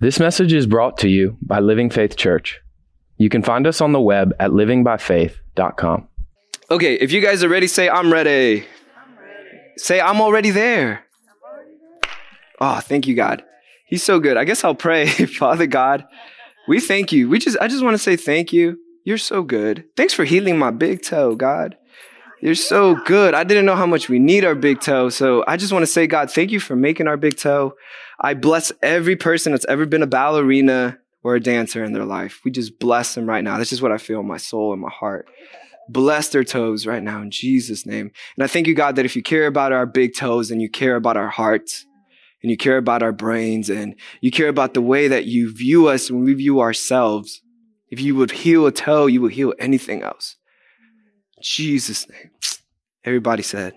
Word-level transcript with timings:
This 0.00 0.20
message 0.20 0.52
is 0.52 0.68
brought 0.68 0.96
to 0.98 1.08
you 1.08 1.36
by 1.42 1.58
Living 1.58 1.90
Faith 1.90 2.16
Church. 2.16 2.60
You 3.16 3.28
can 3.28 3.42
find 3.42 3.66
us 3.66 3.80
on 3.80 3.90
the 3.90 4.00
web 4.00 4.32
at 4.38 4.52
livingbyfaith.com. 4.52 6.06
Okay, 6.70 6.94
if 6.94 7.10
you 7.10 7.20
guys 7.20 7.42
are 7.42 7.48
ready, 7.48 7.66
say, 7.66 7.88
I'm 7.88 8.12
ready. 8.12 8.64
Say, 9.76 10.00
I'm 10.00 10.20
already 10.20 10.50
there. 10.50 11.04
Oh, 12.60 12.78
thank 12.78 13.08
you, 13.08 13.16
God. 13.16 13.42
He's 13.86 14.04
so 14.04 14.20
good. 14.20 14.36
I 14.36 14.44
guess 14.44 14.62
I'll 14.62 14.74
pray. 14.74 15.08
Father 15.26 15.66
God, 15.66 16.04
we 16.68 16.78
thank 16.78 17.10
you. 17.10 17.28
We 17.28 17.38
just, 17.38 17.58
I 17.60 17.66
just 17.66 17.82
want 17.82 17.94
to 17.94 17.98
say 17.98 18.14
thank 18.14 18.52
you. 18.52 18.78
You're 19.04 19.18
so 19.18 19.42
good. 19.42 19.84
Thanks 19.96 20.12
for 20.12 20.24
healing 20.24 20.58
my 20.58 20.70
big 20.70 21.02
toe, 21.02 21.34
God. 21.34 21.77
You're 22.40 22.54
so 22.54 22.94
good. 22.94 23.34
I 23.34 23.42
didn't 23.42 23.66
know 23.66 23.74
how 23.74 23.86
much 23.86 24.08
we 24.08 24.20
need 24.20 24.44
our 24.44 24.54
big 24.54 24.80
toe. 24.80 25.08
So 25.08 25.44
I 25.48 25.56
just 25.56 25.72
want 25.72 25.82
to 25.82 25.88
say, 25.88 26.06
God, 26.06 26.30
thank 26.30 26.52
you 26.52 26.60
for 26.60 26.76
making 26.76 27.08
our 27.08 27.16
big 27.16 27.36
toe. 27.36 27.74
I 28.20 28.34
bless 28.34 28.70
every 28.80 29.16
person 29.16 29.52
that's 29.52 29.66
ever 29.68 29.86
been 29.86 30.02
a 30.02 30.06
ballerina 30.06 30.98
or 31.24 31.34
a 31.34 31.40
dancer 31.40 31.82
in 31.82 31.92
their 31.92 32.04
life. 32.04 32.40
We 32.44 32.52
just 32.52 32.78
bless 32.78 33.14
them 33.14 33.28
right 33.28 33.42
now. 33.42 33.58
That's 33.58 33.70
just 33.70 33.82
what 33.82 33.90
I 33.90 33.98
feel 33.98 34.20
in 34.20 34.26
my 34.28 34.36
soul 34.36 34.72
and 34.72 34.80
my 34.80 34.90
heart. 34.90 35.28
Bless 35.88 36.28
their 36.28 36.44
toes 36.44 36.86
right 36.86 37.02
now 37.02 37.20
in 37.22 37.30
Jesus' 37.30 37.84
name. 37.84 38.12
And 38.36 38.44
I 38.44 38.46
thank 38.46 38.66
you, 38.66 38.74
God, 38.74 38.94
that 38.96 39.04
if 39.04 39.16
you 39.16 39.22
care 39.22 39.46
about 39.46 39.72
our 39.72 39.86
big 39.86 40.14
toes 40.14 40.50
and 40.50 40.62
you 40.62 40.70
care 40.70 40.94
about 40.94 41.16
our 41.16 41.30
hearts 41.30 41.86
and 42.42 42.50
you 42.50 42.56
care 42.56 42.76
about 42.76 43.02
our 43.02 43.12
brains 43.12 43.68
and 43.68 43.96
you 44.20 44.30
care 44.30 44.48
about 44.48 44.74
the 44.74 44.82
way 44.82 45.08
that 45.08 45.24
you 45.24 45.52
view 45.52 45.88
us 45.88 46.10
when 46.10 46.22
we 46.22 46.34
view 46.34 46.60
ourselves, 46.60 47.42
if 47.90 48.00
you 48.00 48.14
would 48.14 48.30
heal 48.30 48.66
a 48.66 48.72
toe, 48.72 49.06
you 49.06 49.20
would 49.22 49.32
heal 49.32 49.54
anything 49.58 50.02
else. 50.02 50.37
Jesus' 51.40 52.08
name. 52.08 52.30
Everybody 53.04 53.42
said, 53.42 53.74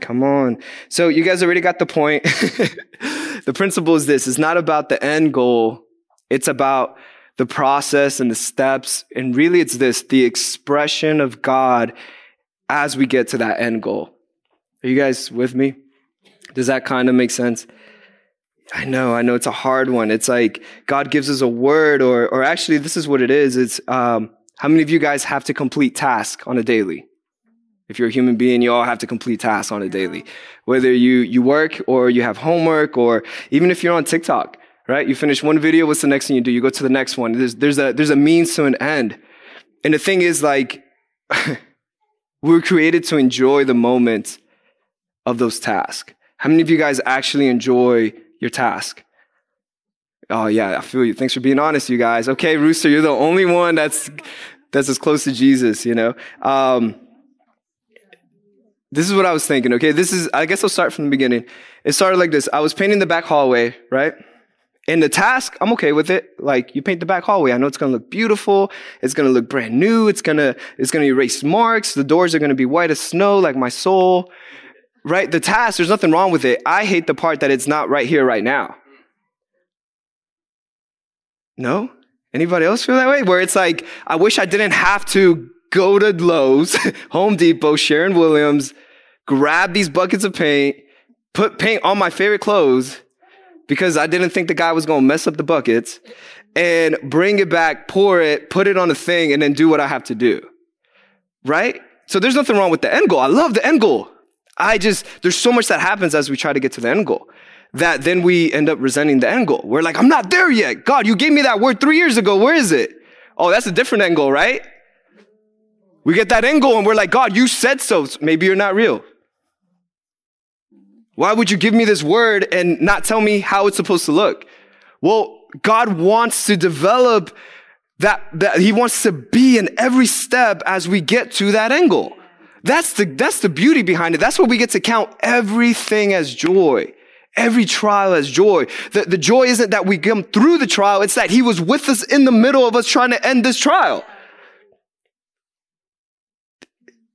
Come 0.00 0.24
on. 0.24 0.58
So 0.88 1.08
you 1.08 1.22
guys 1.22 1.42
already 1.42 1.60
got 1.60 1.78
the 1.78 1.86
point. 1.86 2.24
the 3.44 3.52
principle 3.54 3.94
is 3.94 4.06
this. 4.06 4.26
It's 4.26 4.36
not 4.36 4.56
about 4.56 4.88
the 4.88 5.02
end 5.02 5.32
goal. 5.32 5.84
It's 6.28 6.48
about 6.48 6.96
the 7.36 7.46
process 7.46 8.18
and 8.18 8.30
the 8.30 8.34
steps. 8.34 9.04
And 9.14 9.34
really 9.34 9.60
it's 9.60 9.76
this, 9.76 10.02
the 10.02 10.24
expression 10.24 11.20
of 11.20 11.40
God 11.40 11.92
as 12.68 12.96
we 12.96 13.06
get 13.06 13.28
to 13.28 13.38
that 13.38 13.60
end 13.60 13.82
goal. 13.82 14.10
Are 14.82 14.88
you 14.88 14.96
guys 14.96 15.30
with 15.30 15.54
me? 15.54 15.76
Does 16.52 16.66
that 16.66 16.84
kind 16.84 17.08
of 17.08 17.14
make 17.14 17.30
sense? 17.30 17.66
I 18.74 18.84
know, 18.84 19.14
I 19.14 19.22
know 19.22 19.34
it's 19.34 19.46
a 19.46 19.52
hard 19.52 19.90
one. 19.90 20.10
It's 20.10 20.28
like 20.28 20.62
God 20.86 21.10
gives 21.10 21.30
us 21.30 21.42
a 21.42 21.48
word 21.48 22.02
or, 22.02 22.28
or 22.28 22.42
actually 22.42 22.78
this 22.78 22.96
is 22.96 23.06
what 23.06 23.22
it 23.22 23.30
is. 23.30 23.56
It's, 23.56 23.80
um, 23.86 24.30
how 24.62 24.68
many 24.68 24.80
of 24.80 24.88
you 24.88 25.00
guys 25.00 25.24
have 25.24 25.42
to 25.42 25.52
complete 25.52 25.96
tasks 25.96 26.44
on 26.46 26.56
a 26.56 26.62
daily? 26.62 27.04
If 27.88 27.98
you're 27.98 28.06
a 28.06 28.12
human 28.12 28.36
being, 28.36 28.62
you 28.62 28.72
all 28.72 28.84
have 28.84 29.00
to 29.00 29.08
complete 29.08 29.40
tasks 29.40 29.72
on 29.72 29.82
a 29.82 29.88
daily. 29.88 30.24
Whether 30.66 30.92
you, 30.92 31.16
you 31.16 31.42
work 31.42 31.82
or 31.88 32.08
you 32.08 32.22
have 32.22 32.36
homework 32.36 32.96
or 32.96 33.24
even 33.50 33.72
if 33.72 33.82
you're 33.82 33.92
on 33.92 34.04
TikTok, 34.04 34.56
right? 34.86 35.08
You 35.08 35.16
finish 35.16 35.42
one 35.42 35.58
video, 35.58 35.84
what's 35.86 36.00
the 36.00 36.06
next 36.06 36.28
thing 36.28 36.36
you 36.36 36.42
do? 36.42 36.52
You 36.52 36.60
go 36.60 36.70
to 36.70 36.82
the 36.84 36.88
next 36.88 37.18
one. 37.18 37.32
There's, 37.32 37.56
there's 37.56 37.76
a, 37.76 37.92
there's 37.92 38.10
a 38.10 38.14
means 38.14 38.54
to 38.54 38.64
an 38.64 38.76
end. 38.76 39.18
And 39.82 39.94
the 39.94 39.98
thing 39.98 40.22
is 40.22 40.44
like, 40.44 40.84
we 42.40 42.54
are 42.54 42.62
created 42.62 43.02
to 43.06 43.16
enjoy 43.16 43.64
the 43.64 43.74
moment 43.74 44.38
of 45.26 45.38
those 45.38 45.58
tasks. 45.58 46.14
How 46.36 46.50
many 46.50 46.62
of 46.62 46.70
you 46.70 46.78
guys 46.78 47.00
actually 47.04 47.48
enjoy 47.48 48.12
your 48.38 48.50
task? 48.50 49.02
Oh 50.32 50.46
yeah, 50.46 50.78
I 50.78 50.80
feel 50.80 51.04
you. 51.04 51.12
Thanks 51.12 51.34
for 51.34 51.40
being 51.40 51.58
honest, 51.58 51.90
you 51.90 51.98
guys. 51.98 52.26
Okay, 52.26 52.56
Rooster, 52.56 52.88
you're 52.88 53.02
the 53.02 53.08
only 53.08 53.44
one 53.44 53.74
that's 53.74 54.10
that's 54.72 54.88
as 54.88 54.98
close 54.98 55.24
to 55.24 55.32
Jesus, 55.32 55.86
you 55.86 55.94
know. 55.94 56.14
Um, 56.40 56.98
this 58.90 59.08
is 59.08 59.14
what 59.14 59.24
I 59.24 59.32
was 59.32 59.46
thinking, 59.46 59.72
okay? 59.74 59.92
This 59.92 60.12
is, 60.12 60.28
I 60.34 60.44
guess 60.44 60.62
I'll 60.62 60.70
start 60.70 60.92
from 60.92 61.04
the 61.04 61.10
beginning. 61.10 61.46
It 61.84 61.92
started 61.92 62.18
like 62.18 62.30
this. 62.30 62.48
I 62.52 62.60
was 62.60 62.74
painting 62.74 62.98
the 62.98 63.06
back 63.06 63.24
hallway, 63.24 63.74
right? 63.90 64.12
And 64.88 65.02
the 65.02 65.08
task, 65.08 65.56
I'm 65.60 65.72
okay 65.74 65.92
with 65.92 66.10
it. 66.10 66.30
Like, 66.38 66.74
you 66.74 66.82
paint 66.82 67.00
the 67.00 67.06
back 67.06 67.24
hallway. 67.24 67.52
I 67.52 67.56
know 67.56 67.66
it's 67.66 67.78
gonna 67.78 67.92
look 67.92 68.10
beautiful. 68.10 68.70
It's 69.00 69.14
gonna 69.14 69.30
look 69.30 69.48
brand 69.48 69.78
new. 69.78 70.08
It's 70.08 70.20
gonna, 70.20 70.56
it's 70.76 70.90
gonna 70.90 71.06
erase 71.06 71.42
marks. 71.42 71.94
The 71.94 72.04
doors 72.04 72.34
are 72.34 72.38
gonna 72.38 72.54
be 72.54 72.66
white 72.66 72.90
as 72.90 73.00
snow, 73.00 73.38
like 73.38 73.56
my 73.56 73.68
soul. 73.68 74.30
Right? 75.04 75.30
The 75.30 75.40
task, 75.40 75.78
there's 75.78 75.88
nothing 75.88 76.10
wrong 76.10 76.30
with 76.30 76.44
it. 76.44 76.60
I 76.66 76.84
hate 76.84 77.06
the 77.06 77.14
part 77.14 77.40
that 77.40 77.50
it's 77.50 77.66
not 77.66 77.88
right 77.88 78.06
here, 78.06 78.24
right 78.24 78.44
now. 78.44 78.76
No? 81.56 81.90
Anybody 82.34 82.64
else 82.64 82.84
feel 82.84 82.96
that 82.96 83.08
way? 83.08 83.22
Where 83.22 83.40
it's 83.40 83.56
like, 83.56 83.86
I 84.06 84.16
wish 84.16 84.38
I 84.38 84.46
didn't 84.46 84.72
have 84.72 85.04
to 85.06 85.50
go 85.70 85.98
to 85.98 86.12
Lowe's, 86.12 86.76
Home 87.10 87.36
Depot, 87.36 87.76
Sherwin-Williams, 87.76 88.72
grab 89.26 89.74
these 89.74 89.88
buckets 89.88 90.24
of 90.24 90.32
paint, 90.34 90.76
put 91.34 91.58
paint 91.58 91.82
on 91.84 91.98
my 91.98 92.10
favorite 92.10 92.40
clothes 92.40 93.00
because 93.68 93.96
I 93.96 94.06
didn't 94.06 94.30
think 94.30 94.48
the 94.48 94.54
guy 94.54 94.72
was 94.72 94.86
to 94.86 95.00
mess 95.00 95.26
up 95.26 95.36
the 95.36 95.42
buckets 95.42 96.00
and 96.54 96.96
bring 97.02 97.38
it 97.38 97.48
back, 97.48 97.88
pour 97.88 98.20
it, 98.20 98.50
put 98.50 98.66
it 98.66 98.76
on 98.76 98.90
a 98.90 98.94
thing 98.94 99.32
and 99.32 99.40
then 99.40 99.52
do 99.52 99.68
what 99.68 99.80
I 99.80 99.86
have 99.86 100.04
to 100.04 100.14
do. 100.14 100.42
Right? 101.44 101.80
So 102.06 102.18
there's 102.18 102.34
nothing 102.34 102.56
wrong 102.56 102.70
with 102.70 102.82
the 102.82 102.92
end 102.92 103.08
goal. 103.08 103.20
I 103.20 103.26
love 103.26 103.54
the 103.54 103.64
end 103.64 103.80
goal. 103.80 104.08
I 104.58 104.76
just, 104.78 105.06
there's 105.22 105.36
so 105.36 105.50
much 105.50 105.68
that 105.68 105.80
happens 105.80 106.14
as 106.14 106.28
we 106.28 106.36
try 106.36 106.52
to 106.52 106.60
get 106.60 106.72
to 106.72 106.80
the 106.80 106.90
end 106.90 107.06
goal 107.06 107.28
that 107.74 108.02
then 108.02 108.22
we 108.22 108.52
end 108.52 108.68
up 108.68 108.78
resenting 108.80 109.20
the 109.20 109.28
end 109.28 109.46
goal. 109.46 109.62
We're 109.64 109.82
like, 109.82 109.98
I'm 109.98 110.08
not 110.08 110.30
there 110.30 110.50
yet. 110.50 110.84
God, 110.84 111.06
you 111.06 111.16
gave 111.16 111.32
me 111.32 111.42
that 111.42 111.60
word 111.60 111.80
three 111.80 111.96
years 111.96 112.16
ago. 112.16 112.36
Where 112.36 112.54
is 112.54 112.72
it? 112.72 112.90
Oh, 113.36 113.50
that's 113.50 113.66
a 113.66 113.72
different 113.72 114.04
end 114.04 114.16
goal, 114.16 114.30
right? 114.30 114.62
We 116.04 116.14
get 116.14 116.28
that 116.30 116.44
end 116.44 116.62
goal 116.62 116.76
and 116.76 116.86
we're 116.86 116.94
like, 116.94 117.10
God, 117.10 117.34
you 117.34 117.46
said 117.48 117.80
so. 117.80 118.06
Maybe 118.20 118.46
you're 118.46 118.56
not 118.56 118.74
real. 118.74 119.02
Why 121.14 121.32
would 121.32 121.50
you 121.50 121.56
give 121.56 121.74
me 121.74 121.84
this 121.84 122.02
word 122.02 122.46
and 122.52 122.80
not 122.80 123.04
tell 123.04 123.20
me 123.20 123.40
how 123.40 123.66
it's 123.66 123.76
supposed 123.76 124.04
to 124.06 124.12
look? 124.12 124.46
Well, 125.00 125.40
God 125.62 125.98
wants 125.98 126.46
to 126.46 126.56
develop 126.56 127.36
that, 127.98 128.22
that 128.32 128.58
he 128.58 128.72
wants 128.72 129.02
to 129.02 129.12
be 129.12 129.58
in 129.58 129.68
every 129.78 130.06
step 130.06 130.62
as 130.66 130.88
we 130.88 131.00
get 131.00 131.30
to 131.32 131.52
that 131.52 131.70
angle. 131.70 132.16
That's 132.64 132.94
the, 132.94 133.04
that's 133.04 133.40
the 133.40 133.48
beauty 133.48 133.82
behind 133.82 134.14
it. 134.14 134.18
That's 134.18 134.38
what 134.38 134.48
we 134.48 134.56
get 134.56 134.70
to 134.70 134.80
count 134.80 135.14
everything 135.20 136.14
as 136.14 136.34
joy. 136.34 136.92
Every 137.36 137.64
trial 137.64 138.12
as 138.12 138.30
joy. 138.30 138.66
The, 138.92 139.02
the 139.02 139.18
joy 139.18 139.44
isn't 139.44 139.70
that 139.70 139.86
we 139.86 139.96
come 139.96 140.22
through 140.22 140.58
the 140.58 140.66
trial. 140.66 141.00
It's 141.02 141.14
that 141.14 141.30
he 141.30 141.40
was 141.40 141.60
with 141.60 141.88
us 141.88 142.02
in 142.02 142.24
the 142.24 142.32
middle 142.32 142.66
of 142.66 142.76
us 142.76 142.86
trying 142.86 143.10
to 143.10 143.26
end 143.26 143.44
this 143.44 143.58
trial. 143.58 144.04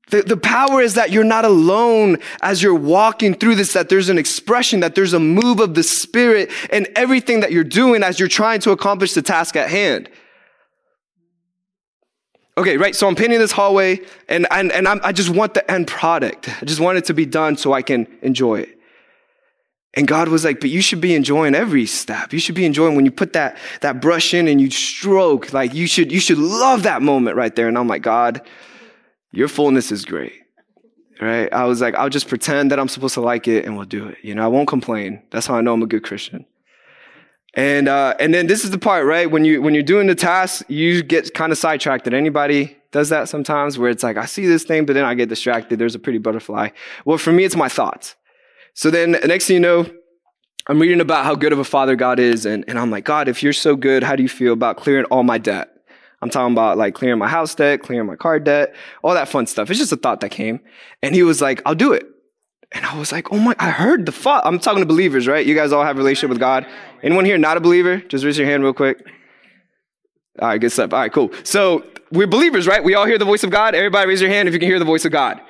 The, 0.10 0.22
the 0.22 0.38
power 0.38 0.82
is 0.82 0.94
that 0.94 1.12
you're 1.12 1.26
not 1.26 1.44
alone 1.44 2.18
as 2.42 2.64
you're 2.64 2.74
walking 2.74 3.34
through 3.34 3.56
this, 3.56 3.74
that 3.74 3.90
there's 3.90 4.10
an 4.10 4.18
expression, 4.18 4.80
that 4.80 4.96
there's 4.96 5.14
a 5.14 5.20
move 5.20 5.60
of 5.60 5.76
the 5.76 5.84
spirit 5.84 6.50
and 6.72 6.88
everything 6.96 7.42
that 7.42 7.52
you're 7.52 7.66
doing 7.66 8.04
as 8.04 8.20
you're 8.20 8.30
trying 8.30 8.62
to 8.62 8.72
accomplish 8.72 9.14
the 9.14 9.22
task 9.22 9.56
at 9.56 9.70
hand. 9.70 10.10
Okay, 12.58 12.78
right. 12.78 12.96
So 12.96 13.08
I'm 13.08 13.16
painting 13.16 13.38
this 13.38 13.52
hallway 13.52 14.00
and, 14.30 14.48
and, 14.50 14.72
and 14.72 14.88
I'm, 14.88 15.00
I 15.04 15.12
just 15.12 15.30
want 15.30 15.54
the 15.54 15.70
end 15.70 15.88
product. 15.88 16.50
I 16.62 16.66
just 16.66 16.80
want 16.80 16.98
it 16.98 17.06
to 17.06 17.14
be 17.14 17.26
done 17.26 17.58
so 17.58 17.74
I 17.74 17.82
can 17.82 18.08
enjoy 18.22 18.62
it. 18.62 18.77
And 19.98 20.08
God 20.08 20.30
was 20.30 20.46
like, 20.46 20.60
but 20.60 20.70
you 20.70 20.80
should 20.80 21.02
be 21.02 21.16
enjoying 21.16 21.56
every 21.56 21.88
step. 21.88 22.32
You 22.32 22.38
should 22.38 22.54
be 22.54 22.66
enjoying 22.66 22.96
when 22.96 23.04
you 23.04 23.10
put 23.10 23.34
that, 23.34 23.58
that 23.82 24.00
brush 24.00 24.32
in 24.32 24.48
and 24.48 24.62
you 24.62 24.70
stroke. 24.70 25.52
Like 25.52 25.74
you 25.74 25.88
should, 25.88 26.12
you 26.12 26.20
should 26.20 26.38
love 26.38 26.84
that 26.84 27.02
moment 27.02 27.36
right 27.36 27.54
there. 27.56 27.68
And 27.68 27.76
I'm 27.76 27.88
like, 27.88 28.04
God, 28.04 28.48
your 29.32 29.48
fullness 29.48 29.92
is 29.92 30.06
great. 30.06 30.34
Right? 31.20 31.52
I 31.52 31.64
was 31.64 31.82
like, 31.82 31.96
I'll 31.96 32.10
just 32.10 32.28
pretend 32.28 32.70
that 32.70 32.80
I'm 32.80 32.88
supposed 32.88 33.16
to 33.16 33.22
like 33.22 33.48
it 33.48 33.66
and 33.66 33.76
we'll 33.76 33.88
do 33.88 34.08
it. 34.08 34.20
You 34.22 34.36
know, 34.36 34.44
I 34.44 34.48
won't 34.48 34.68
complain. 34.68 35.24
That's 35.32 35.48
how 35.48 35.56
I 35.56 35.62
know 35.62 35.74
I'm 35.74 35.82
a 35.82 35.88
good 35.88 36.04
Christian. 36.04 36.46
And 37.56 37.88
uh, 37.88 38.14
and 38.20 38.36
then 38.36 38.46
this 38.46 38.64
is 38.64 38.70
the 38.70 38.78
part, 38.78 39.04
right? 39.08 39.32
When 39.32 39.44
you 39.46 39.64
when 39.64 39.74
you're 39.74 39.82
doing 39.82 40.06
the 40.06 40.14
task, 40.14 40.64
you 40.70 41.02
get 41.02 41.34
kind 41.34 41.52
of 41.52 41.58
sidetracked. 41.58 42.04
Did 42.04 42.14
anybody 42.14 42.78
does 42.92 43.10
that 43.10 43.30
sometimes 43.30 43.80
where 43.80 43.90
it's 43.90 44.04
like, 44.04 44.18
I 44.18 44.26
see 44.26 44.46
this 44.46 44.64
thing, 44.64 44.86
but 44.86 44.94
then 44.94 45.06
I 45.06 45.16
get 45.16 45.28
distracted. 45.28 45.80
There's 45.80 45.96
a 45.96 46.00
pretty 46.00 46.20
butterfly. 46.20 46.70
Well, 47.04 47.18
for 47.18 47.32
me, 47.32 47.46
it's 47.46 47.56
my 47.56 47.68
thoughts. 47.68 48.16
So 48.78 48.92
then 48.92 49.14
next 49.26 49.48
thing 49.48 49.56
you 49.56 49.60
know, 49.60 49.88
I'm 50.68 50.80
reading 50.80 51.02
about 51.02 51.26
how 51.26 51.34
good 51.34 51.52
of 51.52 51.58
a 51.58 51.64
father 51.64 51.96
God 51.96 52.20
is, 52.20 52.46
and, 52.46 52.64
and 52.68 52.78
I'm 52.78 52.92
like, 52.92 53.06
God, 53.06 53.28
if 53.28 53.42
you're 53.42 53.52
so 53.52 53.76
good, 53.76 54.04
how 54.04 54.16
do 54.16 54.22
you 54.22 54.30
feel 54.30 54.54
about 54.54 54.78
clearing 54.78 55.06
all 55.06 55.24
my 55.24 55.40
debt? 55.40 55.70
I'm 56.22 56.30
talking 56.30 56.54
about 56.54 56.78
like 56.78 56.94
clearing 56.94 57.18
my 57.18 57.28
house 57.28 57.56
debt, 57.56 57.82
clearing 57.82 58.06
my 58.06 58.16
car 58.16 58.40
debt, 58.40 58.76
all 59.02 59.16
that 59.16 59.30
fun 59.30 59.48
stuff. 59.48 59.72
It's 59.72 59.80
just 59.80 59.92
a 59.92 59.96
thought 59.96 60.22
that 60.22 60.30
came. 60.30 60.60
And 61.02 61.16
he 61.16 61.24
was 61.24 61.42
like, 61.42 61.60
I'll 61.66 61.74
do 61.74 61.92
it. 61.94 62.06
And 62.72 62.86
I 62.86 63.00
was 63.00 63.12
like, 63.12 63.32
oh 63.32 63.40
my, 63.40 63.56
I 63.58 63.72
heard 63.72 64.06
the 64.06 64.12
thought. 64.12 64.46
I'm 64.46 64.60
talking 64.60 64.82
to 64.82 64.86
believers, 64.86 65.28
right? 65.28 65.44
You 65.44 65.56
guys 65.56 65.72
all 65.72 65.84
have 65.84 65.96
a 65.96 66.00
relationship 66.00 66.30
with 66.30 66.40
God. 66.40 66.68
Anyone 67.02 67.26
here 67.26 67.40
not 67.40 67.58
a 67.58 67.60
believer? 67.60 67.98
Just 67.98 68.24
raise 68.24 68.38
your 68.38 68.46
hand 68.46 68.62
real 68.62 68.74
quick. 68.74 69.04
All 70.40 70.50
right, 70.50 70.62
good 70.62 70.72
stuff. 70.72 70.94
All 70.94 71.00
right, 71.00 71.12
cool. 71.12 71.32
So 71.44 71.84
we're 72.12 72.28
believers, 72.28 72.68
right? 72.68 72.84
We 72.84 72.94
all 72.94 73.08
hear 73.08 73.18
the 73.18 73.26
voice 73.26 73.44
of 73.44 73.50
God. 73.50 73.74
Everybody 73.74 74.08
raise 74.08 74.22
your 74.22 74.30
hand 74.30 74.48
if 74.48 74.54
you 74.54 74.60
can 74.60 74.70
hear 74.70 74.78
the 74.78 74.86
voice 74.86 75.04
of 75.04 75.12
God. 75.12 75.42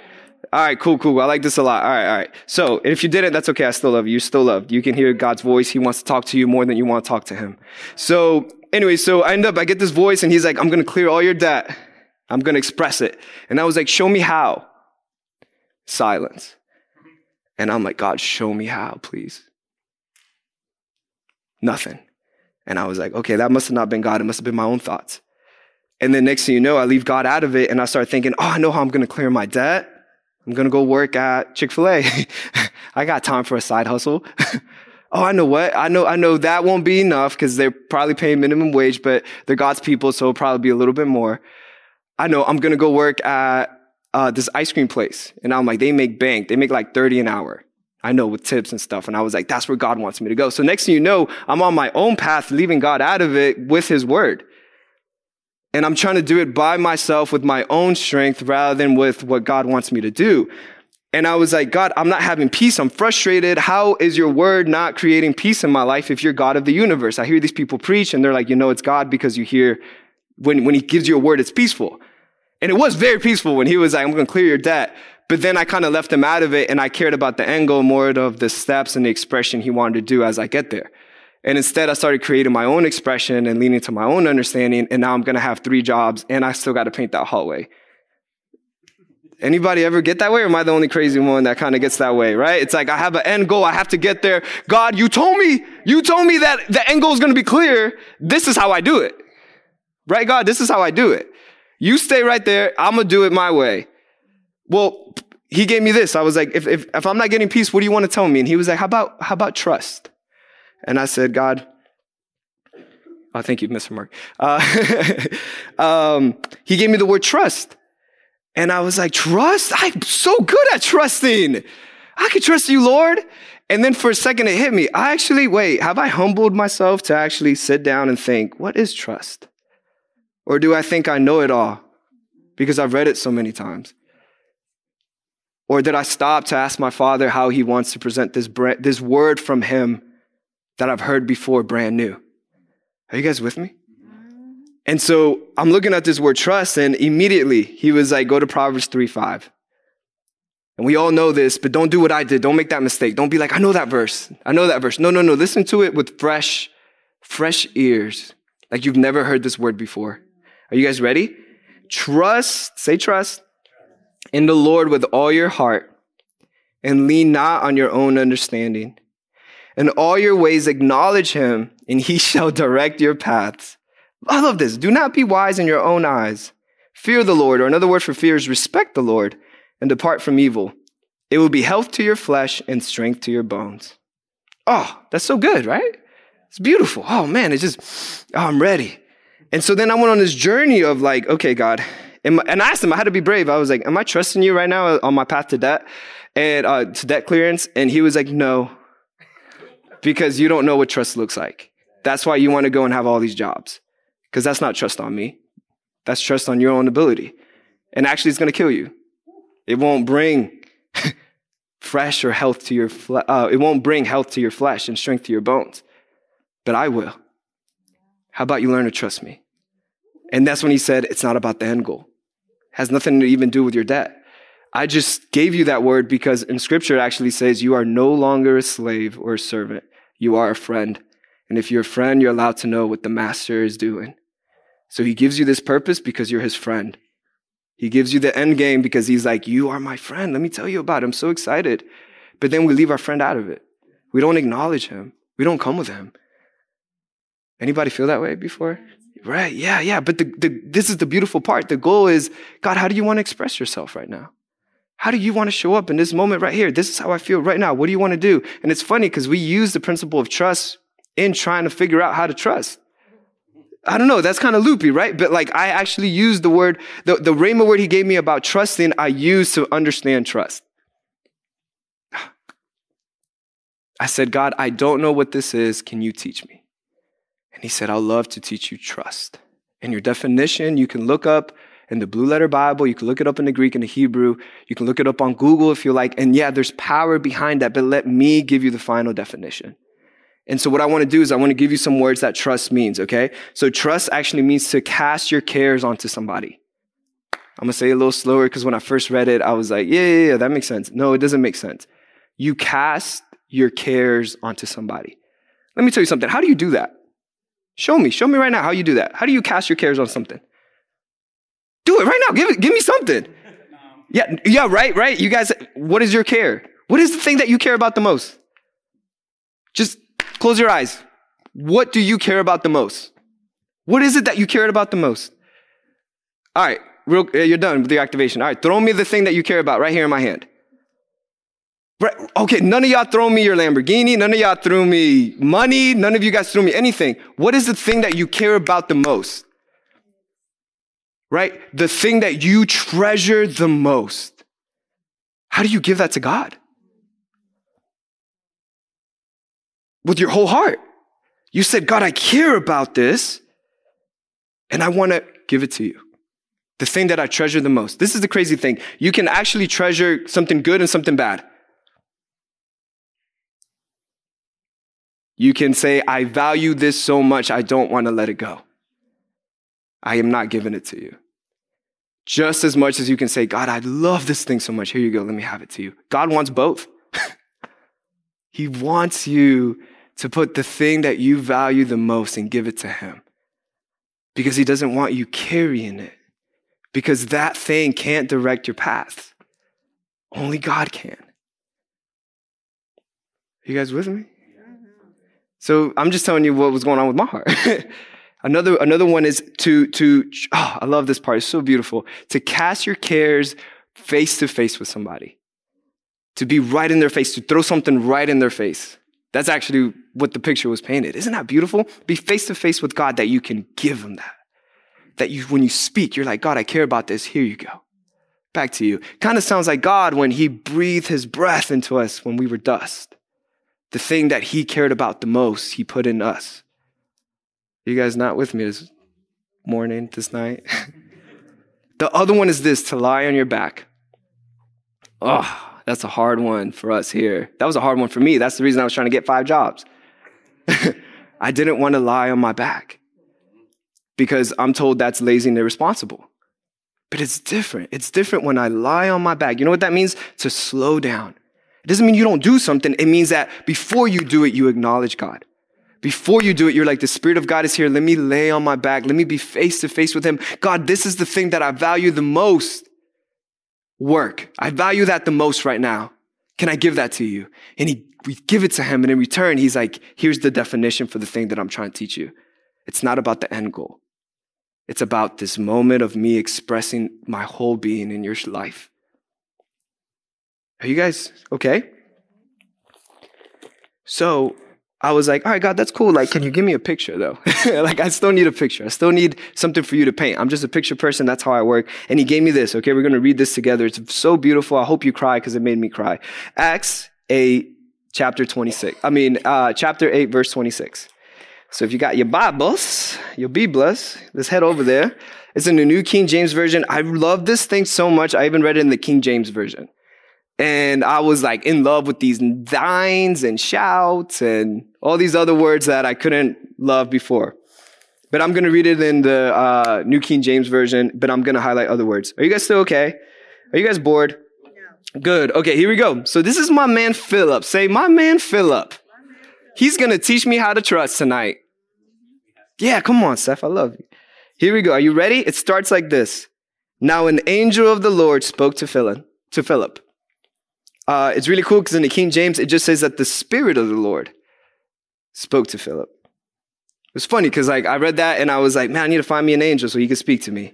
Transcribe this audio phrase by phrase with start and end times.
[0.58, 1.22] All right, cool, cool.
[1.22, 1.84] I like this a lot.
[1.84, 2.32] All right, all right.
[2.48, 3.66] So, if you didn't, that's okay.
[3.66, 4.14] I still love you.
[4.14, 4.72] You're still loved.
[4.72, 5.70] You can hear God's voice.
[5.70, 7.60] He wants to talk to you more than you want to talk to him.
[7.96, 10.80] So, anyway, so I end up, I get this voice and he's like, I'm going
[10.80, 11.78] to clear all your debt.
[12.32, 13.20] I'm going to express it.
[13.52, 14.66] And I was like, show me how.
[15.86, 16.56] Silence.
[17.60, 19.44] And I'm like, God, show me how, please.
[21.62, 22.00] Nothing.
[22.66, 24.22] And I was like, okay, that must have not been God.
[24.22, 25.22] It must have been my own thoughts.
[26.02, 28.10] And then next thing you know, I leave God out of it and I start
[28.10, 29.94] thinking, oh, I know how I'm going to clear my debt.
[30.48, 32.06] I'm going to go work at Chick-fil-A.
[32.96, 34.24] I got time for a side hustle.
[35.12, 35.76] oh, I know what?
[35.76, 39.26] I know, I know that won't be enough because they're probably paying minimum wage, but
[39.46, 40.14] they're God's people.
[40.14, 41.42] So it'll probably be a little bit more.
[42.18, 43.70] I know I'm going to go work at
[44.14, 45.34] uh, this ice cream place.
[45.44, 46.48] And I'm like, they make bank.
[46.48, 47.66] They make like 30 an hour.
[48.04, 49.08] I know with tips and stuff.
[49.08, 50.50] And I was like, that's where God wants me to go.
[50.50, 53.60] So next thing you know, I'm on my own path, leaving God out of it
[53.68, 54.46] with his word.
[55.74, 59.24] And I'm trying to do it by myself with my own strength rather than with
[59.24, 60.50] what God wants me to do.
[61.14, 62.80] And I was like, God, I'm not having peace.
[62.80, 63.58] I'm frustrated.
[63.58, 66.74] How is your word not creating peace in my life if you're God of the
[66.74, 67.18] universe?
[67.18, 69.80] I hear these people preach and they're like, you know, it's God because you hear
[70.38, 72.00] when, when he gives you a word, it's peaceful.
[72.62, 74.96] And it was very peaceful when he was like, I'm going to clear your debt.
[75.30, 77.48] But then I kind of left him out of it and I cared about the
[77.48, 80.70] angle more of the steps and the expression he wanted to do as I get
[80.70, 80.92] there.
[81.44, 84.88] And instead, I started creating my own expression and leaning to my own understanding.
[84.92, 87.28] And now I'm going to have three jobs and I still got to paint that
[87.28, 87.70] hallway.
[89.40, 90.42] Anybody ever get that way?
[90.42, 92.60] Or am I the only crazy one that kind of gets that way, right?
[92.62, 93.64] It's like I have an end goal.
[93.64, 94.42] I have to get there.
[94.68, 97.44] God, you told me, you told me that the end goal is going to be
[97.44, 98.00] clear.
[98.20, 99.16] This is how I do it.
[100.08, 100.48] Right, God?
[100.48, 101.30] This is how I do it.
[101.80, 102.74] You stay right there.
[102.80, 103.88] I'm going to do it my way.
[104.66, 105.14] Well,
[105.50, 106.16] he gave me this.
[106.16, 108.12] I was like, if, if, if I'm not getting peace, what do you want to
[108.12, 108.40] tell me?
[108.40, 110.10] And he was like, how about, how about trust?
[110.88, 111.68] And I said, God,
[113.36, 113.92] oh, thank you, Mr.
[113.92, 114.14] Mark.
[114.40, 114.62] Uh,
[115.78, 117.76] um, he gave me the word trust.
[118.56, 119.74] And I was like, trust?
[119.76, 121.62] I'm so good at trusting.
[122.16, 123.20] I can trust you, Lord.
[123.70, 124.88] And then for a second, it hit me.
[124.94, 128.94] I actually, wait, have I humbled myself to actually sit down and think, what is
[128.94, 129.50] trust?
[130.46, 131.82] Or do I think I know it all
[132.56, 133.94] because I've read it so many times?
[135.68, 138.50] Or did I stop to ask my father how he wants to present this,
[138.80, 140.02] this word from him
[140.78, 142.22] that I've heard before brand new?
[143.12, 143.74] Are you guys with me?
[144.86, 148.48] And so I'm looking at this word trust and immediately he was like, go to
[148.48, 149.52] Proverbs 3 5.
[150.78, 152.42] And we all know this, but don't do what I did.
[152.42, 153.16] Don't make that mistake.
[153.16, 154.32] Don't be like, I know that verse.
[154.46, 155.00] I know that verse.
[155.00, 155.34] No, no, no.
[155.34, 156.70] Listen to it with fresh,
[157.22, 158.34] fresh ears.
[158.72, 160.22] Like you've never heard this word before.
[160.72, 161.36] Are you guys ready?
[161.90, 163.42] Trust, say trust
[164.34, 165.98] in the Lord with all your heart
[166.84, 168.98] and lean not on your own understanding.
[169.78, 173.78] In all your ways acknowledge him and he shall direct your paths.
[174.28, 174.78] I love this.
[174.78, 176.52] Do not be wise in your own eyes.
[176.94, 179.38] Fear the Lord, or another word for fear is respect the Lord
[179.80, 180.74] and depart from evil.
[181.30, 183.96] It will be health to your flesh and strength to your bones.
[184.66, 185.96] Oh, that's so good, right?
[186.50, 187.06] It's beautiful.
[187.08, 188.98] Oh man, it's just, oh, I'm ready.
[189.52, 191.84] And so then I went on this journey of like, okay, God,
[192.24, 193.48] and I asked him, I had to be brave.
[193.48, 195.86] I was like, am I trusting you right now on my path to debt
[196.36, 197.68] and uh, to debt clearance?
[197.76, 198.72] And he was like, no,
[200.02, 201.72] because you don't know what trust looks like.
[202.04, 203.82] That's why you want to go and have all these jobs
[204.26, 205.38] because that's not trust on me.
[206.06, 207.34] That's trust on your own ability.
[207.94, 208.94] And actually, it's going to kill you.
[209.66, 210.64] It won't bring
[211.82, 213.26] fresh or health to your flesh.
[213.28, 215.84] Uh, it won't bring health to your flesh and strength to your bones.
[216.66, 217.14] But I will.
[218.32, 219.42] How about you learn to trust me?
[220.32, 222.08] And that's when he said, it's not about the end goal.
[222.72, 224.24] It has nothing to even do with your debt.
[224.74, 228.14] I just gave you that word because in scripture it actually says you are no
[228.14, 229.84] longer a slave or a servant.
[230.20, 231.02] You are a friend.
[231.50, 234.16] And if you're a friend, you're allowed to know what the master is doing.
[234.90, 236.98] So he gives you this purpose because you're his friend.
[237.76, 240.34] He gives you the end game because he's like, you are my friend.
[240.34, 241.06] Let me tell you about it.
[241.06, 241.84] I'm so excited.
[242.40, 243.62] But then we leave our friend out of it.
[244.14, 245.14] We don't acknowledge him.
[245.38, 246.12] We don't come with him.
[247.60, 248.80] Anybody feel that way before?
[249.24, 249.54] Right.
[249.54, 249.80] Yeah.
[249.80, 250.00] Yeah.
[250.00, 251.70] But the, the, this is the beautiful part.
[251.70, 254.32] The goal is, God, how do you want to express yourself right now?
[254.98, 256.72] How do you want to show up in this moment right here?
[256.72, 257.74] This is how I feel right now.
[257.74, 258.42] What do you want to do?
[258.64, 260.80] And it's funny because we use the principle of trust
[261.16, 262.80] in trying to figure out how to trust.
[263.86, 265.18] I don't know, that's kind of loopy, right?
[265.18, 268.44] But like I actually used the word, the, the Rhema word he gave me about
[268.44, 270.62] trusting, I used to understand trust.
[274.00, 275.82] I said, God, I don't know what this is.
[275.82, 276.64] Can you teach me?
[277.54, 279.40] And he said, I'll love to teach you trust.
[279.82, 281.54] And your definition, you can look up
[281.90, 283.88] in the Blue Letter Bible, you can look it up in the Greek and the
[283.88, 284.36] Hebrew,
[284.68, 286.20] you can look it up on Google if you like.
[286.20, 289.76] And yeah, there's power behind that, but let me give you the final definition.
[290.48, 292.22] And so what I want to do is I want to give you some words
[292.22, 293.32] that trust means, okay?
[293.54, 296.60] So trust actually means to cast your cares onto somebody.
[297.60, 299.72] I'm going to say a little slower because when I first read it, I was
[299.72, 300.92] like, yeah, yeah, yeah, that makes sense.
[300.92, 301.88] No, it doesn't make sense.
[302.38, 305.18] You cast your cares onto somebody.
[305.76, 306.30] Let me tell you something.
[306.30, 306.94] How do you do that?
[307.76, 308.10] Show me.
[308.10, 309.16] Show me right now how you do that.
[309.16, 310.40] How do you cast your cares on something?
[311.88, 312.34] Do it right now.
[312.34, 313.26] Give it, give me something.
[314.10, 315.18] Yeah, yeah, right, right.
[315.18, 316.66] You guys, what is your care?
[316.90, 318.38] What is the thing that you care about the most?
[319.74, 319.98] Just
[320.40, 321.02] close your eyes.
[321.54, 323.14] What do you care about the most?
[323.86, 325.32] What is it that you cared about the most?
[326.58, 328.42] All right, real, uh, you're done with the activation.
[328.42, 330.46] All right, throw me the thing that you care about right here in my hand.
[332.02, 334.18] Right, okay, none of y'all throw me your Lamborghini.
[334.18, 335.94] None of y'all threw me money.
[335.94, 337.16] None of you guys threw me anything.
[337.38, 339.47] What is the thing that you care about the most?
[341.30, 341.60] Right?
[341.76, 344.44] The thing that you treasure the most.
[345.50, 346.56] How do you give that to God?
[350.06, 350.80] With your whole heart.
[351.52, 353.42] You said, God, I care about this
[354.70, 356.00] and I want to give it to you.
[356.80, 358.00] The thing that I treasure the most.
[358.00, 358.78] This is the crazy thing.
[359.00, 361.44] You can actually treasure something good and something bad.
[365.36, 368.62] You can say, I value this so much, I don't want to let it go.
[370.08, 371.18] I am not giving it to you.
[372.26, 374.92] Just as much as you can say, God, I love this thing so much.
[374.92, 375.22] Here you go.
[375.22, 375.94] Let me have it to you.
[376.08, 376.88] God wants both.
[378.52, 379.82] he wants you
[380.16, 383.22] to put the thing that you value the most and give it to Him
[384.34, 386.14] because He doesn't want you carrying it
[386.94, 389.34] because that thing can't direct your path.
[390.34, 391.18] Only God can.
[393.66, 394.24] You guys with me?
[395.60, 397.50] So I'm just telling you what was going on with my heart.
[398.44, 401.38] another, another one is to, to, oh, I love this part.
[401.38, 402.06] It's so beautiful.
[402.30, 403.56] To cast your cares
[403.96, 405.38] face to face with somebody.
[406.36, 408.98] To be right in their face, to throw something right in their face.
[409.34, 411.16] That's actually what the picture was painted.
[411.16, 411.86] Isn't that beautiful?
[412.06, 414.36] Be face to face with God that you can give him that.
[415.18, 417.26] That you, when you speak, you're like, God, I care about this.
[417.26, 417.82] Here you go.
[418.54, 419.00] Back to you.
[419.20, 422.58] Kind of sounds like God when he breathed his breath into us when we were
[422.58, 423.16] dust
[423.92, 426.64] the thing that he cared about the most, he put in us.
[427.88, 428.92] You guys not with me this
[429.66, 430.66] morning, this night?
[432.00, 433.86] the other one is this to lie on your back.
[435.22, 437.50] Oh, that's a hard one for us here.
[437.60, 438.40] That was a hard one for me.
[438.40, 439.86] That's the reason I was trying to get five jobs.
[441.40, 443.00] I didn't want to lie on my back
[444.18, 446.30] because I'm told that's lazy and irresponsible.
[447.10, 447.88] But it's different.
[447.94, 449.60] It's different when I lie on my back.
[449.60, 450.18] You know what that means?
[450.40, 451.36] To slow down
[451.86, 452.96] it doesn't mean you don't do something.
[453.00, 455.46] It means that before you do it, you acknowledge God.
[456.02, 457.90] Before you do it, you're like, the Spirit of God is here.
[457.90, 459.06] Let me lay on my back.
[459.06, 460.40] Let me be face to face with Him.
[460.62, 462.88] God, this is the thing that I value the most.
[464.00, 464.52] Work.
[464.60, 466.12] I value that the most right now.
[466.58, 467.48] Can I give that to you?
[467.78, 469.04] And he, we give it to him.
[469.04, 471.98] And in return, he's like, here's the definition for the thing that I'm trying to
[471.98, 472.32] teach you.
[472.86, 474.00] It's not about the end goal.
[474.88, 478.90] It's about this moment of me expressing my whole being in your life.
[480.82, 481.90] Are you guys okay?
[484.06, 484.56] So
[485.02, 486.12] I was like, all right, God, that's cool.
[486.12, 487.38] Like, can you give me a picture though?
[487.66, 488.84] like, I still need a picture.
[488.86, 490.40] I still need something for you to paint.
[490.40, 491.28] I'm just a picture person.
[491.28, 491.88] That's how I work.
[492.10, 492.74] And he gave me this.
[492.74, 492.94] Okay.
[492.94, 493.86] We're going to read this together.
[493.86, 494.78] It's so beautiful.
[494.78, 496.18] I hope you cry because it made me cry.
[496.56, 497.72] Acts 8,
[498.12, 499.00] chapter 26.
[499.04, 501.10] I mean, uh, chapter 8, verse 26.
[501.70, 505.16] So if you got your Bibles, your Bibles, let's head over there.
[505.54, 506.86] It's in the New King James Version.
[506.90, 508.34] I love this thing so much.
[508.34, 509.90] I even read it in the King James Version.
[510.60, 515.54] And I was like in love with these dines and shouts and all these other
[515.54, 517.56] words that I couldn't love before.
[518.32, 521.44] But I'm going to read it in the uh, New King James Version, but I'm
[521.44, 522.34] going to highlight other words.
[522.38, 523.16] Are you guys still okay?
[523.72, 524.38] Are you guys bored?
[524.64, 525.22] No.
[525.22, 525.52] Good.
[525.52, 526.24] Okay, here we go.
[526.24, 527.64] So this is my man Philip.
[527.64, 528.94] Say, my man Philip.
[529.76, 531.58] He's going to teach me how to trust tonight.
[532.80, 533.64] Yeah, come on, Seth.
[533.64, 534.06] I love you.
[534.58, 534.92] Here we go.
[534.92, 535.40] Are you ready?
[535.40, 536.48] It starts like this.
[537.00, 539.26] Now an angel of the Lord spoke to Philip.
[539.52, 540.00] To Philip.
[541.08, 543.78] Uh, it's really cool because in the King James, it just says that the Spirit
[543.78, 544.32] of the Lord
[545.34, 546.10] spoke to Philip.
[546.24, 549.18] It was funny because like I read that and I was like, man, I need
[549.18, 550.74] to find me an angel so he could speak to me.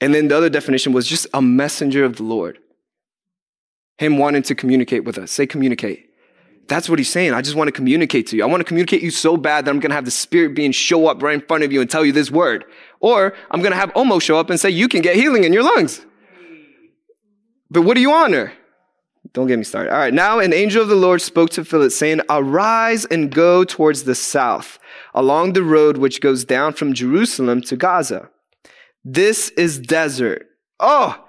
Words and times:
And 0.00 0.14
then 0.14 0.28
the 0.28 0.36
other 0.36 0.48
definition 0.48 0.92
was 0.92 1.06
just 1.06 1.26
a 1.34 1.42
messenger 1.42 2.04
of 2.04 2.16
the 2.16 2.22
Lord. 2.22 2.58
Him 3.98 4.16
wanting 4.16 4.42
to 4.44 4.54
communicate 4.54 5.04
with 5.04 5.18
us. 5.18 5.32
Say 5.32 5.46
communicate. 5.46 6.06
That's 6.68 6.88
what 6.88 6.98
he's 6.98 7.10
saying. 7.10 7.32
I 7.32 7.42
just 7.42 7.56
want 7.56 7.68
to 7.68 7.72
communicate 7.72 8.26
to 8.28 8.36
you. 8.36 8.44
I 8.44 8.46
want 8.46 8.60
to 8.60 8.64
communicate 8.64 9.02
you 9.02 9.10
so 9.10 9.36
bad 9.36 9.64
that 9.64 9.70
I'm 9.70 9.80
going 9.80 9.90
to 9.90 9.96
have 9.96 10.04
the 10.04 10.10
Spirit 10.10 10.54
being 10.54 10.70
show 10.70 11.08
up 11.08 11.22
right 11.22 11.34
in 11.34 11.40
front 11.40 11.64
of 11.64 11.72
you 11.72 11.80
and 11.80 11.90
tell 11.90 12.04
you 12.04 12.12
this 12.12 12.30
word. 12.30 12.64
Or 13.00 13.34
I'm 13.50 13.60
going 13.60 13.72
to 13.72 13.78
have 13.78 13.92
Omo 13.94 14.20
show 14.20 14.38
up 14.38 14.50
and 14.50 14.60
say, 14.60 14.70
you 14.70 14.86
can 14.86 15.02
get 15.02 15.16
healing 15.16 15.44
in 15.44 15.52
your 15.52 15.62
lungs. 15.62 16.04
But 17.70 17.82
what 17.82 17.94
do 17.94 18.00
you 18.00 18.12
honor? 18.12 18.52
Don't 19.32 19.46
get 19.46 19.58
me 19.58 19.64
started. 19.64 19.92
All 19.92 19.98
right. 19.98 20.14
Now 20.14 20.38
an 20.38 20.52
angel 20.52 20.82
of 20.82 20.88
the 20.88 20.94
Lord 20.94 21.20
spoke 21.20 21.50
to 21.50 21.64
Philip, 21.64 21.92
saying, 21.92 22.20
Arise 22.30 23.04
and 23.06 23.30
go 23.30 23.64
towards 23.64 24.04
the 24.04 24.14
south, 24.14 24.78
along 25.14 25.52
the 25.52 25.62
road 25.62 25.98
which 25.98 26.20
goes 26.20 26.44
down 26.44 26.72
from 26.72 26.94
Jerusalem 26.94 27.60
to 27.62 27.76
Gaza. 27.76 28.30
This 29.04 29.50
is 29.50 29.78
desert. 29.78 30.46
Oh, 30.80 31.24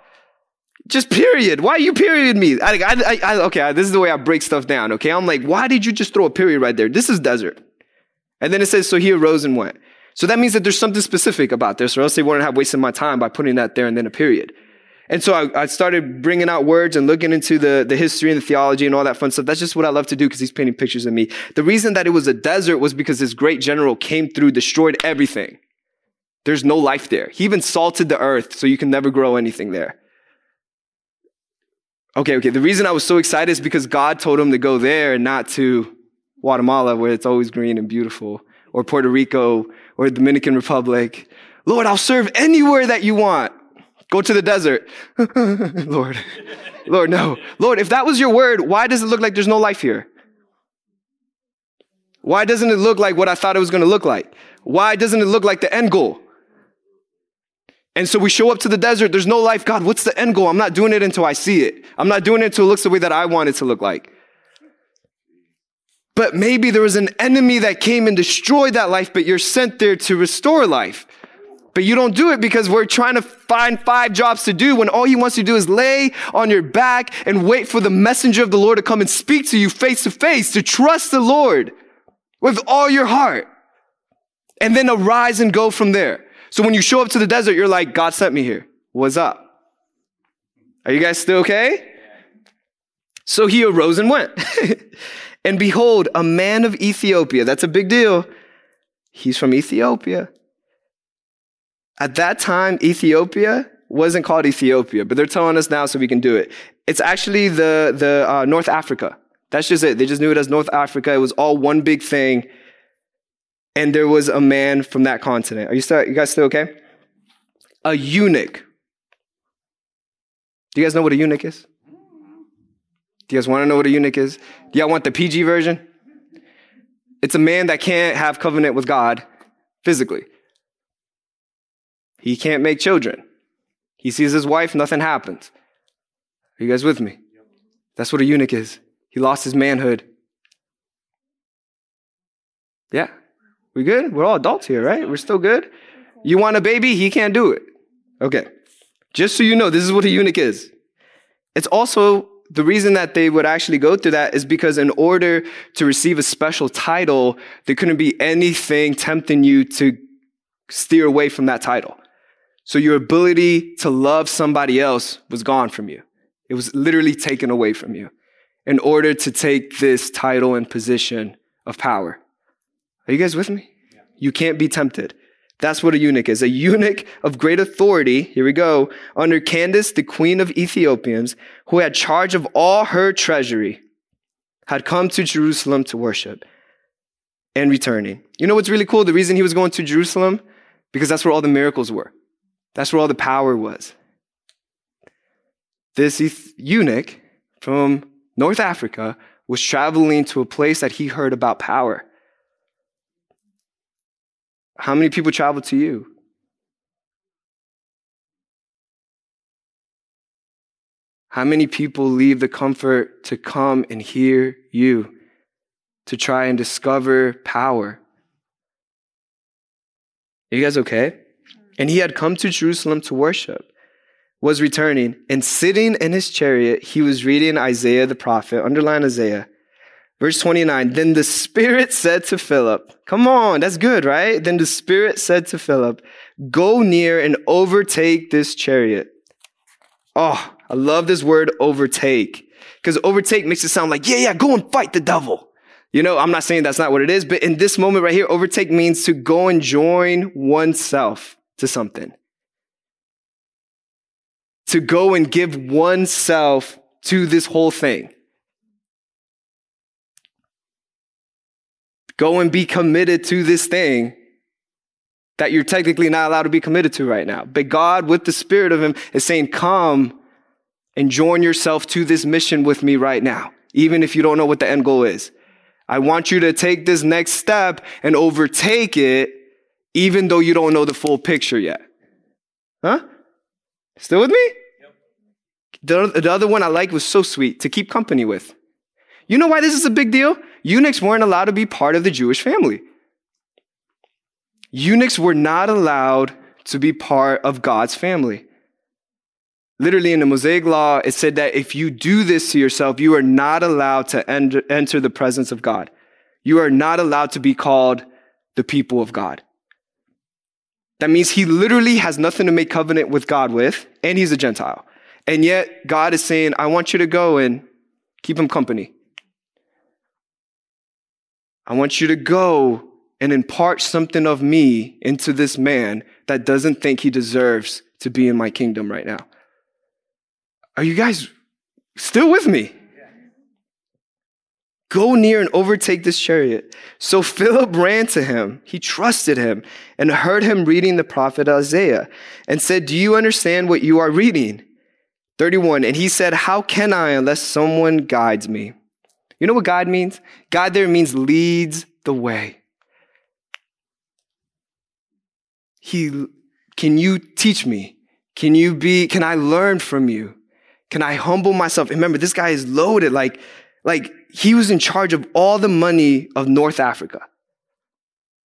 just 0.87 1.09
period. 1.09 1.61
Why 1.61 1.77
you 1.77 1.93
period 1.93 2.35
me? 2.35 2.59
I, 2.61 2.79
I, 2.85 3.19
I, 3.23 3.35
okay, 3.43 3.73
this 3.73 3.85
is 3.85 3.91
the 3.91 3.99
way 3.99 4.09
I 4.09 4.17
break 4.17 4.41
stuff 4.41 4.65
down. 4.65 4.91
Okay, 4.93 5.11
I'm 5.11 5.25
like, 5.25 5.43
why 5.43 5.67
did 5.67 5.85
you 5.85 5.91
just 5.91 6.13
throw 6.13 6.25
a 6.25 6.29
period 6.29 6.61
right 6.61 6.75
there? 6.75 6.89
This 6.89 7.09
is 7.09 7.19
desert. 7.19 7.61
And 8.41 8.51
then 8.51 8.61
it 8.61 8.67
says, 8.67 8.89
so 8.89 8.97
he 8.97 9.11
arose 9.11 9.45
and 9.45 9.55
went. 9.55 9.77
So 10.15 10.25
that 10.27 10.39
means 10.39 10.53
that 10.53 10.63
there's 10.63 10.79
something 10.79 11.01
specific 11.01 11.51
about 11.51 11.77
this, 11.77 11.97
or 11.97 12.01
else 12.01 12.15
they 12.15 12.23
wouldn't 12.23 12.43
have 12.43 12.57
wasted 12.57 12.79
my 12.79 12.91
time 12.91 13.19
by 13.19 13.29
putting 13.29 13.55
that 13.55 13.75
there 13.75 13.87
and 13.87 13.95
then 13.95 14.07
a 14.07 14.11
period. 14.11 14.53
And 15.09 15.23
so 15.23 15.33
I, 15.33 15.63
I, 15.63 15.65
started 15.65 16.21
bringing 16.21 16.49
out 16.49 16.65
words 16.65 16.95
and 16.95 17.07
looking 17.07 17.33
into 17.33 17.57
the, 17.57 17.83
the 17.87 17.97
history 17.97 18.31
and 18.31 18.39
the 18.39 18.45
theology 18.45 18.85
and 18.85 18.93
all 18.93 19.03
that 19.03 19.17
fun 19.17 19.31
stuff. 19.31 19.45
That's 19.45 19.59
just 19.59 19.75
what 19.75 19.83
I 19.83 19.89
love 19.89 20.05
to 20.07 20.15
do 20.15 20.27
because 20.27 20.39
he's 20.39 20.51
painting 20.51 20.75
pictures 20.75 21.07
of 21.07 21.13
me. 21.13 21.29
The 21.55 21.63
reason 21.63 21.93
that 21.95 22.05
it 22.05 22.11
was 22.11 22.27
a 22.27 22.33
desert 22.33 22.77
was 22.77 22.93
because 22.93 23.17
this 23.17 23.33
great 23.33 23.59
general 23.59 23.95
came 23.95 24.29
through, 24.29 24.51
destroyed 24.51 24.97
everything. 25.03 25.57
There's 26.45 26.63
no 26.63 26.77
life 26.77 27.09
there. 27.09 27.29
He 27.33 27.43
even 27.43 27.61
salted 27.61 28.07
the 28.09 28.19
earth 28.19 28.55
so 28.55 28.67
you 28.67 28.77
can 28.77 28.91
never 28.91 29.09
grow 29.09 29.35
anything 29.35 29.71
there. 29.71 29.99
Okay, 32.15 32.35
okay. 32.37 32.49
The 32.49 32.61
reason 32.61 32.85
I 32.85 32.91
was 32.91 33.03
so 33.03 33.17
excited 33.17 33.51
is 33.51 33.61
because 33.61 33.87
God 33.87 34.19
told 34.19 34.39
him 34.39 34.51
to 34.51 34.57
go 34.57 34.77
there 34.77 35.13
and 35.13 35.23
not 35.23 35.47
to 35.49 35.95
Guatemala, 36.41 36.95
where 36.95 37.11
it's 37.11 37.25
always 37.25 37.51
green 37.51 37.77
and 37.77 37.87
beautiful, 37.87 38.41
or 38.73 38.83
Puerto 38.83 39.09
Rico, 39.09 39.65
or 39.97 40.09
Dominican 40.09 40.55
Republic. 40.55 41.29
Lord, 41.65 41.85
I'll 41.85 41.97
serve 41.97 42.31
anywhere 42.35 42.87
that 42.87 43.03
you 43.03 43.15
want. 43.15 43.53
Go 44.11 44.21
to 44.21 44.33
the 44.33 44.41
desert. 44.41 44.87
Lord, 45.35 46.17
Lord, 46.87 47.09
no. 47.09 47.37
Lord, 47.59 47.79
if 47.79 47.89
that 47.89 48.05
was 48.05 48.19
your 48.19 48.29
word, 48.29 48.61
why 48.61 48.87
does 48.87 49.03
it 49.03 49.05
look 49.05 49.21
like 49.21 49.35
there's 49.35 49.47
no 49.47 49.57
life 49.57 49.81
here? 49.81 50.07
Why 52.21 52.45
doesn't 52.45 52.69
it 52.69 52.77
look 52.77 52.99
like 52.99 53.15
what 53.15 53.29
I 53.29 53.35
thought 53.35 53.55
it 53.55 53.59
was 53.59 53.69
going 53.69 53.81
to 53.81 53.87
look 53.87 54.05
like? 54.05 54.33
Why 54.63 54.95
doesn't 54.95 55.21
it 55.21 55.25
look 55.25 55.43
like 55.43 55.61
the 55.61 55.73
end 55.73 55.91
goal? 55.91 56.19
And 57.95 58.07
so 58.07 58.19
we 58.19 58.29
show 58.29 58.51
up 58.51 58.59
to 58.59 58.69
the 58.69 58.77
desert. 58.77 59.11
There's 59.11 59.27
no 59.27 59.39
life. 59.39 59.65
God, 59.65 59.83
what's 59.83 60.03
the 60.03 60.17
end 60.17 60.35
goal? 60.35 60.47
I'm 60.47 60.57
not 60.57 60.73
doing 60.73 60.93
it 60.93 61.03
until 61.03 61.25
I 61.25 61.33
see 61.33 61.63
it. 61.63 61.85
I'm 61.97 62.07
not 62.07 62.23
doing 62.23 62.41
it 62.41 62.45
until 62.45 62.65
it 62.65 62.69
looks 62.69 62.83
the 62.83 62.89
way 62.89 62.99
that 62.99 63.11
I 63.11 63.25
want 63.25 63.49
it 63.49 63.55
to 63.55 63.65
look 63.65 63.81
like. 63.81 64.11
But 66.15 66.35
maybe 66.35 66.71
there 66.71 66.81
was 66.81 66.95
an 66.95 67.09
enemy 67.19 67.59
that 67.59 67.79
came 67.79 68.07
and 68.07 68.15
destroyed 68.15 68.73
that 68.73 68.89
life, 68.89 69.13
but 69.13 69.25
you're 69.25 69.39
sent 69.39 69.79
there 69.79 69.95
to 69.95 70.17
restore 70.17 70.67
life. 70.67 71.07
But 71.79 71.85
you 71.85 71.95
don't 71.95 72.13
do 72.13 72.31
it 72.31 72.41
because 72.41 72.69
we're 72.69 72.83
trying 72.83 73.15
to 73.15 73.21
find 73.21 73.79
five 73.79 74.11
jobs 74.11 74.43
to 74.43 74.51
do 74.51 74.75
when 74.75 74.89
all 74.89 75.05
he 75.05 75.15
wants 75.15 75.37
to 75.37 75.43
do 75.43 75.55
is 75.55 75.69
lay 75.69 76.11
on 76.33 76.49
your 76.49 76.61
back 76.61 77.13
and 77.25 77.47
wait 77.47 77.69
for 77.69 77.79
the 77.79 77.89
messenger 77.89 78.43
of 78.43 78.51
the 78.51 78.57
Lord 78.57 78.75
to 78.75 78.83
come 78.83 78.99
and 78.99 79.09
speak 79.09 79.47
to 79.51 79.57
you 79.57 79.69
face 79.69 80.03
to 80.03 80.11
face, 80.11 80.51
to 80.51 80.61
trust 80.61 81.11
the 81.11 81.21
Lord 81.21 81.71
with 82.41 82.59
all 82.67 82.89
your 82.89 83.05
heart. 83.05 83.47
And 84.59 84.75
then 84.75 84.89
arise 84.89 85.39
and 85.39 85.53
go 85.53 85.71
from 85.71 85.93
there. 85.93 86.25
So 86.49 86.63
when 86.63 86.73
you 86.73 86.81
show 86.81 87.01
up 87.01 87.07
to 87.11 87.17
the 87.17 87.25
desert, 87.25 87.53
you're 87.53 87.65
like, 87.65 87.93
God 87.93 88.13
sent 88.13 88.33
me 88.33 88.43
here. 88.43 88.67
What's 88.91 89.15
up? 89.15 89.41
Are 90.85 90.91
you 90.91 90.99
guys 90.99 91.17
still 91.17 91.37
okay? 91.37 91.93
So 93.23 93.47
he 93.47 93.63
arose 93.63 93.99
and 93.99 94.09
went. 94.09 94.31
and 95.45 95.57
behold, 95.57 96.09
a 96.13 96.23
man 96.23 96.65
of 96.65 96.75
Ethiopia. 96.75 97.45
That's 97.45 97.63
a 97.63 97.69
big 97.69 97.87
deal. 97.87 98.25
He's 99.13 99.37
from 99.37 99.53
Ethiopia. 99.53 100.27
At 101.99 102.15
that 102.15 102.39
time, 102.39 102.77
Ethiopia 102.81 103.69
wasn't 103.89 104.23
called 104.23 104.45
Ethiopia, 104.45 105.03
but 105.03 105.17
they're 105.17 105.25
telling 105.25 105.57
us 105.57 105.69
now 105.69 105.85
so 105.85 105.99
we 105.99 106.07
can 106.07 106.19
do 106.19 106.35
it. 106.35 106.51
It's 106.87 107.01
actually 107.01 107.49
the, 107.49 107.93
the 107.95 108.25
uh, 108.27 108.45
North 108.45 108.69
Africa. 108.69 109.17
That's 109.51 109.67
just 109.67 109.83
it. 109.83 109.97
They 109.97 110.05
just 110.05 110.21
knew 110.21 110.31
it 110.31 110.37
as 110.37 110.47
North 110.47 110.69
Africa. 110.71 111.13
It 111.13 111.17
was 111.17 111.31
all 111.33 111.57
one 111.57 111.81
big 111.81 112.01
thing. 112.01 112.47
And 113.75 113.93
there 113.93 114.07
was 114.07 114.29
a 114.29 114.39
man 114.39 114.83
from 114.83 115.03
that 115.03 115.21
continent. 115.21 115.69
Are 115.69 115.73
you 115.73 115.81
still, 115.81 116.05
you 116.05 116.13
guys 116.13 116.29
still 116.29 116.45
okay? 116.45 116.75
A 117.85 117.93
eunuch. 117.93 118.63
Do 120.73 120.81
you 120.81 120.85
guys 120.85 120.93
know 120.93 121.01
what 121.01 121.13
a 121.13 121.15
eunuch 121.15 121.45
is? 121.45 121.65
Do 123.27 123.35
you 123.35 123.37
guys 123.39 123.47
want 123.47 123.63
to 123.63 123.65
know 123.65 123.75
what 123.75 123.85
a 123.85 123.89
eunuch 123.89 124.17
is? 124.17 124.37
Do 124.71 124.79
y'all 124.79 124.89
want 124.89 125.03
the 125.03 125.11
PG 125.11 125.43
version? 125.43 125.87
It's 127.21 127.35
a 127.35 127.39
man 127.39 127.67
that 127.67 127.79
can't 127.79 128.15
have 128.15 128.39
covenant 128.39 128.75
with 128.75 128.87
God 128.87 129.23
physically. 129.83 130.23
He 132.21 132.35
can't 132.35 132.63
make 132.63 132.79
children. 132.79 133.23
He 133.97 134.11
sees 134.11 134.31
his 134.31 134.47
wife, 134.47 134.75
nothing 134.75 135.01
happens. 135.01 135.51
Are 136.59 136.63
you 136.63 136.69
guys 136.69 136.83
with 136.83 136.99
me? 136.99 137.19
That's 137.95 138.11
what 138.11 138.21
a 138.21 138.25
eunuch 138.25 138.53
is. 138.53 138.79
He 139.09 139.19
lost 139.19 139.43
his 139.43 139.55
manhood. 139.55 140.03
Yeah. 142.91 143.09
We 143.73 143.83
good? 143.83 144.13
We're 144.13 144.25
all 144.25 144.35
adults 144.35 144.67
here, 144.67 144.83
right? 144.83 145.07
We're 145.07 145.17
still 145.17 145.37
good? 145.37 145.69
You 146.23 146.37
want 146.37 146.57
a 146.57 146.61
baby? 146.61 146.95
He 146.95 147.09
can't 147.09 147.33
do 147.33 147.51
it. 147.51 147.63
Okay. 148.21 148.47
Just 149.13 149.37
so 149.37 149.43
you 149.43 149.55
know, 149.55 149.69
this 149.69 149.83
is 149.83 149.91
what 149.91 150.05
a 150.05 150.09
eunuch 150.09 150.37
is. 150.37 150.71
It's 151.55 151.67
also 151.67 152.29
the 152.49 152.63
reason 152.63 152.93
that 152.93 153.13
they 153.13 153.29
would 153.29 153.45
actually 153.45 153.77
go 153.77 153.95
through 153.95 154.11
that 154.11 154.33
is 154.33 154.45
because 154.45 154.77
in 154.77 154.89
order 154.91 155.43
to 155.75 155.85
receive 155.85 156.17
a 156.17 156.23
special 156.23 156.67
title, 156.67 157.37
there 157.65 157.75
couldn't 157.75 157.97
be 157.97 158.19
anything 158.19 158.95
tempting 158.95 159.43
you 159.43 159.63
to 159.65 159.97
steer 160.69 161.05
away 161.05 161.29
from 161.29 161.45
that 161.45 161.61
title. 161.61 161.97
So 162.69 162.77
your 162.77 162.95
ability 162.95 163.73
to 163.77 163.89
love 163.89 164.29
somebody 164.29 164.79
else 164.79 165.17
was 165.27 165.41
gone 165.41 165.69
from 165.69 165.89
you. 165.89 166.03
It 166.49 166.53
was 166.53 166.71
literally 166.75 167.15
taken 167.15 167.49
away 167.49 167.73
from 167.73 167.95
you 167.95 168.11
in 168.67 168.77
order 168.77 169.15
to 169.15 169.31
take 169.31 169.79
this 169.79 170.11
title 170.11 170.53
and 170.53 170.69
position 170.69 171.35
of 171.65 171.79
power. 171.79 172.19
Are 173.07 173.11
you 173.11 173.17
guys 173.17 173.35
with 173.35 173.49
me? 173.49 173.71
You 174.17 174.31
can't 174.31 174.59
be 174.59 174.67
tempted. 174.67 175.15
That's 175.57 175.81
what 175.81 175.95
a 175.95 175.97
eunuch 175.97 176.29
is. 176.29 176.43
A 176.43 176.47
eunuch 176.47 177.07
of 177.23 177.39
great 177.39 177.59
authority, 177.59 178.21
here 178.21 178.45
we 178.45 178.53
go, 178.53 178.91
under 179.15 179.39
Candace, 179.39 179.93
the 179.93 180.03
queen 180.03 180.39
of 180.39 180.51
Ethiopians, 180.51 181.35
who 181.69 181.79
had 181.79 181.95
charge 181.95 182.35
of 182.35 182.45
all 182.53 182.85
her 182.85 183.11
treasury, 183.11 183.81
had 184.67 184.85
come 184.85 185.09
to 185.09 185.23
Jerusalem 185.23 185.85
to 185.85 185.97
worship 185.97 186.45
and 187.55 187.71
returning. 187.71 188.21
You 188.37 188.45
know 188.45 188.53
what's 188.53 188.69
really 188.69 188.85
cool? 188.85 189.05
The 189.05 189.11
reason 189.11 189.35
he 189.35 189.41
was 189.41 189.55
going 189.55 189.71
to 189.71 189.81
Jerusalem? 189.81 190.39
Because 190.91 191.09
that's 191.09 191.25
where 191.25 191.31
all 191.31 191.41
the 191.41 191.47
miracles 191.47 191.91
were. 191.91 192.13
That's 192.75 192.93
where 192.93 193.01
all 193.01 193.07
the 193.07 193.15
power 193.15 193.57
was. 193.57 193.93
This 195.95 196.21
eunuch 196.57 197.19
from 197.61 198.09
North 198.37 198.59
Africa 198.59 199.17
was 199.47 199.61
traveling 199.61 200.23
to 200.25 200.41
a 200.41 200.45
place 200.45 200.79
that 200.79 200.93
he 200.93 201.07
heard 201.07 201.33
about 201.33 201.59
power. 201.59 202.05
How 204.77 204.95
many 204.95 205.09
people 205.09 205.31
travel 205.31 205.61
to 205.63 205.75
you? 205.75 206.05
How 211.29 211.43
many 211.43 211.67
people 211.67 212.09
leave 212.09 212.39
the 212.39 212.47
comfort 212.47 213.23
to 213.25 213.37
come 213.37 213.85
and 213.89 214.01
hear 214.01 214.55
you, 214.71 215.13
to 216.05 216.17
try 216.17 216.45
and 216.45 216.57
discover 216.57 217.33
power? 217.45 217.99
Are 220.51 220.55
you 220.55 220.63
guys 220.63 220.77
okay? 220.77 221.19
And 221.79 221.89
he 221.89 221.99
had 221.99 222.13
come 222.13 222.35
to 222.35 222.49
Jerusalem 222.49 222.99
to 223.01 223.13
worship, 223.13 223.71
was 224.41 224.61
returning, 224.61 225.15
and 225.29 225.43
sitting 225.43 225.95
in 225.95 226.11
his 226.11 226.29
chariot, 226.29 226.83
he 226.83 227.01
was 227.01 227.23
reading 227.23 227.57
Isaiah 227.57 228.05
the 228.05 228.15
prophet. 228.15 228.63
Underline 228.63 229.05
Isaiah. 229.05 229.47
Verse 230.19 230.41
29. 230.41 230.91
Then 230.91 231.13
the 231.13 231.23
Spirit 231.23 231.93
said 231.93 232.25
to 232.25 232.37
Philip, 232.37 233.05
Come 233.05 233.27
on, 233.29 233.61
that's 233.61 233.77
good, 233.77 234.03
right? 234.03 234.43
Then 234.43 234.57
the 234.57 234.65
Spirit 234.65 235.19
said 235.19 235.47
to 235.47 235.57
Philip, 235.57 236.01
Go 236.51 236.81
near 236.81 237.21
and 237.21 237.37
overtake 237.47 238.29
this 238.29 238.55
chariot. 238.55 239.07
Oh, 240.17 240.53
I 240.69 240.73
love 240.73 241.07
this 241.07 241.23
word 241.23 241.51
overtake. 241.61 242.45
Because 242.75 242.99
overtake 243.05 243.45
makes 243.45 243.63
it 243.63 243.69
sound 243.69 243.89
like, 243.89 244.07
yeah, 244.07 244.17
yeah, 244.17 244.33
go 244.33 244.53
and 244.53 244.69
fight 244.71 244.91
the 244.91 244.99
devil. 244.99 245.49
You 245.93 246.03
know, 246.03 246.17
I'm 246.17 246.31
not 246.31 246.43
saying 246.43 246.63
that's 246.63 246.77
not 246.77 246.91
what 246.91 247.01
it 247.01 247.09
is, 247.09 247.23
but 247.23 247.41
in 247.41 247.57
this 247.57 247.77
moment 247.77 248.03
right 248.03 248.13
here, 248.13 248.27
overtake 248.29 248.69
means 248.69 249.05
to 249.05 249.13
go 249.13 249.47
and 249.47 249.61
join 249.61 250.31
oneself 250.35 251.37
to 251.59 251.67
something. 251.67 252.11
To 254.67 254.79
go 254.79 255.13
and 255.15 255.29
give 255.29 255.55
oneself 255.55 256.77
to 257.05 257.25
this 257.25 257.45
whole 257.45 257.71
thing. 257.71 258.13
Go 262.17 262.39
and 262.39 262.51
be 262.51 262.65
committed 262.65 263.23
to 263.25 263.43
this 263.43 263.67
thing 263.67 264.15
that 265.37 265.53
you're 265.53 265.63
technically 265.63 266.09
not 266.09 266.29
allowed 266.29 266.43
to 266.43 266.49
be 266.49 266.59
committed 266.59 266.91
to 266.93 267.05
right 267.05 267.25
now. 267.25 267.45
But 267.45 267.69
God, 267.69 268.07
with 268.07 268.25
the 268.25 268.33
Spirit 268.33 268.73
of 268.73 268.83
Him, 268.83 268.93
is 269.13 269.23
saying, 269.23 269.47
Come 269.47 270.19
and 270.95 271.09
join 271.09 271.41
yourself 271.41 271.87
to 271.87 272.03
this 272.03 272.25
mission 272.25 272.63
with 272.63 272.83
me 272.83 272.97
right 272.97 273.23
now, 273.23 273.53
even 273.73 274.03
if 274.03 274.15
you 274.15 274.21
don't 274.21 274.37
know 274.37 274.45
what 274.45 274.59
the 274.59 274.69
end 274.69 274.83
goal 274.83 275.03
is. 275.03 275.31
I 275.87 275.99
want 275.99 276.29
you 276.29 276.41
to 276.41 276.53
take 276.53 276.85
this 276.85 277.03
next 277.03 277.33
step 277.33 277.81
and 278.03 278.15
overtake 278.15 278.97
it 278.97 279.31
even 279.93 280.27
though 280.27 280.39
you 280.39 280.53
don't 280.53 280.73
know 280.73 280.85
the 280.85 280.93
full 280.93 281.17
picture 281.17 281.59
yet. 281.59 281.81
Huh? 282.83 283.01
Still 283.97 284.21
with 284.21 284.31
me? 284.31 284.51
Yep. 284.81 284.93
The, 285.83 286.21
the 286.21 286.31
other 286.31 286.47
one 286.47 286.63
I 286.63 286.67
like 286.67 286.91
was 286.91 287.05
so 287.05 287.21
sweet 287.21 287.59
to 287.61 287.69
keep 287.69 287.89
company 287.89 288.25
with. 288.25 288.55
You 289.27 289.37
know 289.37 289.47
why 289.47 289.61
this 289.61 289.73
is 289.73 289.85
a 289.85 289.89
big 289.89 290.11
deal? 290.11 290.37
Eunuchs 290.63 291.01
weren't 291.01 291.23
allowed 291.23 291.45
to 291.45 291.51
be 291.51 291.65
part 291.65 291.95
of 291.95 292.03
the 292.03 292.11
Jewish 292.11 292.41
family. 292.41 292.81
Eunuchs 294.71 295.17
were 295.17 295.33
not 295.33 295.69
allowed 295.69 296.33
to 296.65 296.79
be 296.79 296.93
part 296.93 297.41
of 297.43 297.61
God's 297.61 297.95
family. 297.95 298.45
Literally 299.79 300.13
in 300.13 300.19
the 300.19 300.25
Mosaic 300.25 300.65
law, 300.65 300.99
it 301.03 301.13
said 301.13 301.35
that 301.37 301.55
if 301.55 301.73
you 301.73 301.89
do 301.89 302.23
this 302.23 302.51
to 302.51 302.59
yourself, 302.59 302.99
you 302.99 303.15
are 303.15 303.21
not 303.21 303.63
allowed 303.63 304.07
to 304.09 304.29
enter 304.29 304.99
the 304.99 305.09
presence 305.09 305.51
of 305.51 305.61
God. 305.61 305.89
You 306.43 306.59
are 306.59 306.69
not 306.69 306.99
allowed 306.99 307.31
to 307.31 307.39
be 307.39 307.53
called 307.53 308.03
the 308.55 308.63
people 308.63 309.01
of 309.01 309.13
God. 309.13 309.41
That 310.99 311.09
means 311.09 311.31
he 311.31 311.45
literally 311.45 311.97
has 311.97 312.17
nothing 312.17 312.45
to 312.45 312.51
make 312.51 312.69
covenant 312.69 313.09
with 313.09 313.27
God 313.27 313.51
with, 313.51 313.87
and 314.03 314.17
he's 314.17 314.31
a 314.31 314.37
Gentile. 314.37 314.85
And 315.27 315.45
yet 315.45 315.87
God 315.87 316.13
is 316.13 316.23
saying, 316.23 316.53
I 316.59 316.67
want 316.67 316.93
you 316.93 316.99
to 316.99 317.07
go 317.07 317.37
and 317.37 317.65
keep 318.21 318.37
him 318.37 318.47
company. 318.47 318.93
I 321.65 321.75
want 321.75 322.01
you 322.01 322.07
to 322.07 322.15
go 322.15 322.83
and 323.21 323.31
impart 323.31 323.81
something 323.81 324.25
of 324.25 324.41
me 324.41 324.97
into 325.01 325.33
this 325.33 325.57
man 325.57 326.03
that 326.27 326.45
doesn't 326.45 326.81
think 326.81 327.01
he 327.01 327.09
deserves 327.09 327.83
to 327.99 328.09
be 328.09 328.27
in 328.27 328.35
my 328.35 328.49
kingdom 328.49 328.91
right 328.91 329.05
now. 329.05 329.19
Are 330.77 330.83
you 330.83 330.95
guys 330.95 331.29
still 331.97 332.31
with 332.31 332.47
me? 332.47 332.73
Go 334.89 335.13
near 335.13 335.39
and 335.39 335.49
overtake 335.53 336.03
this 336.03 336.19
chariot. 336.19 336.75
So 336.97 337.21
Philip 337.21 337.75
ran 337.75 338.07
to 338.07 338.23
him. 338.23 338.61
He 338.65 338.79
trusted 338.79 339.37
him 339.37 339.63
and 339.99 340.09
heard 340.11 340.43
him 340.43 340.65
reading 340.65 340.95
the 340.95 341.03
prophet 341.03 341.47
Isaiah 341.47 342.09
and 342.47 342.59
said, 342.59 342.87
Do 342.87 342.97
you 342.97 343.15
understand 343.15 343.69
what 343.69 343.83
you 343.83 343.99
are 343.99 344.09
reading? 344.09 344.63
31. 345.37 345.85
And 345.85 345.95
he 345.95 346.09
said, 346.09 346.33
How 346.33 346.63
can 346.63 346.91
I 346.91 347.11
unless 347.11 347.39
someone 347.39 347.97
guides 347.97 348.49
me? 348.49 348.73
You 349.39 349.47
know 349.47 349.53
what 349.53 349.63
guide 349.63 349.87
means? 349.87 350.19
Guide 350.49 350.73
there 350.73 350.87
means 350.87 351.15
leads 351.15 351.85
the 352.03 352.13
way. 352.13 352.57
He, 355.79 356.25
can 356.75 356.97
you 356.97 357.19
teach 357.19 357.65
me? 357.65 357.97
Can 358.35 358.55
you 358.55 358.75
be, 358.75 359.07
can 359.07 359.23
I 359.23 359.35
learn 359.35 359.79
from 359.79 360.09
you? 360.09 360.35
Can 360.89 361.01
I 361.01 361.13
humble 361.13 361.53
myself? 361.53 361.89
Remember, 361.89 362.17
this 362.17 362.33
guy 362.33 362.49
is 362.49 362.67
loaded. 362.67 363.11
Like, 363.11 363.39
like 363.89 364.13
he 364.31 364.53
was 364.53 364.69
in 364.69 364.77
charge 364.77 365.13
of 365.13 365.27
all 365.33 365.57
the 365.57 365.67
money 365.67 366.29
of 366.35 366.47
North 366.47 366.79
Africa. 366.79 367.21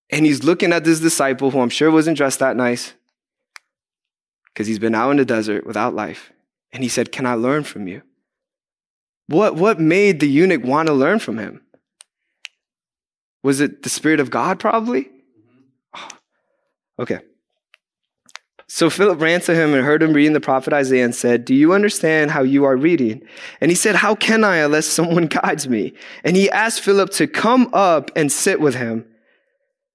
And 0.09 0.25
he's 0.25 0.43
looking 0.43 0.73
at 0.73 0.85
this 0.85 1.01
disciple 1.01 1.51
who 1.51 1.61
I'm 1.61 1.69
sure 1.69 1.91
wasn't 1.91 2.17
dressed 2.17 2.39
that 2.39 2.57
nice 2.57 2.95
because 4.47 4.67
he's 4.67 4.79
been 4.79 4.95
out 4.95 5.11
in 5.11 5.19
the 5.19 5.25
desert 5.27 5.67
without 5.67 5.95
life. 5.95 6.33
And 6.73 6.83
he 6.83 6.89
said, 6.89 7.13
Can 7.13 7.27
I 7.27 7.35
learn 7.35 7.63
from 7.65 7.87
you? 7.87 8.01
What, 9.27 9.55
what 9.57 9.79
made 9.79 10.21
the 10.21 10.29
eunuch 10.29 10.65
want 10.65 10.89
to 10.89 10.95
learn 10.95 11.19
from 11.19 11.39
him? 11.39 11.61
Was 13.43 13.61
it 13.61 13.83
the 13.83 13.91
Spirit 13.91 14.21
of 14.21 14.31
God, 14.31 14.59
probably? 14.59 15.11
Oh, 15.95 16.09
okay. 17.01 17.21
So 18.67 18.89
Philip 18.89 19.21
ran 19.21 19.41
to 19.43 19.55
him 19.55 19.75
and 19.75 19.85
heard 19.85 20.03
him 20.03 20.13
reading 20.13 20.33
the 20.33 20.41
prophet 20.41 20.73
Isaiah 20.73 21.05
and 21.05 21.15
said, 21.15 21.45
Do 21.45 21.55
you 21.55 21.73
understand 21.73 22.31
how 22.31 22.43
you 22.43 22.65
are 22.65 22.77
reading? 22.77 23.23
And 23.61 23.71
he 23.71 23.75
said, 23.75 23.97
How 23.97 24.15
can 24.15 24.43
I 24.43 24.57
unless 24.57 24.87
someone 24.87 25.27
guides 25.43 25.69
me? 25.69 25.93
And 26.25 26.37
he 26.37 26.51
asked 26.51 26.81
Philip 26.81 27.11
to 27.11 27.27
come 27.27 27.69
up 27.73 28.11
and 28.17 28.33
sit 28.33 28.61
with 28.61 28.75
him. 28.75 29.05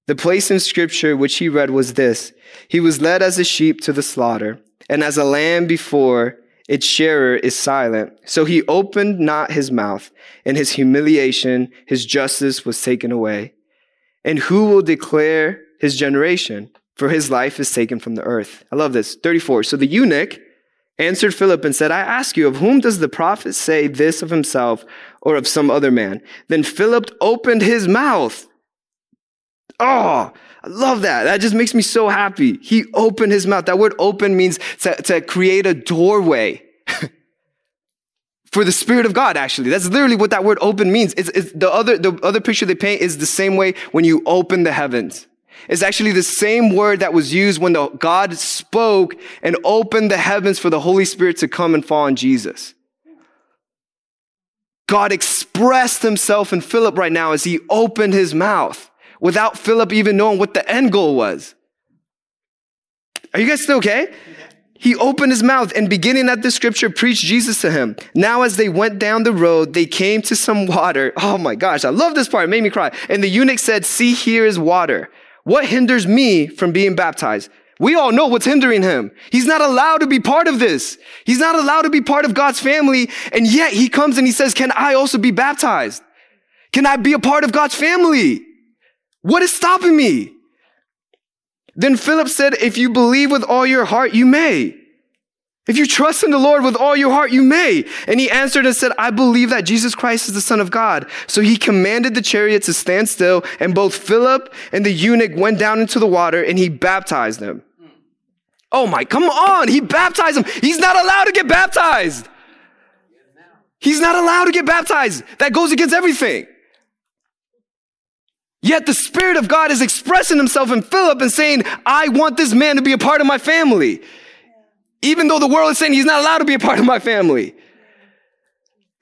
The 0.08 0.16
place 0.16 0.50
in 0.50 0.60
scripture 0.60 1.16
which 1.16 1.38
he 1.38 1.50
read 1.50 1.70
was 1.72 1.94
this 1.94 2.32
He 2.68 2.80
was 2.80 3.02
led 3.02 3.22
as 3.22 3.40
a 3.40 3.44
sheep 3.44 3.82
to 3.82 3.94
the 3.94 4.04
slaughter, 4.04 4.60
and 4.90 5.04
as 5.04 5.18
a 5.18 5.24
lamb 5.24 5.68
before 5.68 6.38
its 6.68 6.86
shearer 6.86 7.36
is 7.36 7.58
silent. 7.58 8.14
So 8.26 8.46
he 8.46 8.62
opened 8.68 9.20
not 9.20 9.52
his 9.52 9.72
mouth. 9.72 10.12
In 10.46 10.56
his 10.56 10.72
humiliation, 10.72 11.72
his 11.88 12.06
justice 12.06 12.64
was 12.64 12.82
taken 12.82 13.12
away. 13.12 13.54
And 14.24 14.38
who 14.38 14.66
will 14.66 14.84
declare 14.84 15.62
his 15.80 15.96
generation? 15.96 16.70
For 17.00 17.08
his 17.08 17.32
life 17.32 17.62
is 17.62 17.72
taken 17.72 17.98
from 17.98 18.16
the 18.16 18.24
earth. 18.24 18.66
I 18.74 18.76
love 18.76 18.92
this. 18.92 19.16
34. 19.16 19.64
So 19.64 19.78
the 19.78 19.88
eunuch 19.88 20.38
answered 20.98 21.34
Philip 21.34 21.64
and 21.64 21.74
said, 21.74 21.92
I 21.92 22.02
ask 22.02 22.36
you, 22.36 22.46
of 22.46 22.58
whom 22.58 22.82
does 22.82 23.00
the 23.00 23.08
prophet 23.08 23.54
say 23.54 23.88
this 23.88 24.22
of 24.22 24.32
himself 24.32 24.84
or 25.22 25.38
of 25.38 25.48
some 25.48 25.72
other 25.72 25.92
man? 25.92 26.22
Then 26.50 26.62
Philip 26.62 27.10
opened 27.22 27.62
his 27.62 27.88
mouth. 27.88 28.50
Oh, 29.80 30.34
I 30.62 30.68
love 30.68 31.04
that. 31.04 31.24
That 31.24 31.40
just 31.40 31.56
makes 31.56 31.74
me 31.74 31.82
so 31.82 32.10
happy. 32.10 32.58
He 32.62 32.84
opened 32.94 33.32
his 33.32 33.48
mouth. 33.48 33.68
That 33.68 33.80
word 33.80 33.94
open 33.98 34.36
means 34.36 34.60
to, 34.82 34.94
to 35.04 35.22
create 35.22 35.66
a 35.66 35.74
doorway 35.74 36.62
for 38.52 38.66
the 38.66 38.74
Spirit 38.74 39.06
of 39.06 39.14
God, 39.14 39.38
actually. 39.38 39.70
That's 39.70 39.88
literally 39.88 40.18
what 40.18 40.32
that 40.32 40.44
word 40.44 40.58
open 40.60 40.92
means. 40.92 41.14
It's, 41.14 41.30
it's, 41.30 41.54
the, 41.54 41.72
other, 41.72 41.98
the 41.98 42.20
other 42.24 42.42
picture 42.42 42.66
they 42.66 42.76
paint 42.76 43.00
is 43.02 43.20
the 43.20 43.26
same 43.26 43.56
way 43.56 43.76
when 43.94 44.04
you 44.04 44.22
open 44.26 44.64
the 44.64 44.74
heavens. 44.74 45.28
It's 45.68 45.84
actually 45.84 46.14
the 46.14 46.24
same 46.24 46.76
word 46.76 47.02
that 47.02 47.14
was 47.14 47.34
used 47.34 47.62
when 47.62 47.74
the, 47.74 47.88
God 47.90 48.38
spoke 48.38 49.16
and 49.42 49.58
opened 49.64 50.10
the 50.10 50.18
heavens 50.18 50.60
for 50.60 50.70
the 50.70 50.80
Holy 50.80 51.06
Spirit 51.06 51.38
to 51.38 51.48
come 51.48 51.74
and 51.74 51.86
fall 51.86 52.06
on 52.06 52.16
Jesus. 52.16 52.74
God 54.88 55.12
expressed 55.12 56.02
himself 56.02 56.52
in 56.52 56.62
Philip 56.62 56.98
right 56.98 57.12
now 57.12 57.32
as 57.32 57.44
he 57.44 57.60
opened 57.70 58.14
his 58.14 58.34
mouth 58.34 58.90
without 59.22 59.58
Philip 59.58 59.94
even 59.94 60.18
knowing 60.18 60.40
what 60.40 60.56
the 60.56 60.68
end 60.68 60.92
goal 60.92 61.16
was. 61.16 61.54
Are 63.34 63.40
you 63.40 63.48
guys 63.48 63.62
still 63.62 63.78
okay? 63.78 64.12
He 64.74 64.96
opened 64.96 65.32
his 65.32 65.44
mouth 65.44 65.74
and 65.76 65.90
beginning 65.90 66.30
at 66.30 66.42
the 66.42 66.50
scripture 66.50 66.90
preached 66.90 67.26
Jesus 67.26 67.60
to 67.62 67.70
him. 67.70 67.98
Now 68.16 68.44
as 68.44 68.56
they 68.56 68.70
went 68.70 68.98
down 68.98 69.24
the 69.24 69.34
road, 69.34 69.74
they 69.74 69.86
came 69.86 70.22
to 70.24 70.36
some 70.36 70.66
water. 70.66 71.12
Oh 71.18 71.38
my 71.38 71.54
gosh, 71.54 71.84
I 71.84 71.90
love 71.90 72.16
this 72.16 72.30
part. 72.30 72.46
It 72.46 72.48
made 72.48 72.64
me 72.64 72.70
cry. 72.70 72.92
And 73.10 73.22
the 73.22 73.28
eunuch 73.28 73.60
said, 73.60 73.86
see 73.86 74.14
here 74.14 74.46
is 74.46 74.58
water. 74.58 75.10
What 75.50 75.66
hinders 75.66 76.06
me 76.06 76.46
from 76.46 76.72
being 76.72 76.96
baptized? 76.96 77.50
We 77.80 77.96
all 77.96 78.12
know 78.12 78.28
what's 78.28 78.46
hindering 78.46 78.84
him. 78.84 79.10
He's 79.32 79.48
not 79.48 79.62
allowed 79.62 80.02
to 80.02 80.06
be 80.06 80.20
part 80.20 80.48
of 80.48 80.60
this. 80.60 81.00
He's 81.26 81.40
not 81.40 81.56
allowed 81.56 81.82
to 81.84 81.90
be 81.90 82.02
part 82.02 82.26
of 82.26 82.36
God's 82.36 82.60
family. 82.60 83.10
And 83.32 83.52
yet 83.52 83.74
he 83.74 83.90
comes 83.90 84.20
and 84.20 84.28
he 84.28 84.32
says, 84.32 84.54
can 84.54 84.72
I 84.76 84.94
also 84.94 85.18
be 85.18 85.32
baptized? 85.32 86.04
Can 86.72 86.86
I 86.86 86.98
be 86.98 87.14
a 87.14 87.20
part 87.20 87.44
of 87.44 87.52
God's 87.52 87.74
family? 87.74 88.46
What 89.24 89.42
is 89.42 89.52
stopping 89.52 89.98
me? 89.98 90.36
Then 91.74 91.98
Philip 91.98 92.28
said, 92.28 92.54
If 92.54 92.78
you 92.78 92.92
believe 92.92 93.32
with 93.32 93.42
all 93.42 93.66
your 93.66 93.86
heart, 93.86 94.14
you 94.14 94.28
may. 94.28 94.79
If 95.70 95.78
you 95.78 95.86
trust 95.86 96.24
in 96.24 96.32
the 96.32 96.40
Lord 96.40 96.64
with 96.64 96.76
all 96.76 96.96
your 96.96 97.12
heart, 97.12 97.30
you 97.30 97.44
may. 97.44 97.86
And 98.08 98.20
he 98.20 98.28
answered 98.32 98.66
and 98.66 98.76
said, 98.76 98.92
I 98.98 99.12
believe 99.12 99.52
that 99.52 99.66
Jesus 99.66 99.94
Christ 99.94 100.28
is 100.28 100.34
the 100.34 100.42
Son 100.42 100.60
of 100.60 100.72
God. 100.72 101.08
So 101.28 101.42
he 101.42 101.58
commanded 101.58 102.16
the 102.16 102.24
chariot 102.24 102.64
to 102.64 102.74
stand 102.74 103.08
still, 103.08 103.46
and 103.60 103.76
both 103.76 103.94
Philip 103.96 104.52
and 104.72 104.84
the 104.84 104.92
eunuch 104.92 105.34
went 105.36 105.60
down 105.60 105.80
into 105.80 106.00
the 106.00 106.08
water, 106.08 106.44
and 106.44 106.58
he 106.58 106.70
baptized 106.70 107.40
them. 107.40 107.62
Oh 108.72 108.88
my, 108.88 109.06
come 109.06 109.26
on. 109.26 109.68
He 109.68 109.80
baptized 109.80 110.38
them. 110.38 110.46
He's 110.60 110.80
not 110.80 110.96
allowed 110.96 111.26
to 111.26 111.34
get 111.34 111.48
baptized. 111.48 112.28
He's 113.80 114.00
not 114.00 114.16
allowed 114.16 114.46
to 114.46 114.52
get 114.52 114.66
baptized. 114.66 115.24
That 115.38 115.54
goes 115.54 115.72
against 115.72 115.94
everything. 115.94 116.48
Yet 118.64 118.88
the 118.88 118.96
Spirit 118.96 119.38
of 119.38 119.48
God 119.48 119.70
is 119.70 119.84
expressing 119.84 120.38
himself 120.38 120.72
in 120.72 120.82
Philip 120.82 121.22
and 121.22 121.32
saying, 121.32 121.62
I 121.86 122.10
want 122.10 122.38
this 122.38 122.56
man 122.56 122.78
to 122.78 122.82
be 122.82 122.94
a 122.94 122.98
part 122.98 123.22
of 123.22 123.28
my 123.28 123.38
family. 123.38 124.02
Even 125.02 125.28
though 125.28 125.40
the 125.40 125.48
world 125.48 125.72
is 125.72 125.78
saying 125.78 125.94
he's 125.94 126.06
not 126.06 126.22
allowed 126.22 126.40
to 126.40 126.46
be 126.46 126.56
a 126.56 126.60
part 126.60 126.80
of 126.80 126.86
my 126.86 127.00
family. 127.00 127.56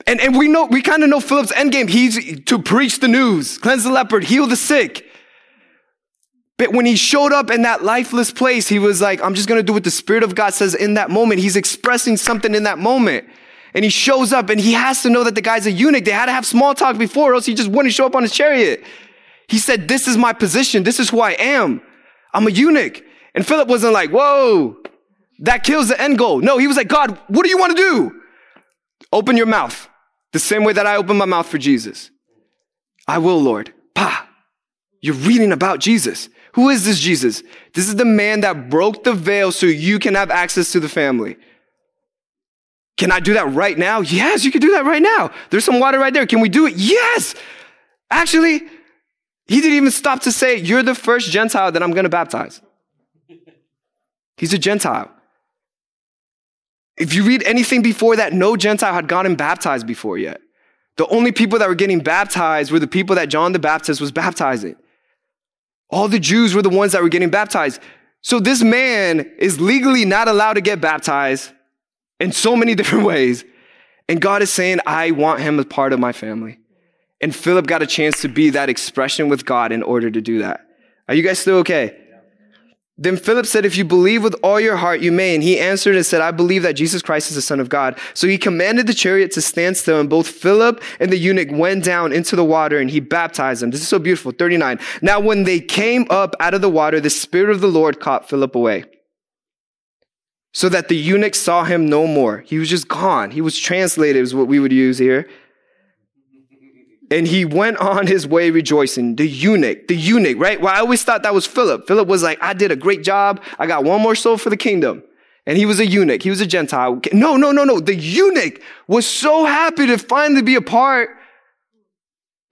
And, 0.06 0.22
and 0.22 0.38
we 0.38 0.48
know, 0.48 0.66
we 0.66 0.82
kind 0.82 1.04
of 1.04 1.10
know 1.10 1.20
Philip's 1.20 1.52
endgame. 1.52 1.90
He's 1.90 2.42
to 2.46 2.62
preach 2.62 3.00
the 3.00 3.08
news, 3.08 3.58
cleanse 3.58 3.84
the 3.84 3.92
leopard, 3.92 4.24
heal 4.24 4.48
the 4.48 4.56
sick. 4.56 5.06
But 6.58 6.72
when 6.72 6.86
he 6.86 6.96
showed 6.96 7.34
up 7.34 7.52
in 7.52 7.64
that 7.64 7.84
lifeless 7.84 8.32
place, 8.32 8.68
he 8.68 8.80
was 8.80 9.00
like, 9.00 9.22
I'm 9.22 9.36
just 9.36 9.48
going 9.48 9.60
to 9.60 9.64
do 9.64 9.74
what 9.74 9.84
the 9.84 9.92
Spirit 9.92 10.24
of 10.24 10.34
God 10.34 10.54
says 10.54 10.74
in 10.74 10.96
that 10.96 11.12
moment. 11.12 11.40
He's 11.40 11.56
expressing 11.56 12.18
something 12.18 12.56
in 12.56 12.64
that 12.64 12.80
moment. 12.80 13.28
And 13.76 13.84
he 13.84 13.92
shows 13.92 14.34
up 14.34 14.50
and 14.50 14.60
he 14.60 14.74
has 14.74 15.04
to 15.04 15.10
know 15.10 15.24
that 15.24 15.36
the 15.36 15.42
guy's 15.42 15.68
a 15.68 15.72
eunuch. 15.72 16.06
They 16.06 16.12
had 16.12 16.26
to 16.26 16.32
have 16.32 16.46
small 16.48 16.74
talk 16.74 16.98
before, 16.98 17.32
or 17.32 17.36
else 17.36 17.46
he 17.46 17.54
just 17.54 17.70
wouldn't 17.70 17.94
show 17.94 18.08
up 18.08 18.16
on 18.16 18.24
his 18.24 18.32
chariot. 18.32 18.84
He 19.48 19.60
said, 19.60 19.88
This 19.88 20.08
is 20.08 20.18
my 20.18 20.34
position. 20.34 20.84
This 20.84 21.00
is 21.00 21.10
who 21.10 21.20
I 21.20 21.32
am. 21.34 21.82
I'm 22.34 22.48
a 22.48 22.50
eunuch. 22.50 23.04
And 23.36 23.46
Philip 23.46 23.68
wasn't 23.68 23.94
like, 23.94 24.10
Whoa, 24.10 24.78
that 25.40 25.64
kills 25.64 25.90
the 25.90 26.02
end 26.02 26.18
goal. 26.18 26.40
No, 26.40 26.58
he 26.58 26.68
was 26.68 26.78
like, 26.78 26.88
God, 26.88 27.18
what 27.28 27.44
do 27.44 27.50
you 27.50 27.58
want 27.58 27.78
to 27.78 27.84
do? 27.84 28.22
Open 29.12 29.38
your 29.38 29.46
mouth 29.46 29.88
the 30.34 30.40
same 30.40 30.64
way 30.64 30.74
that 30.74 30.86
I 30.86 30.98
opened 30.98 31.20
my 31.20 31.26
mouth 31.26 31.48
for 31.48 31.58
Jesus. 31.58 32.12
I 33.08 33.20
will, 33.20 33.42
Lord. 33.42 33.74
Pa, 33.96 34.28
you're 35.02 35.16
reading 35.16 35.52
about 35.52 35.80
Jesus. 35.80 36.30
Who 36.54 36.70
is 36.70 36.86
this 36.86 37.00
Jesus? 37.00 37.44
This 37.74 37.88
is 37.88 37.96
the 37.96 38.06
man 38.06 38.42
that 38.42 38.70
broke 38.70 39.04
the 39.04 39.14
veil 39.14 39.52
so 39.52 39.66
you 39.66 40.00
can 40.00 40.16
have 40.16 40.32
access 40.32 40.72
to 40.72 40.80
the 40.80 40.90
family. 40.90 41.38
Can 42.98 43.12
I 43.12 43.20
do 43.20 43.36
that 43.36 43.54
right 43.54 43.78
now? 43.78 44.02
Yes, 44.02 44.44
you 44.44 44.52
can 44.52 44.60
do 44.60 44.72
that 44.72 44.86
right 44.86 45.02
now. 45.02 45.32
There's 45.52 45.64
some 45.64 45.80
water 45.80 46.00
right 46.00 46.14
there. 46.14 46.26
Can 46.26 46.42
we 46.42 46.50
do 46.50 46.66
it? 46.66 46.74
Yes. 46.76 47.36
Actually, 48.10 48.64
he 49.46 49.62
didn't 49.62 49.78
even 49.78 49.92
stop 49.92 50.22
to 50.22 50.32
say, 50.32 50.58
You're 50.58 50.84
the 50.84 50.96
first 50.96 51.30
Gentile 51.30 51.72
that 51.72 51.84
I'm 51.84 51.92
going 51.92 52.06
to 52.06 52.10
baptize. 52.10 52.60
He's 54.38 54.54
a 54.54 54.58
Gentile. 54.58 55.12
If 56.98 57.14
you 57.14 57.24
read 57.24 57.44
anything 57.44 57.82
before 57.82 58.16
that, 58.16 58.34
no 58.34 58.58
Gentile 58.58 58.94
had 58.94 59.08
gotten 59.08 59.36
baptized 59.36 59.86
before 59.86 60.18
yet. 60.18 60.42
The 60.98 61.08
only 61.08 61.32
people 61.32 61.60
that 61.60 61.70
were 61.70 61.76
getting 61.76 62.00
baptized 62.00 62.72
were 62.72 62.80
the 62.80 62.88
people 62.88 63.16
that 63.16 63.30
John 63.30 63.52
the 63.52 63.60
Baptist 63.60 64.02
was 64.02 64.12
baptizing. 64.12 64.76
All 65.90 66.08
the 66.08 66.20
Jews 66.20 66.54
were 66.54 66.64
the 66.64 66.70
ones 66.70 66.92
that 66.92 67.04
were 67.04 67.10
getting 67.10 67.30
baptized. 67.30 67.80
So 68.22 68.40
this 68.40 68.64
man 68.64 69.32
is 69.38 69.62
legally 69.62 70.06
not 70.06 70.28
allowed 70.28 70.54
to 70.54 70.62
get 70.62 70.82
baptized 70.82 71.52
in 72.20 72.32
so 72.32 72.56
many 72.56 72.74
different 72.80 73.06
ways. 73.06 73.46
And 74.10 74.20
God 74.20 74.42
is 74.42 74.52
saying, 74.52 74.80
I 74.86 75.12
want 75.12 75.42
him 75.42 75.60
as 75.60 75.66
part 75.66 75.94
of 75.94 76.00
my 76.00 76.14
family. 76.14 76.60
And 77.22 77.36
Philip 77.36 77.68
got 77.68 77.82
a 77.82 77.88
chance 77.88 78.22
to 78.22 78.28
be 78.28 78.52
that 78.52 78.70
expression 78.70 79.30
with 79.30 79.46
God 79.46 79.72
in 79.72 79.84
order 79.84 80.10
to 80.10 80.22
do 80.22 80.40
that. 80.40 80.66
Are 81.08 81.16
you 81.16 81.24
guys 81.24 81.40
still 81.40 81.58
okay? 81.58 81.98
Then 83.00 83.16
Philip 83.16 83.46
said, 83.46 83.64
If 83.64 83.78
you 83.78 83.86
believe 83.86 84.24
with 84.24 84.36
all 84.42 84.60
your 84.60 84.78
heart, 84.78 85.02
you 85.02 85.12
may. 85.12 85.36
And 85.36 85.44
he 85.44 85.60
answered 85.60 85.96
and 85.96 86.06
said, 86.06 86.22
I 86.22 86.32
believe 86.32 86.64
that 86.64 86.74
Jesus 86.74 87.04
Christ 87.04 87.30
is 87.30 87.36
the 87.36 87.44
Son 87.44 87.60
of 87.60 87.70
God. 87.70 87.98
So 88.16 88.28
he 88.28 88.40
commanded 88.40 88.88
the 88.88 88.94
chariot 88.94 89.32
to 89.34 89.42
stand 89.42 89.78
still, 89.78 90.00
and 90.00 90.10
both 90.10 90.28
Philip 90.28 90.82
and 91.00 91.12
the 91.12 91.18
eunuch 91.18 91.50
went 91.52 91.84
down 91.84 92.12
into 92.12 92.36
the 92.36 92.44
water, 92.44 92.80
and 92.80 92.90
he 92.90 93.00
baptized 93.00 93.62
them. 93.62 93.70
This 93.70 93.82
is 93.82 93.88
so 93.88 94.00
beautiful. 94.00 94.32
39. 94.32 94.80
Now, 95.04 95.20
when 95.20 95.44
they 95.44 95.60
came 95.60 96.08
up 96.10 96.36
out 96.40 96.56
of 96.56 96.62
the 96.62 96.70
water, 96.70 97.00
the 97.00 97.12
Spirit 97.12 97.52
of 97.52 97.62
the 97.62 97.68
Lord 97.68 98.00
caught 98.00 98.28
Philip 98.28 98.56
away. 98.56 98.86
So 100.54 100.70
that 100.70 100.88
the 100.88 100.96
eunuch 100.96 101.36
saw 101.36 101.66
him 101.66 101.88
no 101.88 102.08
more. 102.08 102.40
He 102.40 102.58
was 102.58 102.68
just 102.68 102.88
gone. 102.88 103.30
He 103.30 103.42
was 103.42 103.60
translated, 103.60 104.24
is 104.24 104.34
what 104.34 104.48
we 104.48 104.60
would 104.60 104.72
use 104.72 104.98
here. 104.98 105.28
And 107.10 107.28
he 107.28 107.46
went 107.46 107.78
on 107.78 108.08
his 108.08 108.28
way 108.28 108.52
rejoicing. 108.52 109.16
The 109.16 109.28
eunuch, 109.28 109.88
the 109.88 109.96
eunuch, 109.96 110.38
right? 110.38 110.60
Well, 110.60 110.74
I 110.74 110.80
always 110.80 111.04
thought 111.04 111.24
that 111.24 111.34
was 111.34 111.46
Philip. 111.46 111.88
Philip 111.88 112.08
was 112.08 112.24
like, 112.24 112.38
I 112.42 112.54
did 112.54 112.72
a 112.72 112.76
great 112.76 113.04
job. 113.04 113.42
I 113.58 113.68
got 113.68 113.84
one 113.84 114.02
more 114.02 114.16
soul 114.16 114.38
for 114.38 114.50
the 114.50 114.58
kingdom. 114.58 115.04
And 115.46 115.58
he 115.58 115.66
was 115.66 115.80
a 115.80 115.86
eunuch. 115.86 116.24
He 116.24 116.30
was 116.30 116.42
a 116.42 116.46
Gentile. 116.46 117.00
No, 117.14 117.38
no, 117.38 117.54
no, 117.54 117.64
no. 117.64 117.80
The 117.80 117.96
eunuch 117.96 118.62
was 118.88 119.06
so 119.06 119.46
happy 119.46 119.88
to 119.88 119.98
finally 119.98 120.42
be 120.42 120.56
a 120.56 120.62
part 120.62 121.10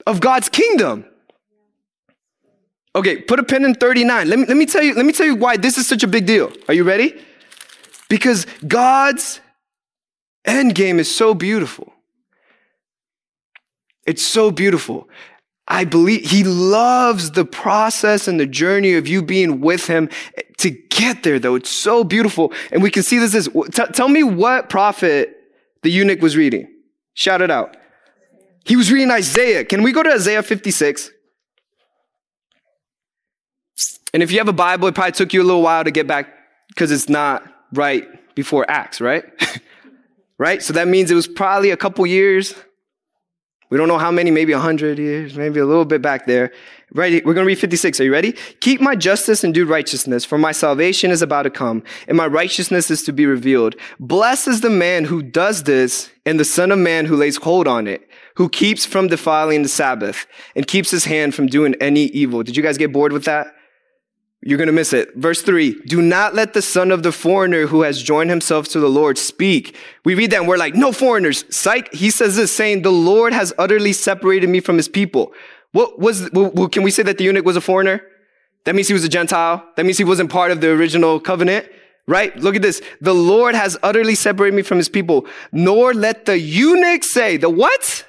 of 0.07 0.21
God's 0.21 0.47
kingdom. 0.47 1.05
Okay, 2.95 3.17
put 3.17 3.39
a 3.39 3.43
pin 3.43 3.65
in 3.65 3.73
39. 3.73 4.29
Let 4.29 4.39
me, 4.39 4.45
let 4.45 4.55
me 4.55 4.65
tell 4.65 4.81
you, 4.81 4.95
let 4.95 5.05
me 5.05 5.11
tell 5.11 5.25
you 5.25 5.35
why 5.35 5.57
this 5.57 5.77
is 5.77 5.85
such 5.85 6.03
a 6.03 6.07
big 6.07 6.25
deal. 6.25 6.53
Are 6.69 6.73
you 6.73 6.85
ready? 6.85 7.21
Because 8.07 8.47
God's 8.65 9.41
end 10.45 10.75
game 10.75 10.97
is 10.97 11.13
so 11.13 11.33
beautiful. 11.33 11.91
It's 14.05 14.23
so 14.23 14.51
beautiful. 14.51 15.09
I 15.67 15.83
believe 15.83 16.29
he 16.29 16.43
loves 16.43 17.31
the 17.31 17.45
process 17.45 18.27
and 18.27 18.39
the 18.39 18.45
journey 18.45 18.93
of 18.93 19.07
you 19.07 19.23
being 19.23 19.61
with 19.61 19.87
him 19.87 20.09
to 20.57 20.69
get 20.69 21.23
there, 21.23 21.39
though. 21.39 21.55
It's 21.55 21.71
so 21.71 22.03
beautiful. 22.03 22.53
And 22.71 22.83
we 22.83 22.91
can 22.91 23.01
see 23.01 23.17
this 23.17 23.33
is, 23.33 23.49
t- 23.71 23.85
tell 23.93 24.07
me 24.07 24.23
what 24.23 24.69
prophet 24.69 25.35
the 25.81 25.89
eunuch 25.89 26.21
was 26.21 26.37
reading. 26.37 26.71
Shout 27.15 27.41
it 27.41 27.49
out. 27.49 27.77
He 28.65 28.75
was 28.75 28.91
reading 28.91 29.09
Isaiah. 29.11 29.63
Can 29.63 29.83
we 29.83 29.91
go 29.91 30.03
to 30.03 30.11
Isaiah 30.11 30.43
56? 30.43 31.11
And 34.13 34.23
if 34.23 34.31
you 34.31 34.37
have 34.37 34.47
a 34.47 34.53
Bible, 34.53 34.87
it 34.87 34.95
probably 34.95 35.11
took 35.11 35.33
you 35.33 35.41
a 35.41 35.43
little 35.43 35.61
while 35.61 35.83
to 35.83 35.91
get 35.91 36.07
back 36.07 36.27
because 36.69 36.91
it's 36.91 37.09
not 37.09 37.43
right 37.73 38.05
before 38.35 38.65
Acts, 38.69 39.01
right? 39.01 39.25
right? 40.37 40.61
So 40.61 40.73
that 40.73 40.87
means 40.87 41.11
it 41.11 41.15
was 41.15 41.27
probably 41.27 41.71
a 41.71 41.77
couple 41.77 42.05
years. 42.05 42.55
We 43.69 43.77
don't 43.77 43.87
know 43.87 43.97
how 43.97 44.11
many, 44.11 44.31
maybe 44.31 44.53
100 44.53 44.99
years, 44.99 45.35
maybe 45.35 45.59
a 45.59 45.65
little 45.65 45.85
bit 45.85 46.01
back 46.01 46.25
there. 46.25 46.51
Right? 46.93 47.25
We're 47.25 47.33
going 47.33 47.45
to 47.45 47.47
read 47.47 47.59
56. 47.59 47.99
Are 47.99 48.03
you 48.03 48.11
ready? 48.11 48.33
Keep 48.61 48.79
my 48.79 48.95
justice 48.95 49.43
and 49.43 49.53
do 49.53 49.65
righteousness, 49.65 50.23
for 50.23 50.37
my 50.37 50.51
salvation 50.51 51.11
is 51.11 51.21
about 51.21 51.43
to 51.43 51.49
come, 51.49 51.83
and 52.07 52.15
my 52.15 52.27
righteousness 52.27 52.91
is 52.91 53.03
to 53.03 53.11
be 53.11 53.25
revealed. 53.25 53.75
Blessed 53.99 54.47
is 54.47 54.61
the 54.61 54.69
man 54.69 55.05
who 55.05 55.21
does 55.23 55.63
this, 55.63 56.11
and 56.25 56.39
the 56.39 56.45
son 56.45 56.71
of 56.71 56.79
man 56.79 57.05
who 57.05 57.15
lays 57.15 57.37
hold 57.37 57.67
on 57.67 57.87
it, 57.87 58.07
who 58.35 58.49
keeps 58.49 58.85
from 58.85 59.07
defiling 59.07 59.63
the 59.63 59.69
Sabbath, 59.69 60.27
and 60.55 60.67
keeps 60.67 60.91
his 60.91 61.05
hand 61.05 61.33
from 61.33 61.47
doing 61.47 61.75
any 61.81 62.03
evil. 62.05 62.43
Did 62.43 62.55
you 62.55 62.63
guys 62.63 62.77
get 62.77 62.93
bored 62.93 63.13
with 63.13 63.25
that? 63.25 63.47
You're 64.47 64.59
going 64.59 64.67
to 64.67 64.73
miss 64.73 64.93
it. 64.93 65.15
Verse 65.15 65.41
three, 65.41 65.81
do 65.87 66.03
not 66.03 66.35
let 66.35 66.53
the 66.53 66.61
son 66.61 66.91
of 66.91 67.01
the 67.01 67.11
foreigner 67.11 67.65
who 67.65 67.81
has 67.81 68.03
joined 68.03 68.29
himself 68.29 68.67
to 68.69 68.79
the 68.79 68.87
Lord 68.87 69.17
speak. 69.17 69.75
We 70.05 70.13
read 70.13 70.29
that 70.31 70.41
and 70.41 70.47
we're 70.47 70.55
like, 70.55 70.75
no 70.75 70.91
foreigners. 70.91 71.43
Psych. 71.49 71.91
He 71.91 72.11
says 72.11 72.35
this 72.35 72.51
saying, 72.51 72.83
the 72.83 72.91
Lord 72.91 73.33
has 73.33 73.53
utterly 73.57 73.91
separated 73.91 74.47
me 74.47 74.59
from 74.59 74.77
his 74.77 74.87
people. 74.87 75.33
What 75.71 75.97
was, 75.97 76.29
what, 76.31 76.71
can 76.71 76.83
we 76.83 76.91
say 76.91 77.01
that 77.01 77.17
the 77.17 77.23
eunuch 77.23 77.43
was 77.43 77.57
a 77.57 77.61
foreigner? 77.61 78.03
That 78.65 78.75
means 78.75 78.87
he 78.87 78.93
was 78.93 79.03
a 79.03 79.09
Gentile. 79.09 79.67
That 79.77 79.83
means 79.83 79.97
he 79.97 80.03
wasn't 80.03 80.29
part 80.29 80.51
of 80.51 80.61
the 80.61 80.69
original 80.69 81.19
covenant, 81.19 81.67
right? 82.07 82.37
Look 82.37 82.55
at 82.55 82.61
this. 82.61 82.83
The 83.01 83.15
Lord 83.15 83.55
has 83.55 83.79
utterly 83.81 84.13
separated 84.13 84.55
me 84.55 84.61
from 84.61 84.77
his 84.77 84.89
people, 84.89 85.25
nor 85.51 85.91
let 85.91 86.25
the 86.25 86.37
eunuch 86.37 87.03
say, 87.03 87.37
the 87.37 87.49
what? 87.49 88.05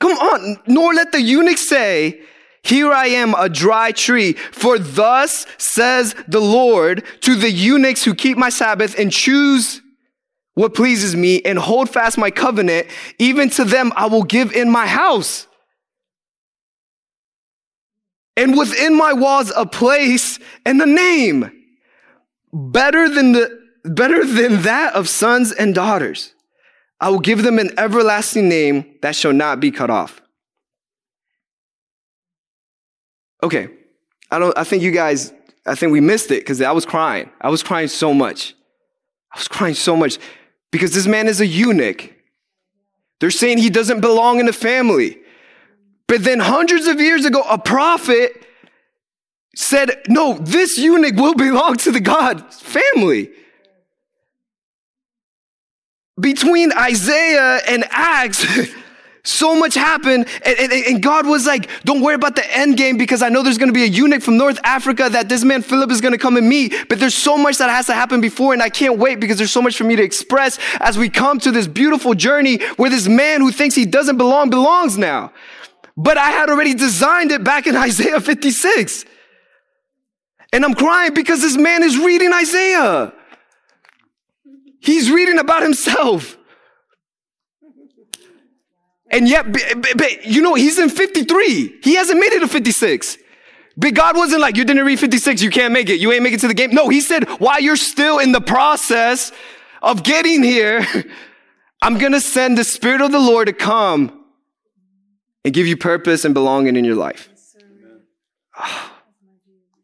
Come 0.00 0.18
on. 0.18 0.60
Nor 0.66 0.94
let 0.94 1.12
the 1.12 1.20
eunuch 1.20 1.58
say, 1.58 2.20
here 2.66 2.92
I 2.92 3.06
am, 3.06 3.34
a 3.34 3.48
dry 3.48 3.92
tree. 3.92 4.32
For 4.32 4.78
thus 4.78 5.46
says 5.58 6.14
the 6.26 6.40
Lord 6.40 7.04
to 7.20 7.34
the 7.34 7.50
eunuchs 7.50 8.04
who 8.04 8.14
keep 8.14 8.36
my 8.36 8.48
Sabbath 8.48 8.98
and 8.98 9.12
choose 9.12 9.80
what 10.54 10.74
pleases 10.74 11.14
me 11.14 11.42
and 11.42 11.58
hold 11.58 11.88
fast 11.88 12.18
my 12.18 12.30
covenant. 12.30 12.88
Even 13.18 13.50
to 13.50 13.64
them 13.64 13.92
I 13.94 14.06
will 14.06 14.24
give 14.24 14.52
in 14.52 14.70
my 14.70 14.86
house. 14.86 15.46
And 18.36 18.56
within 18.58 18.96
my 18.96 19.12
walls 19.12 19.52
a 19.56 19.64
place 19.64 20.38
and 20.64 20.80
a 20.82 20.86
name 20.86 21.50
better 22.52 23.08
than 23.08 23.32
the, 23.32 23.60
better 23.84 24.24
than 24.24 24.62
that 24.62 24.94
of 24.94 25.08
sons 25.08 25.52
and 25.52 25.74
daughters. 25.74 26.34
I 27.00 27.10
will 27.10 27.20
give 27.20 27.42
them 27.42 27.58
an 27.58 27.70
everlasting 27.78 28.48
name 28.48 28.96
that 29.02 29.14
shall 29.14 29.32
not 29.32 29.60
be 29.60 29.70
cut 29.70 29.90
off. 29.90 30.20
Okay. 33.42 33.68
I 34.30 34.38
don't, 34.38 34.56
I 34.56 34.64
think 34.64 34.82
you 34.82 34.90
guys, 34.90 35.32
I 35.66 35.74
think 35.74 35.92
we 35.92 36.00
missed 36.00 36.30
it 36.30 36.40
because 36.40 36.60
I 36.60 36.72
was 36.72 36.86
crying. 36.86 37.30
I 37.40 37.48
was 37.48 37.62
crying 37.62 37.88
so 37.88 38.12
much. 38.12 38.54
I 39.32 39.38
was 39.38 39.48
crying 39.48 39.74
so 39.74 39.96
much 39.96 40.18
because 40.70 40.92
this 40.92 41.06
man 41.06 41.28
is 41.28 41.40
a 41.40 41.46
eunuch. 41.46 42.12
They're 43.20 43.30
saying 43.30 43.58
he 43.58 43.70
doesn't 43.70 44.00
belong 44.00 44.40
in 44.40 44.46
the 44.46 44.52
family. 44.52 45.18
But 46.08 46.22
then 46.22 46.38
hundreds 46.38 46.86
of 46.86 47.00
years 47.00 47.24
ago, 47.24 47.42
a 47.48 47.58
prophet 47.58 48.46
said, 49.56 50.02
no, 50.08 50.34
this 50.34 50.78
eunuch 50.78 51.16
will 51.16 51.34
belong 51.34 51.76
to 51.78 51.90
the 51.90 52.00
God 52.00 52.52
family. 52.52 53.30
Between 56.20 56.72
Isaiah 56.72 57.60
and 57.66 57.84
Acts, 57.90 58.44
So 59.26 59.56
much 59.58 59.74
happened, 59.74 60.28
and, 60.44 60.58
and, 60.58 60.72
and, 60.72 61.02
God 61.02 61.26
was 61.26 61.46
like, 61.46 61.68
Don't 61.82 62.00
worry 62.00 62.14
about 62.14 62.36
the 62.36 62.56
end 62.56 62.76
game 62.76 62.96
because 62.96 63.22
I 63.22 63.28
know 63.28 63.42
there's 63.42 63.58
gonna 63.58 63.72
be 63.72 63.82
a 63.82 63.86
eunuch 63.86 64.22
from 64.22 64.36
North 64.36 64.60
Africa 64.62 65.08
that 65.10 65.28
this 65.28 65.42
man 65.42 65.62
Philip 65.62 65.90
is 65.90 66.00
gonna 66.00 66.16
come 66.16 66.36
and 66.36 66.48
meet. 66.48 66.72
But 66.88 67.00
there's 67.00 67.16
so 67.16 67.36
much 67.36 67.58
that 67.58 67.68
has 67.68 67.86
to 67.86 67.92
happen 67.92 68.20
before, 68.20 68.52
and 68.52 68.62
I 68.62 68.68
can't 68.68 68.98
wait 69.00 69.18
because 69.18 69.36
there's 69.36 69.50
so 69.50 69.60
much 69.60 69.76
for 69.76 69.82
me 69.82 69.96
to 69.96 70.02
express 70.02 70.60
as 70.78 70.96
we 70.96 71.10
come 71.10 71.40
to 71.40 71.50
this 71.50 71.66
beautiful 71.66 72.14
journey 72.14 72.62
where 72.76 72.88
this 72.88 73.08
man 73.08 73.40
who 73.40 73.50
thinks 73.50 73.74
he 73.74 73.84
doesn't 73.84 74.16
belong 74.16 74.48
belongs 74.48 74.96
now. 74.96 75.32
But 75.96 76.18
I 76.18 76.30
had 76.30 76.48
already 76.48 76.74
designed 76.74 77.32
it 77.32 77.42
back 77.42 77.66
in 77.66 77.74
Isaiah 77.88 78.20
56. 78.20 79.06
And 80.52 80.64
I'm 80.64 80.74
crying 80.74 81.14
because 81.14 81.42
this 81.42 81.56
man 81.56 81.82
is 81.82 81.98
reading 81.98 82.32
Isaiah. 82.32 83.12
He's 84.78 85.10
reading 85.10 85.40
about 85.40 85.64
himself. 85.64 86.35
And 89.16 89.26
yet, 89.26 89.50
but, 89.50 89.62
but, 89.96 90.26
you 90.26 90.42
know, 90.42 90.52
he's 90.52 90.78
in 90.78 90.90
53. 90.90 91.78
He 91.82 91.94
hasn't 91.94 92.20
made 92.20 92.32
it 92.32 92.40
to 92.40 92.48
56. 92.48 93.16
But 93.74 93.94
God 93.94 94.14
wasn't 94.14 94.42
like, 94.42 94.58
you 94.58 94.64
didn't 94.66 94.84
read 94.84 95.00
56, 95.00 95.40
you 95.40 95.48
can't 95.48 95.72
make 95.72 95.88
it. 95.88 96.00
You 96.00 96.12
ain't 96.12 96.22
make 96.22 96.34
it 96.34 96.40
to 96.40 96.48
the 96.48 96.54
game. 96.54 96.74
No, 96.74 96.90
he 96.90 97.00
said, 97.00 97.24
while 97.40 97.58
you're 97.58 97.76
still 97.76 98.18
in 98.18 98.32
the 98.32 98.42
process 98.42 99.32
of 99.80 100.02
getting 100.02 100.42
here, 100.42 100.86
I'm 101.82 101.96
going 101.96 102.12
to 102.12 102.20
send 102.20 102.58
the 102.58 102.64
Spirit 102.64 103.00
of 103.00 103.10
the 103.10 103.18
Lord 103.18 103.46
to 103.46 103.54
come 103.54 104.26
and 105.46 105.54
give 105.54 105.66
you 105.66 105.78
purpose 105.78 106.26
and 106.26 106.34
belonging 106.34 106.76
in 106.76 106.84
your 106.84 106.96
life. 106.96 107.30
Ah, 108.54 109.00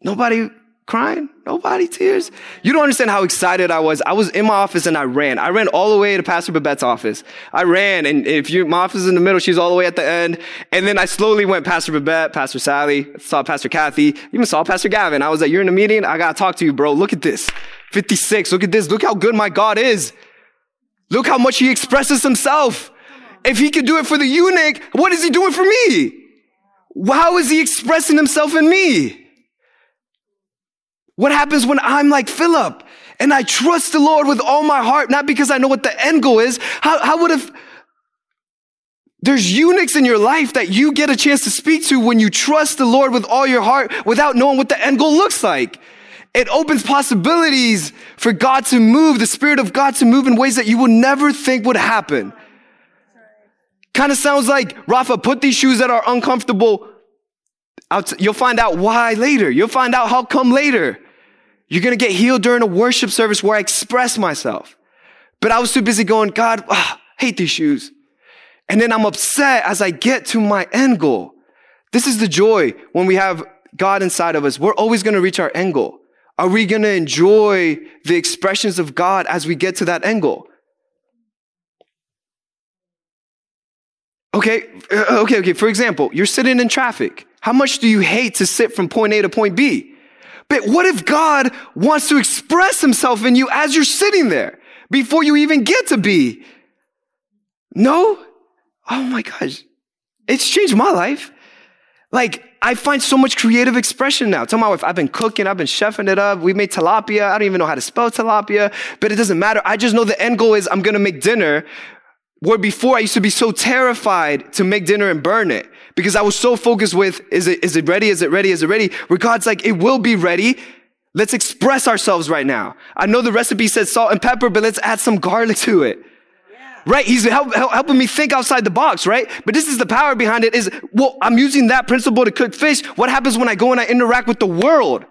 nobody 0.02 0.50
crying? 0.92 1.30
Nobody 1.46 1.88
tears? 1.88 2.30
You 2.62 2.74
don't 2.74 2.82
understand 2.82 3.08
how 3.08 3.22
excited 3.22 3.70
I 3.70 3.80
was. 3.80 4.02
I 4.02 4.12
was 4.12 4.28
in 4.28 4.44
my 4.44 4.52
office 4.52 4.84
and 4.84 4.94
I 4.94 5.04
ran. 5.04 5.38
I 5.38 5.48
ran 5.48 5.68
all 5.68 5.90
the 5.90 5.96
way 5.96 6.18
to 6.18 6.22
Pastor 6.22 6.52
Babette's 6.52 6.82
office. 6.82 7.24
I 7.50 7.62
ran 7.62 8.04
and 8.04 8.26
if 8.26 8.50
you, 8.50 8.66
my 8.66 8.80
office 8.80 9.00
is 9.00 9.08
in 9.08 9.14
the 9.14 9.22
middle, 9.22 9.38
she's 9.38 9.56
all 9.56 9.70
the 9.70 9.74
way 9.74 9.86
at 9.86 9.96
the 9.96 10.04
end. 10.04 10.38
And 10.70 10.86
then 10.86 10.98
I 10.98 11.06
slowly 11.06 11.46
went 11.46 11.64
Pastor 11.64 11.92
Babette, 11.92 12.34
Pastor 12.34 12.58
Sally, 12.58 13.06
saw 13.18 13.42
Pastor 13.42 13.70
Kathy, 13.70 14.16
even 14.32 14.44
saw 14.44 14.64
Pastor 14.64 14.90
Gavin. 14.90 15.22
I 15.22 15.30
was 15.30 15.40
like, 15.40 15.50
you're 15.50 15.62
in 15.62 15.68
a 15.68 15.72
meeting? 15.72 16.04
I 16.04 16.18
gotta 16.18 16.34
talk 16.34 16.56
to 16.56 16.66
you, 16.66 16.74
bro. 16.74 16.92
Look 16.92 17.14
at 17.14 17.22
this. 17.22 17.48
56. 17.92 18.52
Look 18.52 18.62
at 18.62 18.70
this. 18.70 18.90
Look 18.90 19.00
how 19.00 19.14
good 19.14 19.34
my 19.34 19.48
God 19.48 19.78
is. 19.78 20.12
Look 21.08 21.26
how 21.26 21.38
much 21.38 21.56
he 21.56 21.70
expresses 21.70 22.22
himself. 22.22 22.90
If 23.46 23.56
he 23.58 23.70
could 23.70 23.86
do 23.86 23.96
it 23.96 24.06
for 24.06 24.18
the 24.18 24.26
eunuch, 24.26 24.82
what 24.92 25.12
is 25.12 25.24
he 25.24 25.30
doing 25.30 25.52
for 25.52 25.64
me? 25.64 26.12
How 27.06 27.38
is 27.38 27.48
he 27.48 27.62
expressing 27.62 28.18
himself 28.18 28.54
in 28.54 28.68
me? 28.68 29.21
What 31.16 31.32
happens 31.32 31.66
when 31.66 31.78
I'm 31.80 32.08
like 32.08 32.28
Philip 32.28 32.82
and 33.18 33.32
I 33.32 33.42
trust 33.42 33.92
the 33.92 34.00
Lord 34.00 34.26
with 34.26 34.40
all 34.40 34.62
my 34.62 34.82
heart, 34.82 35.10
not 35.10 35.26
because 35.26 35.50
I 35.50 35.58
know 35.58 35.68
what 35.68 35.82
the 35.82 36.04
end 36.04 36.22
goal 36.22 36.40
is? 36.40 36.58
How, 36.80 36.98
how 37.00 37.20
would 37.22 37.30
have, 37.30 37.52
there's 39.20 39.56
eunuchs 39.56 39.94
in 39.94 40.04
your 40.04 40.18
life 40.18 40.54
that 40.54 40.70
you 40.70 40.92
get 40.92 41.10
a 41.10 41.16
chance 41.16 41.44
to 41.44 41.50
speak 41.50 41.84
to 41.86 42.00
when 42.00 42.18
you 42.18 42.30
trust 42.30 42.78
the 42.78 42.86
Lord 42.86 43.12
with 43.12 43.24
all 43.24 43.46
your 43.46 43.62
heart 43.62 43.92
without 44.06 44.36
knowing 44.36 44.56
what 44.56 44.68
the 44.68 44.84
end 44.84 44.98
goal 44.98 45.12
looks 45.12 45.42
like. 45.42 45.78
It 46.34 46.48
opens 46.48 46.82
possibilities 46.82 47.92
for 48.16 48.32
God 48.32 48.64
to 48.66 48.80
move, 48.80 49.18
the 49.18 49.26
Spirit 49.26 49.58
of 49.58 49.74
God 49.74 49.94
to 49.96 50.06
move 50.06 50.26
in 50.26 50.36
ways 50.36 50.56
that 50.56 50.66
you 50.66 50.78
would 50.78 50.90
never 50.90 51.30
think 51.30 51.66
would 51.66 51.76
happen. 51.76 52.32
Kind 53.92 54.10
of 54.10 54.16
sounds 54.16 54.48
like, 54.48 54.74
Rafa, 54.88 55.18
put 55.18 55.42
these 55.42 55.54
shoes 55.54 55.78
that 55.78 55.90
are 55.90 56.02
uncomfortable 56.06 56.88
You'll 58.18 58.32
find 58.32 58.58
out 58.58 58.78
why 58.78 59.14
later. 59.14 59.50
You'll 59.50 59.68
find 59.68 59.94
out 59.94 60.08
how 60.08 60.24
come 60.24 60.50
later. 60.50 60.98
You're 61.72 61.80
going 61.80 61.98
to 61.98 62.04
get 62.04 62.14
healed 62.14 62.42
during 62.42 62.60
a 62.60 62.66
worship 62.66 63.08
service 63.08 63.42
where 63.42 63.56
I 63.56 63.60
express 63.60 64.18
myself. 64.18 64.76
But 65.40 65.52
I 65.52 65.58
was 65.58 65.72
too 65.72 65.80
busy 65.80 66.04
going, 66.04 66.28
God, 66.28 66.62
oh, 66.68 66.96
hate 67.18 67.38
these 67.38 67.48
shoes. 67.48 67.90
And 68.68 68.78
then 68.78 68.92
I'm 68.92 69.06
upset 69.06 69.64
as 69.64 69.80
I 69.80 69.90
get 69.90 70.26
to 70.26 70.40
my 70.42 70.68
end 70.70 71.00
goal. 71.00 71.32
This 71.90 72.06
is 72.06 72.18
the 72.18 72.28
joy 72.28 72.74
when 72.92 73.06
we 73.06 73.14
have 73.14 73.42
God 73.74 74.02
inside 74.02 74.36
of 74.36 74.44
us. 74.44 74.60
We're 74.60 74.74
always 74.74 75.02
going 75.02 75.14
to 75.14 75.22
reach 75.22 75.40
our 75.40 75.50
end 75.54 75.72
goal. 75.72 75.98
Are 76.36 76.46
we 76.46 76.66
going 76.66 76.82
to 76.82 76.92
enjoy 76.92 77.78
the 78.04 78.16
expressions 78.16 78.78
of 78.78 78.94
God 78.94 79.24
as 79.24 79.46
we 79.46 79.54
get 79.54 79.76
to 79.76 79.86
that 79.86 80.04
end 80.04 80.20
goal? 80.20 80.48
Okay, 84.34 84.68
uh, 84.90 85.22
okay, 85.22 85.38
okay. 85.38 85.54
For 85.54 85.68
example, 85.68 86.10
you're 86.12 86.26
sitting 86.26 86.60
in 86.60 86.68
traffic. 86.68 87.26
How 87.40 87.54
much 87.54 87.78
do 87.78 87.88
you 87.88 88.00
hate 88.00 88.34
to 88.34 88.46
sit 88.46 88.74
from 88.74 88.90
point 88.90 89.14
A 89.14 89.22
to 89.22 89.30
point 89.30 89.56
B? 89.56 89.91
But 90.52 90.66
what 90.66 90.84
if 90.84 91.06
God 91.06 91.50
wants 91.74 92.10
to 92.10 92.18
express 92.18 92.82
himself 92.82 93.24
in 93.24 93.36
you 93.36 93.48
as 93.50 93.74
you're 93.74 93.84
sitting 93.84 94.28
there 94.28 94.58
before 94.90 95.24
you 95.24 95.36
even 95.36 95.64
get 95.64 95.86
to 95.86 95.96
be? 95.96 96.44
No? 97.74 98.22
Oh 98.90 99.02
my 99.02 99.22
gosh. 99.22 99.64
It's 100.28 100.46
changed 100.46 100.76
my 100.76 100.90
life. 100.90 101.32
Like, 102.10 102.44
I 102.60 102.74
find 102.74 103.02
so 103.02 103.16
much 103.16 103.38
creative 103.38 103.78
expression 103.78 104.28
now. 104.28 104.44
Tell 104.44 104.58
my 104.58 104.68
wife, 104.68 104.84
I've 104.84 104.94
been 104.94 105.08
cooking, 105.08 105.46
I've 105.46 105.56
been 105.56 105.66
chefing 105.66 106.10
it 106.10 106.18
up. 106.18 106.40
We 106.40 106.52
made 106.52 106.70
tilapia. 106.70 107.30
I 107.30 107.38
don't 107.38 107.46
even 107.46 107.58
know 107.58 107.64
how 107.64 107.74
to 107.74 107.80
spell 107.80 108.10
tilapia, 108.10 108.74
but 109.00 109.10
it 109.10 109.16
doesn't 109.16 109.38
matter. 109.38 109.62
I 109.64 109.78
just 109.78 109.94
know 109.94 110.04
the 110.04 110.20
end 110.20 110.38
goal 110.38 110.52
is 110.52 110.68
I'm 110.70 110.82
gonna 110.82 110.98
make 110.98 111.22
dinner. 111.22 111.64
Where 112.40 112.58
before 112.58 112.96
I 112.96 113.00
used 113.00 113.14
to 113.14 113.22
be 113.22 113.30
so 113.30 113.52
terrified 113.52 114.52
to 114.52 114.64
make 114.64 114.84
dinner 114.84 115.08
and 115.08 115.22
burn 115.22 115.50
it 115.50 115.66
because 115.94 116.16
I 116.16 116.22
was 116.22 116.36
so 116.36 116.56
focused 116.56 116.94
with, 116.94 117.20
is 117.30 117.46
it, 117.46 117.62
is 117.62 117.76
it 117.76 117.88
ready? 117.88 118.08
Is 118.08 118.22
it 118.22 118.30
ready? 118.30 118.50
Is 118.50 118.62
it 118.62 118.68
ready? 118.68 118.90
Where 119.08 119.18
God's 119.18 119.46
like, 119.46 119.64
it 119.64 119.72
will 119.72 119.98
be 119.98 120.16
ready. 120.16 120.58
Let's 121.14 121.34
express 121.34 121.86
ourselves 121.86 122.30
right 122.30 122.46
now. 122.46 122.76
I 122.96 123.06
know 123.06 123.20
the 123.20 123.32
recipe 123.32 123.68
says 123.68 123.92
salt 123.92 124.12
and 124.12 124.22
pepper, 124.22 124.48
but 124.48 124.62
let's 124.62 124.78
add 124.82 125.00
some 125.00 125.16
garlic 125.16 125.58
to 125.58 125.82
it. 125.82 125.98
Right? 126.84 127.04
He's 127.04 127.24
help, 127.24 127.54
help, 127.54 127.70
helping 127.72 127.98
me 127.98 128.06
think 128.06 128.32
outside 128.32 128.64
the 128.64 128.70
box, 128.70 129.06
right? 129.06 129.30
But 129.44 129.54
this 129.54 129.68
is 129.68 129.78
the 129.78 129.86
power 129.86 130.16
behind 130.16 130.42
it 130.44 130.54
is, 130.54 130.70
well, 130.92 131.16
I'm 131.22 131.38
using 131.38 131.68
that 131.68 131.86
principle 131.86 132.24
to 132.24 132.32
cook 132.32 132.54
fish. 132.54 132.84
What 132.96 133.08
happens 133.08 133.38
when 133.38 133.48
I 133.48 133.54
go 133.54 133.70
and 133.70 133.80
I 133.80 133.86
interact 133.86 134.26
with 134.26 134.40
the 134.40 134.46
world? 134.46 135.04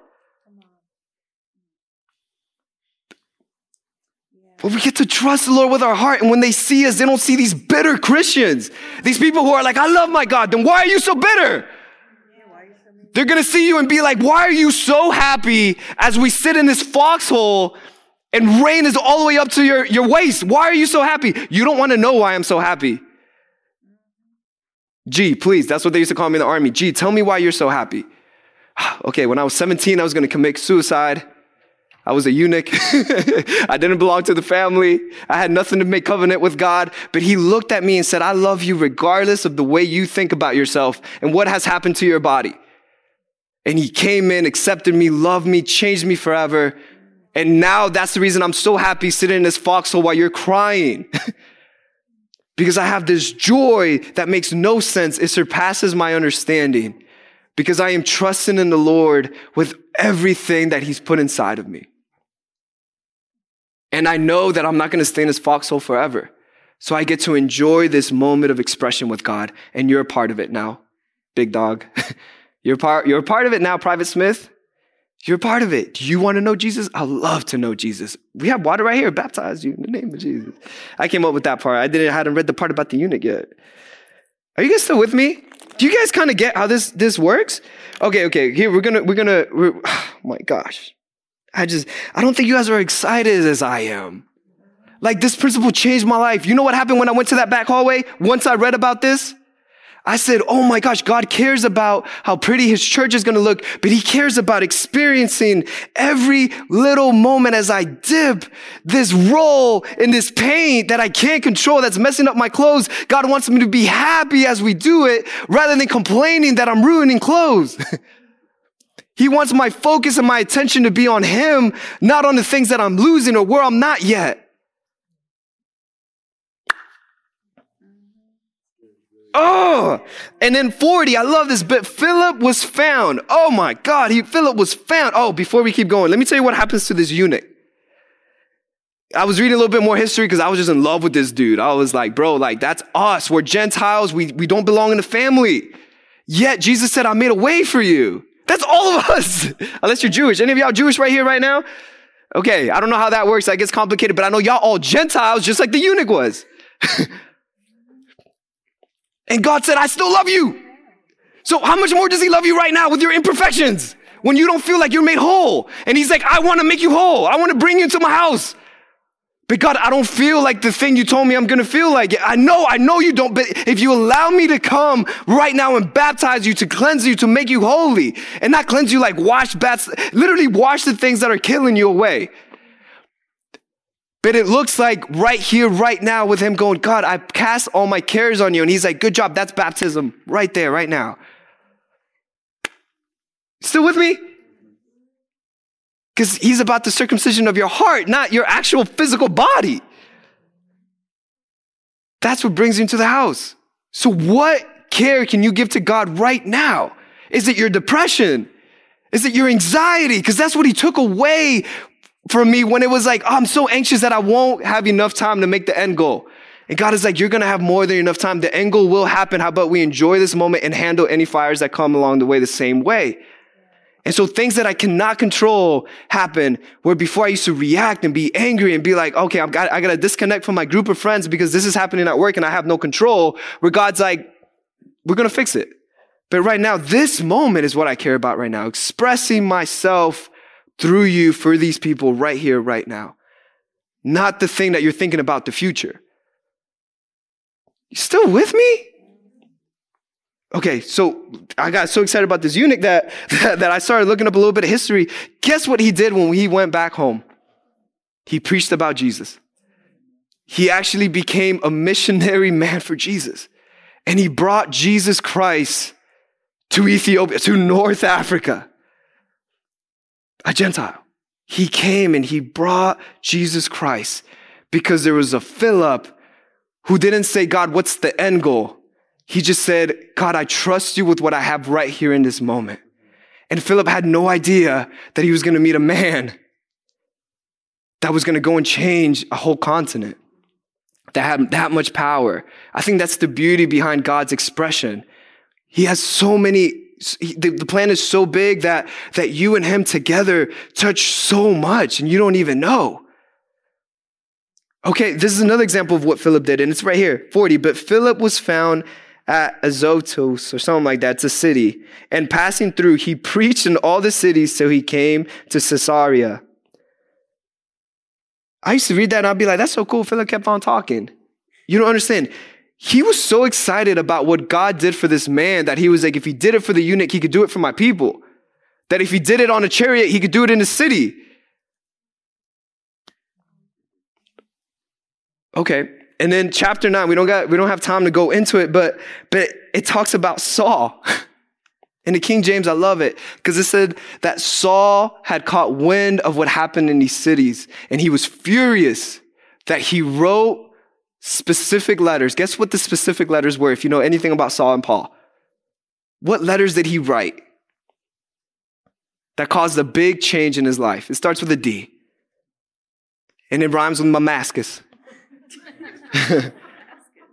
But 4.61 4.71
we 4.73 4.81
get 4.81 4.97
to 4.97 5.05
trust 5.05 5.45
the 5.45 5.53
Lord 5.53 5.71
with 5.71 5.81
our 5.81 5.95
heart. 5.95 6.21
And 6.21 6.29
when 6.29 6.39
they 6.39 6.51
see 6.51 6.85
us, 6.85 6.99
they 6.99 7.05
don't 7.05 7.19
see 7.19 7.35
these 7.35 7.53
bitter 7.53 7.97
Christians. 7.97 8.69
These 9.03 9.17
people 9.17 9.43
who 9.43 9.53
are 9.53 9.63
like, 9.63 9.77
I 9.77 9.87
love 9.87 10.09
my 10.09 10.25
God. 10.25 10.51
Then 10.51 10.63
why 10.63 10.81
are 10.81 10.85
you 10.85 10.99
so 10.99 11.15
bitter? 11.15 11.67
They're 13.13 13.25
going 13.25 13.43
to 13.43 13.49
see 13.49 13.67
you 13.67 13.79
and 13.79 13.89
be 13.89 14.01
like, 14.01 14.19
why 14.19 14.43
are 14.43 14.51
you 14.51 14.71
so 14.71 15.11
happy 15.11 15.77
as 15.97 16.17
we 16.17 16.29
sit 16.29 16.55
in 16.55 16.65
this 16.65 16.81
foxhole 16.81 17.75
and 18.31 18.63
rain 18.63 18.85
is 18.85 18.95
all 18.95 19.19
the 19.19 19.25
way 19.25 19.37
up 19.37 19.49
to 19.49 19.63
your, 19.63 19.85
your 19.85 20.07
waist? 20.07 20.43
Why 20.43 20.61
are 20.61 20.73
you 20.73 20.85
so 20.85 21.01
happy? 21.01 21.33
You 21.49 21.65
don't 21.65 21.77
want 21.77 21.91
to 21.91 21.97
know 21.97 22.13
why 22.13 22.35
I'm 22.35 22.43
so 22.43 22.59
happy. 22.59 22.99
G, 25.09 25.35
please. 25.35 25.67
That's 25.67 25.83
what 25.83 25.93
they 25.93 25.99
used 25.99 26.09
to 26.09 26.15
call 26.15 26.29
me 26.29 26.35
in 26.35 26.39
the 26.39 26.45
army. 26.45 26.71
G, 26.71 26.93
tell 26.93 27.11
me 27.11 27.21
why 27.21 27.39
you're 27.39 27.51
so 27.51 27.67
happy. 27.67 28.05
okay, 29.05 29.25
when 29.25 29.39
I 29.39 29.43
was 29.43 29.53
17, 29.55 29.99
I 29.99 30.03
was 30.03 30.13
going 30.13 30.23
to 30.23 30.29
commit 30.29 30.57
suicide. 30.57 31.23
I 32.05 32.13
was 32.13 32.25
a 32.25 32.31
eunuch. 32.31 32.69
I 32.73 33.77
didn't 33.79 33.99
belong 33.99 34.23
to 34.23 34.33
the 34.33 34.41
family. 34.41 34.99
I 35.29 35.37
had 35.37 35.51
nothing 35.51 35.79
to 35.79 35.85
make 35.85 36.05
covenant 36.05 36.41
with 36.41 36.57
God. 36.57 36.91
But 37.11 37.21
he 37.21 37.37
looked 37.37 37.71
at 37.71 37.83
me 37.83 37.97
and 37.97 38.05
said, 38.05 38.21
I 38.21 38.31
love 38.31 38.63
you 38.63 38.75
regardless 38.75 39.45
of 39.45 39.55
the 39.55 39.63
way 39.63 39.83
you 39.83 40.05
think 40.07 40.31
about 40.31 40.55
yourself 40.55 41.01
and 41.21 41.33
what 41.33 41.47
has 41.47 41.63
happened 41.63 41.95
to 41.97 42.07
your 42.07 42.19
body. 42.19 42.53
And 43.65 43.77
he 43.77 43.89
came 43.89 44.31
in, 44.31 44.47
accepted 44.47 44.95
me, 44.95 45.11
loved 45.11 45.45
me, 45.45 45.61
changed 45.61 46.05
me 46.05 46.15
forever. 46.15 46.75
And 47.35 47.59
now 47.59 47.87
that's 47.87 48.15
the 48.15 48.19
reason 48.19 48.41
I'm 48.41 48.53
so 48.53 48.77
happy 48.77 49.11
sitting 49.11 49.37
in 49.37 49.43
this 49.43 49.57
foxhole 49.57 50.01
while 50.01 50.15
you're 50.15 50.31
crying. 50.31 51.05
because 52.57 52.77
I 52.77 52.85
have 52.85 53.05
this 53.05 53.31
joy 53.31 53.99
that 54.15 54.27
makes 54.27 54.51
no 54.51 54.79
sense. 54.79 55.19
It 55.19 55.29
surpasses 55.29 55.93
my 55.93 56.15
understanding 56.15 57.03
because 57.55 57.79
I 57.79 57.91
am 57.91 58.03
trusting 58.03 58.57
in 58.57 58.69
the 58.69 58.77
Lord 58.77 59.35
with 59.55 59.75
everything 59.95 60.69
that 60.69 60.83
he's 60.83 60.99
put 60.99 61.19
inside 61.19 61.59
of 61.59 61.67
me. 61.67 61.87
And 63.91 64.07
I 64.07 64.17
know 64.17 64.51
that 64.51 64.65
I'm 64.65 64.77
not 64.77 64.91
going 64.91 64.99
to 64.99 65.05
stay 65.05 65.23
in 65.23 65.27
this 65.27 65.39
foxhole 65.39 65.79
forever. 65.79 66.31
So 66.79 66.95
I 66.95 67.03
get 67.03 67.19
to 67.21 67.35
enjoy 67.35 67.87
this 67.87 68.11
moment 68.11 68.51
of 68.51 68.59
expression 68.59 69.07
with 69.07 69.23
God, 69.23 69.51
and 69.73 69.89
you're 69.89 70.01
a 70.01 70.05
part 70.05 70.31
of 70.31 70.39
it 70.39 70.51
now, 70.51 70.79
big 71.35 71.51
dog. 71.51 71.85
you're 72.63 72.77
part, 72.77 73.05
you're 73.05 73.19
a 73.19 73.23
part 73.23 73.45
of 73.45 73.53
it 73.53 73.61
now, 73.61 73.77
Private 73.77 74.05
Smith. 74.05 74.49
You're 75.25 75.35
a 75.35 75.39
part 75.39 75.61
of 75.61 75.71
it. 75.71 75.93
Do 75.93 76.05
you 76.05 76.19
want 76.19 76.37
to 76.37 76.41
know 76.41 76.55
Jesus? 76.55 76.89
I 76.95 77.03
love 77.03 77.45
to 77.45 77.57
know 77.57 77.75
Jesus. 77.75 78.17
We 78.33 78.49
have 78.49 78.65
water 78.65 78.83
right 78.83 78.95
here. 78.95 79.11
Baptize 79.11 79.63
you 79.63 79.73
in 79.73 79.81
the 79.83 79.87
name 79.87 80.11
of 80.11 80.19
Jesus. 80.19 80.55
I 80.97 81.07
came 81.07 81.23
up 81.23 81.35
with 81.35 81.43
that 81.43 81.61
part. 81.61 81.77
I 81.77 81.87
didn't 81.87 82.09
I 82.09 82.13
hadn't 82.13 82.33
read 82.33 82.47
the 82.47 82.53
part 82.53 82.71
about 82.71 82.89
the 82.89 82.97
eunuch 82.97 83.23
yet. 83.23 83.49
Are 84.57 84.63
you 84.63 84.71
guys 84.71 84.81
still 84.81 84.97
with 84.97 85.13
me? 85.13 85.43
Do 85.77 85.85
you 85.85 85.95
guys 85.95 86.11
kind 86.11 86.31
of 86.31 86.37
get 86.37 86.57
how 86.57 86.65
this 86.65 86.91
this 86.91 87.19
works? 87.19 87.61
Okay, 88.01 88.25
okay. 88.25 88.51
Here 88.51 88.71
we're 88.71 88.81
gonna 88.81 89.03
we're 89.03 89.15
gonna. 89.15 89.45
We're, 89.51 89.79
oh 89.85 90.09
my 90.23 90.39
gosh, 90.39 90.95
I 91.53 91.65
just, 91.65 91.87
I 92.15 92.21
don't 92.21 92.35
think 92.35 92.47
you 92.47 92.55
guys 92.55 92.69
are 92.69 92.79
excited 92.79 93.45
as 93.45 93.61
I 93.61 93.79
am. 93.81 94.25
Like 95.01 95.19
this 95.19 95.35
principle 95.35 95.71
changed 95.71 96.05
my 96.05 96.17
life. 96.17 96.45
You 96.45 96.55
know 96.55 96.63
what 96.63 96.75
happened 96.75 96.99
when 96.99 97.09
I 97.09 97.11
went 97.11 97.29
to 97.29 97.35
that 97.35 97.49
back 97.49 97.67
hallway? 97.67 98.03
Once 98.19 98.45
I 98.45 98.55
read 98.55 98.75
about 98.75 99.01
this, 99.01 99.33
I 100.05 100.17
said, 100.17 100.41
Oh 100.47 100.63
my 100.63 100.79
gosh, 100.79 101.03
God 101.03 101.29
cares 101.29 101.63
about 101.63 102.07
how 102.23 102.35
pretty 102.35 102.67
his 102.67 102.83
church 102.83 103.13
is 103.13 103.23
going 103.23 103.35
to 103.35 103.41
look, 103.41 103.63
but 103.81 103.91
he 103.91 104.01
cares 104.01 104.37
about 104.37 104.63
experiencing 104.63 105.65
every 105.95 106.49
little 106.69 107.11
moment 107.11 107.55
as 107.55 107.69
I 107.69 107.83
dip 107.83 108.45
this 108.83 109.13
roll 109.13 109.81
in 109.99 110.11
this 110.11 110.31
paint 110.31 110.87
that 110.87 110.99
I 110.99 111.09
can't 111.09 111.43
control 111.43 111.81
that's 111.81 111.99
messing 111.99 112.27
up 112.27 112.35
my 112.35 112.49
clothes. 112.49 112.89
God 113.07 113.29
wants 113.29 113.49
me 113.49 113.59
to 113.59 113.67
be 113.67 113.85
happy 113.85 114.45
as 114.45 114.61
we 114.61 114.73
do 114.73 115.05
it 115.05 115.27
rather 115.47 115.75
than 115.75 115.87
complaining 115.87 116.55
that 116.55 116.67
I'm 116.67 116.83
ruining 116.83 117.19
clothes. 117.19 117.77
He 119.21 119.29
wants 119.29 119.53
my 119.53 119.69
focus 119.69 120.17
and 120.17 120.25
my 120.25 120.39
attention 120.39 120.81
to 120.81 120.89
be 120.89 121.07
on 121.07 121.21
Him, 121.21 121.73
not 122.01 122.25
on 122.25 122.35
the 122.35 122.43
things 122.43 122.69
that 122.69 122.81
I'm 122.81 122.97
losing 122.97 123.35
or 123.35 123.45
where 123.45 123.61
I'm 123.61 123.77
not 123.77 124.01
yet. 124.01 124.49
Oh, 129.35 130.03
and 130.41 130.55
then 130.55 130.71
40, 130.71 131.15
I 131.15 131.21
love 131.21 131.49
this 131.49 131.61
bit. 131.61 131.85
Philip 131.85 132.39
was 132.39 132.63
found. 132.63 133.21
Oh 133.29 133.51
my 133.51 133.75
God, 133.75 134.09
he, 134.09 134.23
Philip 134.23 134.57
was 134.57 134.73
found. 134.73 135.13
Oh, 135.15 135.31
before 135.31 135.61
we 135.61 135.71
keep 135.71 135.87
going, 135.87 136.09
let 136.09 136.17
me 136.17 136.25
tell 136.25 136.39
you 136.39 136.43
what 136.43 136.55
happens 136.55 136.87
to 136.87 136.95
this 136.95 137.11
eunuch. 137.11 137.45
I 139.13 139.25
was 139.25 139.39
reading 139.39 139.53
a 139.53 139.57
little 139.57 139.71
bit 139.71 139.83
more 139.83 139.97
history 139.97 140.25
because 140.25 140.39
I 140.39 140.47
was 140.47 140.57
just 140.57 140.71
in 140.71 140.81
love 140.81 141.03
with 141.03 141.13
this 141.13 141.31
dude. 141.31 141.59
I 141.59 141.73
was 141.73 141.93
like, 141.93 142.15
bro, 142.15 142.37
like 142.37 142.59
that's 142.59 142.81
us. 142.95 143.29
We're 143.29 143.43
Gentiles. 143.43 144.13
We, 144.13 144.31
we 144.31 144.47
don't 144.47 144.65
belong 144.65 144.89
in 144.89 144.97
the 144.97 145.03
family. 145.03 145.69
Yet 146.25 146.59
Jesus 146.59 146.91
said, 146.91 147.05
I 147.05 147.13
made 147.13 147.29
a 147.29 147.35
way 147.35 147.61
for 147.63 147.83
you. 147.83 148.25
That's 148.47 148.63
all 148.63 148.99
of 148.99 149.09
us. 149.09 149.53
Unless 149.83 150.03
you're 150.03 150.11
Jewish. 150.11 150.39
Any 150.39 150.51
of 150.51 150.57
y'all 150.57 150.71
Jewish 150.71 150.99
right 150.99 151.11
here, 151.11 151.25
right 151.25 151.41
now? 151.41 151.63
Okay, 152.35 152.69
I 152.69 152.79
don't 152.79 152.89
know 152.89 152.97
how 152.97 153.09
that 153.09 153.27
works. 153.27 153.45
That 153.45 153.57
gets 153.57 153.71
complicated, 153.71 154.15
but 154.15 154.23
I 154.23 154.29
know 154.29 154.37
y'all 154.39 154.57
all 154.57 154.77
Gentiles, 154.77 155.43
just 155.43 155.59
like 155.59 155.71
the 155.71 155.79
eunuch 155.79 156.09
was. 156.09 156.45
and 159.27 159.43
God 159.43 159.65
said, 159.65 159.77
I 159.77 159.87
still 159.87 160.11
love 160.11 160.29
you. 160.29 160.61
So 161.43 161.59
how 161.59 161.75
much 161.75 161.91
more 161.91 162.07
does 162.07 162.21
he 162.21 162.29
love 162.29 162.45
you 162.45 162.57
right 162.57 162.73
now 162.73 162.89
with 162.89 163.01
your 163.01 163.13
imperfections? 163.13 163.95
When 164.21 164.37
you 164.37 164.45
don't 164.45 164.63
feel 164.63 164.79
like 164.79 164.93
you're 164.93 165.03
made 165.03 165.17
whole. 165.17 165.67
And 165.85 165.97
he's 165.97 166.09
like, 166.09 166.23
I 166.23 166.39
want 166.39 166.59
to 166.59 166.63
make 166.63 166.81
you 166.81 166.91
whole. 166.91 167.25
I 167.25 167.35
want 167.37 167.51
to 167.51 167.57
bring 167.57 167.79
you 167.79 167.83
into 167.83 167.99
my 167.99 168.11
house. 168.11 168.55
But 169.51 169.59
God, 169.59 169.75
I 169.75 169.89
don't 169.89 170.07
feel 170.07 170.41
like 170.41 170.61
the 170.61 170.71
thing 170.71 170.95
you 170.95 171.03
told 171.03 171.27
me 171.27 171.35
I'm 171.35 171.45
to 171.45 171.65
feel 171.65 171.91
like. 171.91 172.15
I 172.23 172.37
know, 172.37 172.65
I 172.69 172.77
know 172.77 173.01
you 173.01 173.11
don't, 173.11 173.33
but 173.33 173.47
if 173.67 173.81
you 173.81 173.91
allow 173.91 174.29
me 174.29 174.47
to 174.47 174.59
come 174.59 175.05
right 175.27 175.53
now 175.53 175.75
and 175.75 175.93
baptize 175.93 176.47
you, 176.47 176.53
to 176.53 176.65
cleanse 176.65 177.05
you, 177.05 177.17
to 177.17 177.27
make 177.27 177.49
you 177.49 177.59
holy, 177.59 178.15
and 178.41 178.49
not 178.49 178.67
cleanse 178.67 178.93
you 178.93 179.01
like 179.01 179.17
wash 179.17 179.53
bats, 179.55 179.89
literally 180.13 180.47
wash 180.47 180.85
the 180.85 180.95
things 180.95 181.19
that 181.19 181.31
are 181.31 181.37
killing 181.37 181.75
you 181.75 181.89
away. 181.89 182.29
But 184.23 184.37
it 184.37 184.45
looks 184.45 184.79
like 184.79 185.03
right 185.09 185.41
here, 185.41 185.67
right 185.67 186.01
now, 186.01 186.25
with 186.25 186.39
him 186.39 186.53
going, 186.53 186.79
God, 186.79 187.03
I 187.03 187.17
cast 187.17 187.67
all 187.73 187.87
my 187.87 187.99
cares 187.99 188.39
on 188.39 188.53
you. 188.53 188.61
And 188.61 188.71
he's 188.71 188.85
like, 188.85 189.01
good 189.01 189.13
job. 189.13 189.35
That's 189.35 189.51
baptism 189.51 190.13
right 190.27 190.53
there, 190.53 190.71
right 190.71 190.87
now. 190.87 191.17
Still 193.61 193.83
with 193.83 193.97
me? 193.97 194.17
Because 196.21 196.35
he's 196.35 196.59
about 196.59 196.83
the 196.83 196.91
circumcision 196.91 197.47
of 197.47 197.57
your 197.57 197.67
heart, 197.67 198.07
not 198.07 198.31
your 198.31 198.45
actual 198.45 198.85
physical 198.85 199.27
body. 199.27 199.81
That's 202.21 202.43
what 202.43 202.53
brings 202.53 202.77
you 202.77 202.83
into 202.83 202.95
the 202.95 203.07
house. 203.07 203.55
So, 203.91 204.11
what 204.11 204.63
care 204.91 205.25
can 205.25 205.41
you 205.41 205.51
give 205.51 205.69
to 205.69 205.79
God 205.79 206.19
right 206.19 206.45
now? 206.45 206.95
Is 207.31 207.47
it 207.47 207.57
your 207.57 207.71
depression? 207.71 208.47
Is 209.11 209.25
it 209.25 209.33
your 209.33 209.49
anxiety? 209.49 210.19
Because 210.19 210.37
that's 210.37 210.55
what 210.55 210.67
he 210.67 210.73
took 210.73 210.99
away 210.99 211.63
from 212.29 212.51
me 212.51 212.65
when 212.65 212.83
it 212.83 212.91
was 212.91 213.07
like, 213.07 213.23
oh, 213.23 213.35
I'm 213.35 213.47
so 213.47 213.67
anxious 213.69 214.01
that 214.01 214.13
I 214.13 214.19
won't 214.19 214.63
have 214.63 214.85
enough 214.85 215.15
time 215.15 215.41
to 215.41 215.47
make 215.47 215.65
the 215.65 215.75
end 215.75 215.97
goal. 215.97 216.27
And 216.69 216.77
God 216.77 216.93
is 216.93 217.03
like, 217.03 217.19
you're 217.19 217.29
going 217.29 217.41
to 217.41 217.47
have 217.47 217.61
more 217.61 217.87
than 217.87 217.97
enough 217.97 218.19
time. 218.19 218.41
The 218.41 218.53
end 218.53 218.73
goal 218.73 218.87
will 218.89 219.07
happen. 219.07 219.41
How 219.41 219.47
about 219.47 219.71
we 219.71 219.81
enjoy 219.81 220.19
this 220.19 220.35
moment 220.35 220.63
and 220.63 220.75
handle 220.75 221.07
any 221.07 221.25
fires 221.25 221.61
that 221.61 221.71
come 221.71 221.95
along 221.95 222.19
the 222.19 222.27
way 222.27 222.37
the 222.37 222.45
same 222.45 222.81
way? 222.83 223.17
And 224.03 224.15
so 224.15 224.25
things 224.25 224.55
that 224.55 224.65
I 224.65 224.73
cannot 224.73 225.19
control 225.19 225.87
happen 226.09 226.57
where 226.81 226.95
before 226.95 227.25
I 227.25 227.29
used 227.29 227.45
to 227.45 227.53
react 227.53 228.03
and 228.03 228.13
be 228.13 228.33
angry 228.35 228.73
and 228.73 228.83
be 228.83 228.95
like, 228.95 229.15
okay, 229.15 229.39
I'm 229.39 229.51
got, 229.51 229.71
I 229.71 229.79
got 229.79 229.89
to 229.89 229.97
disconnect 229.97 230.43
from 230.43 230.55
my 230.55 230.65
group 230.65 230.89
of 230.89 230.97
friends 230.97 231.27
because 231.27 231.53
this 231.53 231.65
is 231.65 231.75
happening 231.75 232.07
at 232.07 232.17
work 232.17 232.35
and 232.35 232.45
I 232.45 232.49
have 232.49 232.65
no 232.65 232.77
control. 232.77 233.37
Where 233.59 233.71
God's 233.71 233.99
like, 233.99 234.27
we're 235.05 235.15
to 235.15 235.29
fix 235.29 235.55
it. 235.55 235.69
But 236.31 236.41
right 236.41 236.59
now, 236.59 236.77
this 236.77 237.21
moment 237.21 237.65
is 237.65 237.75
what 237.75 237.87
I 237.87 237.95
care 237.95 238.15
about 238.15 238.37
right 238.37 238.49
now. 238.49 238.65
Expressing 238.65 239.45
myself 239.45 240.29
through 240.77 241.03
you 241.03 241.33
for 241.33 241.57
these 241.57 241.77
people 241.77 242.13
right 242.13 242.37
here, 242.37 242.59
right 242.59 242.87
now. 242.87 243.15
Not 244.03 244.39
the 244.39 244.47
thing 244.47 244.71
that 244.71 244.81
you're 244.81 244.91
thinking 244.91 245.19
about 245.19 245.45
the 245.45 245.51
future. 245.51 246.01
You 247.89 247.97
still 247.97 248.27
with 248.29 248.53
me? 248.53 248.87
Okay, 250.53 250.81
so 250.81 251.25
I 251.57 251.71
got 251.71 251.89
so 251.89 252.01
excited 252.01 252.25
about 252.25 252.41
this 252.41 252.55
eunuch 252.55 252.81
that, 252.81 253.11
that, 253.29 253.59
that 253.59 253.71
I 253.71 253.79
started 253.79 254.07
looking 254.07 254.27
up 254.27 254.35
a 254.35 254.37
little 254.37 254.51
bit 254.51 254.63
of 254.63 254.69
history. 254.69 255.07
Guess 255.41 255.67
what 255.67 255.79
he 255.79 255.91
did 255.91 256.13
when 256.13 256.33
he 256.33 256.47
went 256.47 256.71
back 256.71 256.93
home? 256.93 257.23
He 258.25 258.39
preached 258.39 258.71
about 258.71 258.95
Jesus. 258.95 259.39
He 260.45 260.69
actually 260.69 261.07
became 261.07 261.59
a 261.63 261.71
missionary 261.71 262.51
man 262.63 262.81
for 262.81 262.95
Jesus. 262.95 263.47
And 264.05 264.19
he 264.19 264.27
brought 264.27 264.71
Jesus 264.71 265.21
Christ 265.21 265.93
to 266.71 266.87
Ethiopia, 266.87 267.39
to 267.39 267.55
North 267.55 268.03
Africa. 268.03 268.67
A 270.43 270.53
Gentile. 270.53 270.97
He 271.45 271.67
came 271.67 272.15
and 272.15 272.25
he 272.25 272.39
brought 272.39 272.99
Jesus 273.21 273.67
Christ 273.67 274.23
because 274.71 275.03
there 275.03 275.13
was 275.13 275.33
a 275.33 275.39
Philip 275.39 276.07
who 276.87 276.97
didn't 276.97 277.25
say, 277.25 277.45
God, 277.45 277.71
what's 277.71 277.97
the 277.97 278.19
end 278.19 278.41
goal? 278.41 278.80
He 279.31 279.41
just 279.41 279.63
said, 279.63 279.97
God, 280.17 280.35
I 280.35 280.43
trust 280.43 280.97
you 280.97 281.05
with 281.05 281.21
what 281.21 281.33
I 281.33 281.39
have 281.39 281.69
right 281.69 281.89
here 281.89 282.11
in 282.11 282.21
this 282.21 282.41
moment. 282.41 282.81
And 283.49 283.63
Philip 283.63 283.87
had 283.87 284.05
no 284.05 284.27
idea 284.27 284.91
that 285.13 285.23
he 285.23 285.31
was 285.31 285.41
going 285.41 285.53
to 285.53 285.59
meet 285.61 285.73
a 285.73 285.79
man 285.79 286.37
that 288.01 288.11
was 288.11 288.25
going 288.25 288.33
to 288.33 288.41
go 288.41 288.57
and 288.57 288.65
change 288.65 289.25
a 289.31 289.37
whole 289.37 289.55
continent 289.55 290.17
that 291.13 291.21
had 291.21 291.49
that 291.51 291.71
much 291.71 291.93
power. 291.93 292.43
I 292.73 292.81
think 292.81 292.99
that's 292.99 293.15
the 293.17 293.29
beauty 293.29 293.65
behind 293.65 294.03
God's 294.03 294.33
expression. 294.33 295.05
He 295.69 295.85
has 295.85 296.03
so 296.03 296.37
many, 296.37 296.73
the, 297.37 297.65
plan 297.69 297.89
is 297.89 298.05
so 298.05 298.25
big 298.25 298.63
that, 298.63 298.89
that 299.13 299.29
you 299.29 299.55
and 299.55 299.63
him 299.63 299.85
together 299.85 300.51
touch 300.73 301.13
so 301.13 301.53
much 301.53 302.01
and 302.01 302.09
you 302.09 302.17
don't 302.17 302.35
even 302.35 302.59
know. 302.59 303.05
Okay, 304.85 305.13
this 305.13 305.31
is 305.31 305.39
another 305.39 305.63
example 305.63 305.95
of 305.95 306.03
what 306.03 306.19
Philip 306.19 306.43
did, 306.43 306.59
and 306.59 306.69
it's 306.69 306.83
right 306.83 306.97
here, 306.97 307.27
40. 307.31 307.55
But 307.57 307.77
Philip 307.77 308.17
was 308.17 308.37
found 308.37 308.83
at 309.27 309.59
Azotus 309.63 310.53
or 310.53 310.59
something 310.59 310.83
like 310.83 311.01
that. 311.01 311.15
It's 311.15 311.23
a 311.23 311.29
city. 311.29 311.81
And 312.11 312.29
passing 312.29 312.71
through, 312.71 312.95
he 312.95 313.15
preached 313.15 313.65
in 313.65 313.77
all 313.77 314.01
the 314.01 314.11
cities 314.11 314.57
till 314.57 314.69
he 314.69 314.81
came 314.81 315.25
to 315.49 315.59
Caesarea. 315.59 316.41
I 318.63 318.73
used 318.73 318.87
to 318.87 318.95
read 318.95 319.09
that 319.11 319.19
and 319.19 319.27
I'd 319.27 319.37
be 319.37 319.45
like, 319.45 319.57
that's 319.57 319.71
so 319.71 319.85
cool. 319.85 320.03
Philip 320.03 320.27
kept 320.27 320.47
on 320.47 320.61
talking. 320.61 321.09
You 321.67 321.79
don't 321.79 321.87
understand. 321.87 322.29
He 322.77 323.03
was 323.03 323.23
so 323.23 323.43
excited 323.43 323.97
about 323.97 324.25
what 324.25 324.49
God 324.49 324.79
did 324.79 324.95
for 324.95 325.07
this 325.07 325.27
man 325.27 325.65
that 325.65 325.77
he 325.77 325.87
was 325.87 326.03
like, 326.03 326.15
if 326.15 326.25
he 326.25 326.33
did 326.33 326.55
it 326.55 326.63
for 326.63 326.73
the 326.73 326.81
eunuch, 326.81 327.11
he 327.11 327.19
could 327.19 327.31
do 327.31 327.43
it 327.43 327.51
for 327.51 327.59
my 327.59 327.71
people. 327.71 328.21
That 328.89 329.01
if 329.01 329.11
he 329.11 329.19
did 329.19 329.39
it 329.39 329.49
on 329.49 329.63
a 329.63 329.69
chariot, 329.69 330.09
he 330.09 330.19
could 330.19 330.31
do 330.31 330.43
it 330.43 330.51
in 330.51 330.59
the 330.59 330.65
city. 330.65 331.15
Okay. 335.55 335.89
And 336.21 336.31
then 336.31 336.51
chapter 336.51 336.87
nine, 336.87 337.09
we 337.09 337.15
don't 337.15 337.25
got, 337.25 337.49
we 337.49 337.57
don't 337.57 337.67
have 337.67 337.81
time 337.81 338.05
to 338.05 338.11
go 338.11 338.29
into 338.29 338.59
it, 338.59 338.71
but, 338.71 338.99
but 339.31 339.49
it 339.73 339.87
talks 339.87 340.13
about 340.13 340.39
Saul. 340.39 341.03
In 342.05 342.13
the 342.13 342.19
King 342.19 342.43
James, 342.43 342.67
I 342.67 342.73
love 342.73 343.01
it 343.01 343.17
because 343.37 343.57
it 343.57 343.63
said 343.63 343.97
that 344.21 344.39
Saul 344.39 345.19
had 345.23 345.45
caught 345.45 345.75
wind 345.75 346.19
of 346.19 346.37
what 346.37 346.47
happened 346.47 346.89
in 346.89 346.97
these 346.97 347.15
cities 347.15 347.67
and 347.91 348.01
he 348.01 348.09
was 348.09 348.25
furious 348.25 349.19
that 349.67 349.81
he 349.81 350.01
wrote 350.01 350.71
specific 351.19 351.99
letters. 352.01 352.33
Guess 352.33 352.57
what 352.57 352.71
the 352.71 352.79
specific 352.79 353.29
letters 353.29 353.59
were 353.59 353.71
if 353.71 353.83
you 353.83 353.89
know 353.91 353.99
anything 353.99 354.31
about 354.31 354.51
Saul 354.51 354.73
and 354.73 354.83
Paul? 354.83 355.13
What 356.21 356.43
letters 356.43 356.73
did 356.73 356.87
he 356.87 356.97
write 356.97 357.39
that 359.37 359.49
caused 359.49 359.77
a 359.77 359.83
big 359.83 360.21
change 360.21 360.57
in 360.57 360.65
his 360.65 360.79
life? 360.79 361.11
It 361.11 361.15
starts 361.15 361.39
with 361.39 361.51
a 361.51 361.55
D 361.55 361.91
and 363.51 363.61
it 363.61 363.67
rhymes 363.67 364.01
with 364.01 364.11
Damascus. 364.11 364.81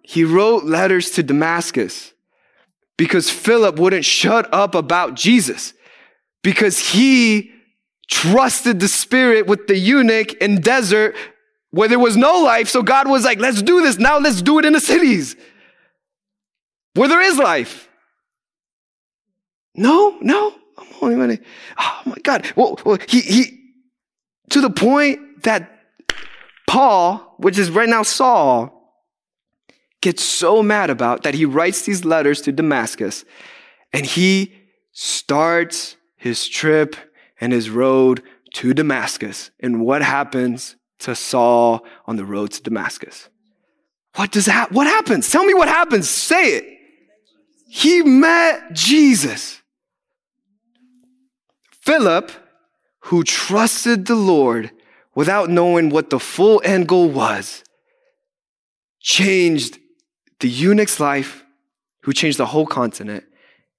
he 0.02 0.24
wrote 0.24 0.64
letters 0.64 1.10
to 1.12 1.22
Damascus 1.22 2.12
because 2.96 3.30
Philip 3.30 3.78
wouldn't 3.78 4.04
shut 4.04 4.52
up 4.52 4.74
about 4.74 5.14
Jesus 5.14 5.72
because 6.42 6.78
he 6.78 7.52
trusted 8.08 8.80
the 8.80 8.88
spirit 8.88 9.46
with 9.46 9.66
the 9.66 9.76
eunuch 9.76 10.32
in 10.34 10.60
desert 10.60 11.14
where 11.70 11.88
there 11.88 11.98
was 11.98 12.16
no 12.16 12.38
life. 12.38 12.68
So 12.68 12.82
God 12.82 13.08
was 13.08 13.24
like, 13.24 13.38
let's 13.38 13.62
do 13.62 13.82
this. 13.82 13.98
Now 13.98 14.18
let's 14.18 14.42
do 14.42 14.58
it 14.58 14.64
in 14.64 14.72
the 14.72 14.80
cities 14.80 15.36
where 16.94 17.08
there 17.08 17.20
is 17.20 17.38
life. 17.38 17.88
No, 19.74 20.18
no. 20.20 20.54
I'm 20.76 20.86
only 21.02 21.16
money. 21.16 21.38
Oh 21.78 22.02
my 22.06 22.16
God. 22.22 22.50
Well, 22.56 22.78
well, 22.84 22.98
he, 23.08 23.20
he, 23.20 23.60
to 24.50 24.60
the 24.60 24.70
point 24.70 25.42
that 25.42 25.77
Paul, 26.68 27.34
which 27.38 27.58
is 27.58 27.70
right 27.70 27.88
now 27.88 28.02
Saul, 28.02 28.74
gets 30.00 30.22
so 30.22 30.62
mad 30.62 30.90
about 30.90 31.24
that 31.24 31.34
he 31.34 31.44
writes 31.44 31.82
these 31.82 32.04
letters 32.04 32.40
to 32.42 32.52
Damascus 32.52 33.24
and 33.92 34.04
he 34.06 34.54
starts 34.92 35.96
his 36.16 36.46
trip 36.46 36.94
and 37.40 37.52
his 37.52 37.70
road 37.70 38.22
to 38.54 38.74
Damascus. 38.74 39.50
And 39.60 39.80
what 39.80 40.02
happens 40.02 40.76
to 41.00 41.14
Saul 41.14 41.84
on 42.06 42.16
the 42.16 42.24
road 42.24 42.52
to 42.52 42.62
Damascus? 42.62 43.28
What 44.16 44.30
does 44.30 44.46
that, 44.46 44.70
what 44.70 44.86
happens? 44.86 45.30
Tell 45.30 45.44
me 45.44 45.54
what 45.54 45.68
happens. 45.68 46.08
Say 46.08 46.56
it. 46.56 46.64
He 47.68 48.02
met 48.02 48.72
Jesus. 48.72 49.62
Philip, 51.70 52.30
who 53.04 53.24
trusted 53.24 54.06
the 54.06 54.16
Lord 54.16 54.70
without 55.18 55.50
knowing 55.50 55.90
what 55.90 56.10
the 56.10 56.20
full 56.20 56.62
end 56.64 56.86
goal 56.86 57.08
was, 57.08 57.64
changed 59.00 59.76
the 60.38 60.48
eunuch's 60.48 61.00
life, 61.00 61.44
who 62.02 62.12
changed 62.12 62.38
the 62.38 62.46
whole 62.46 62.64
continent, 62.64 63.24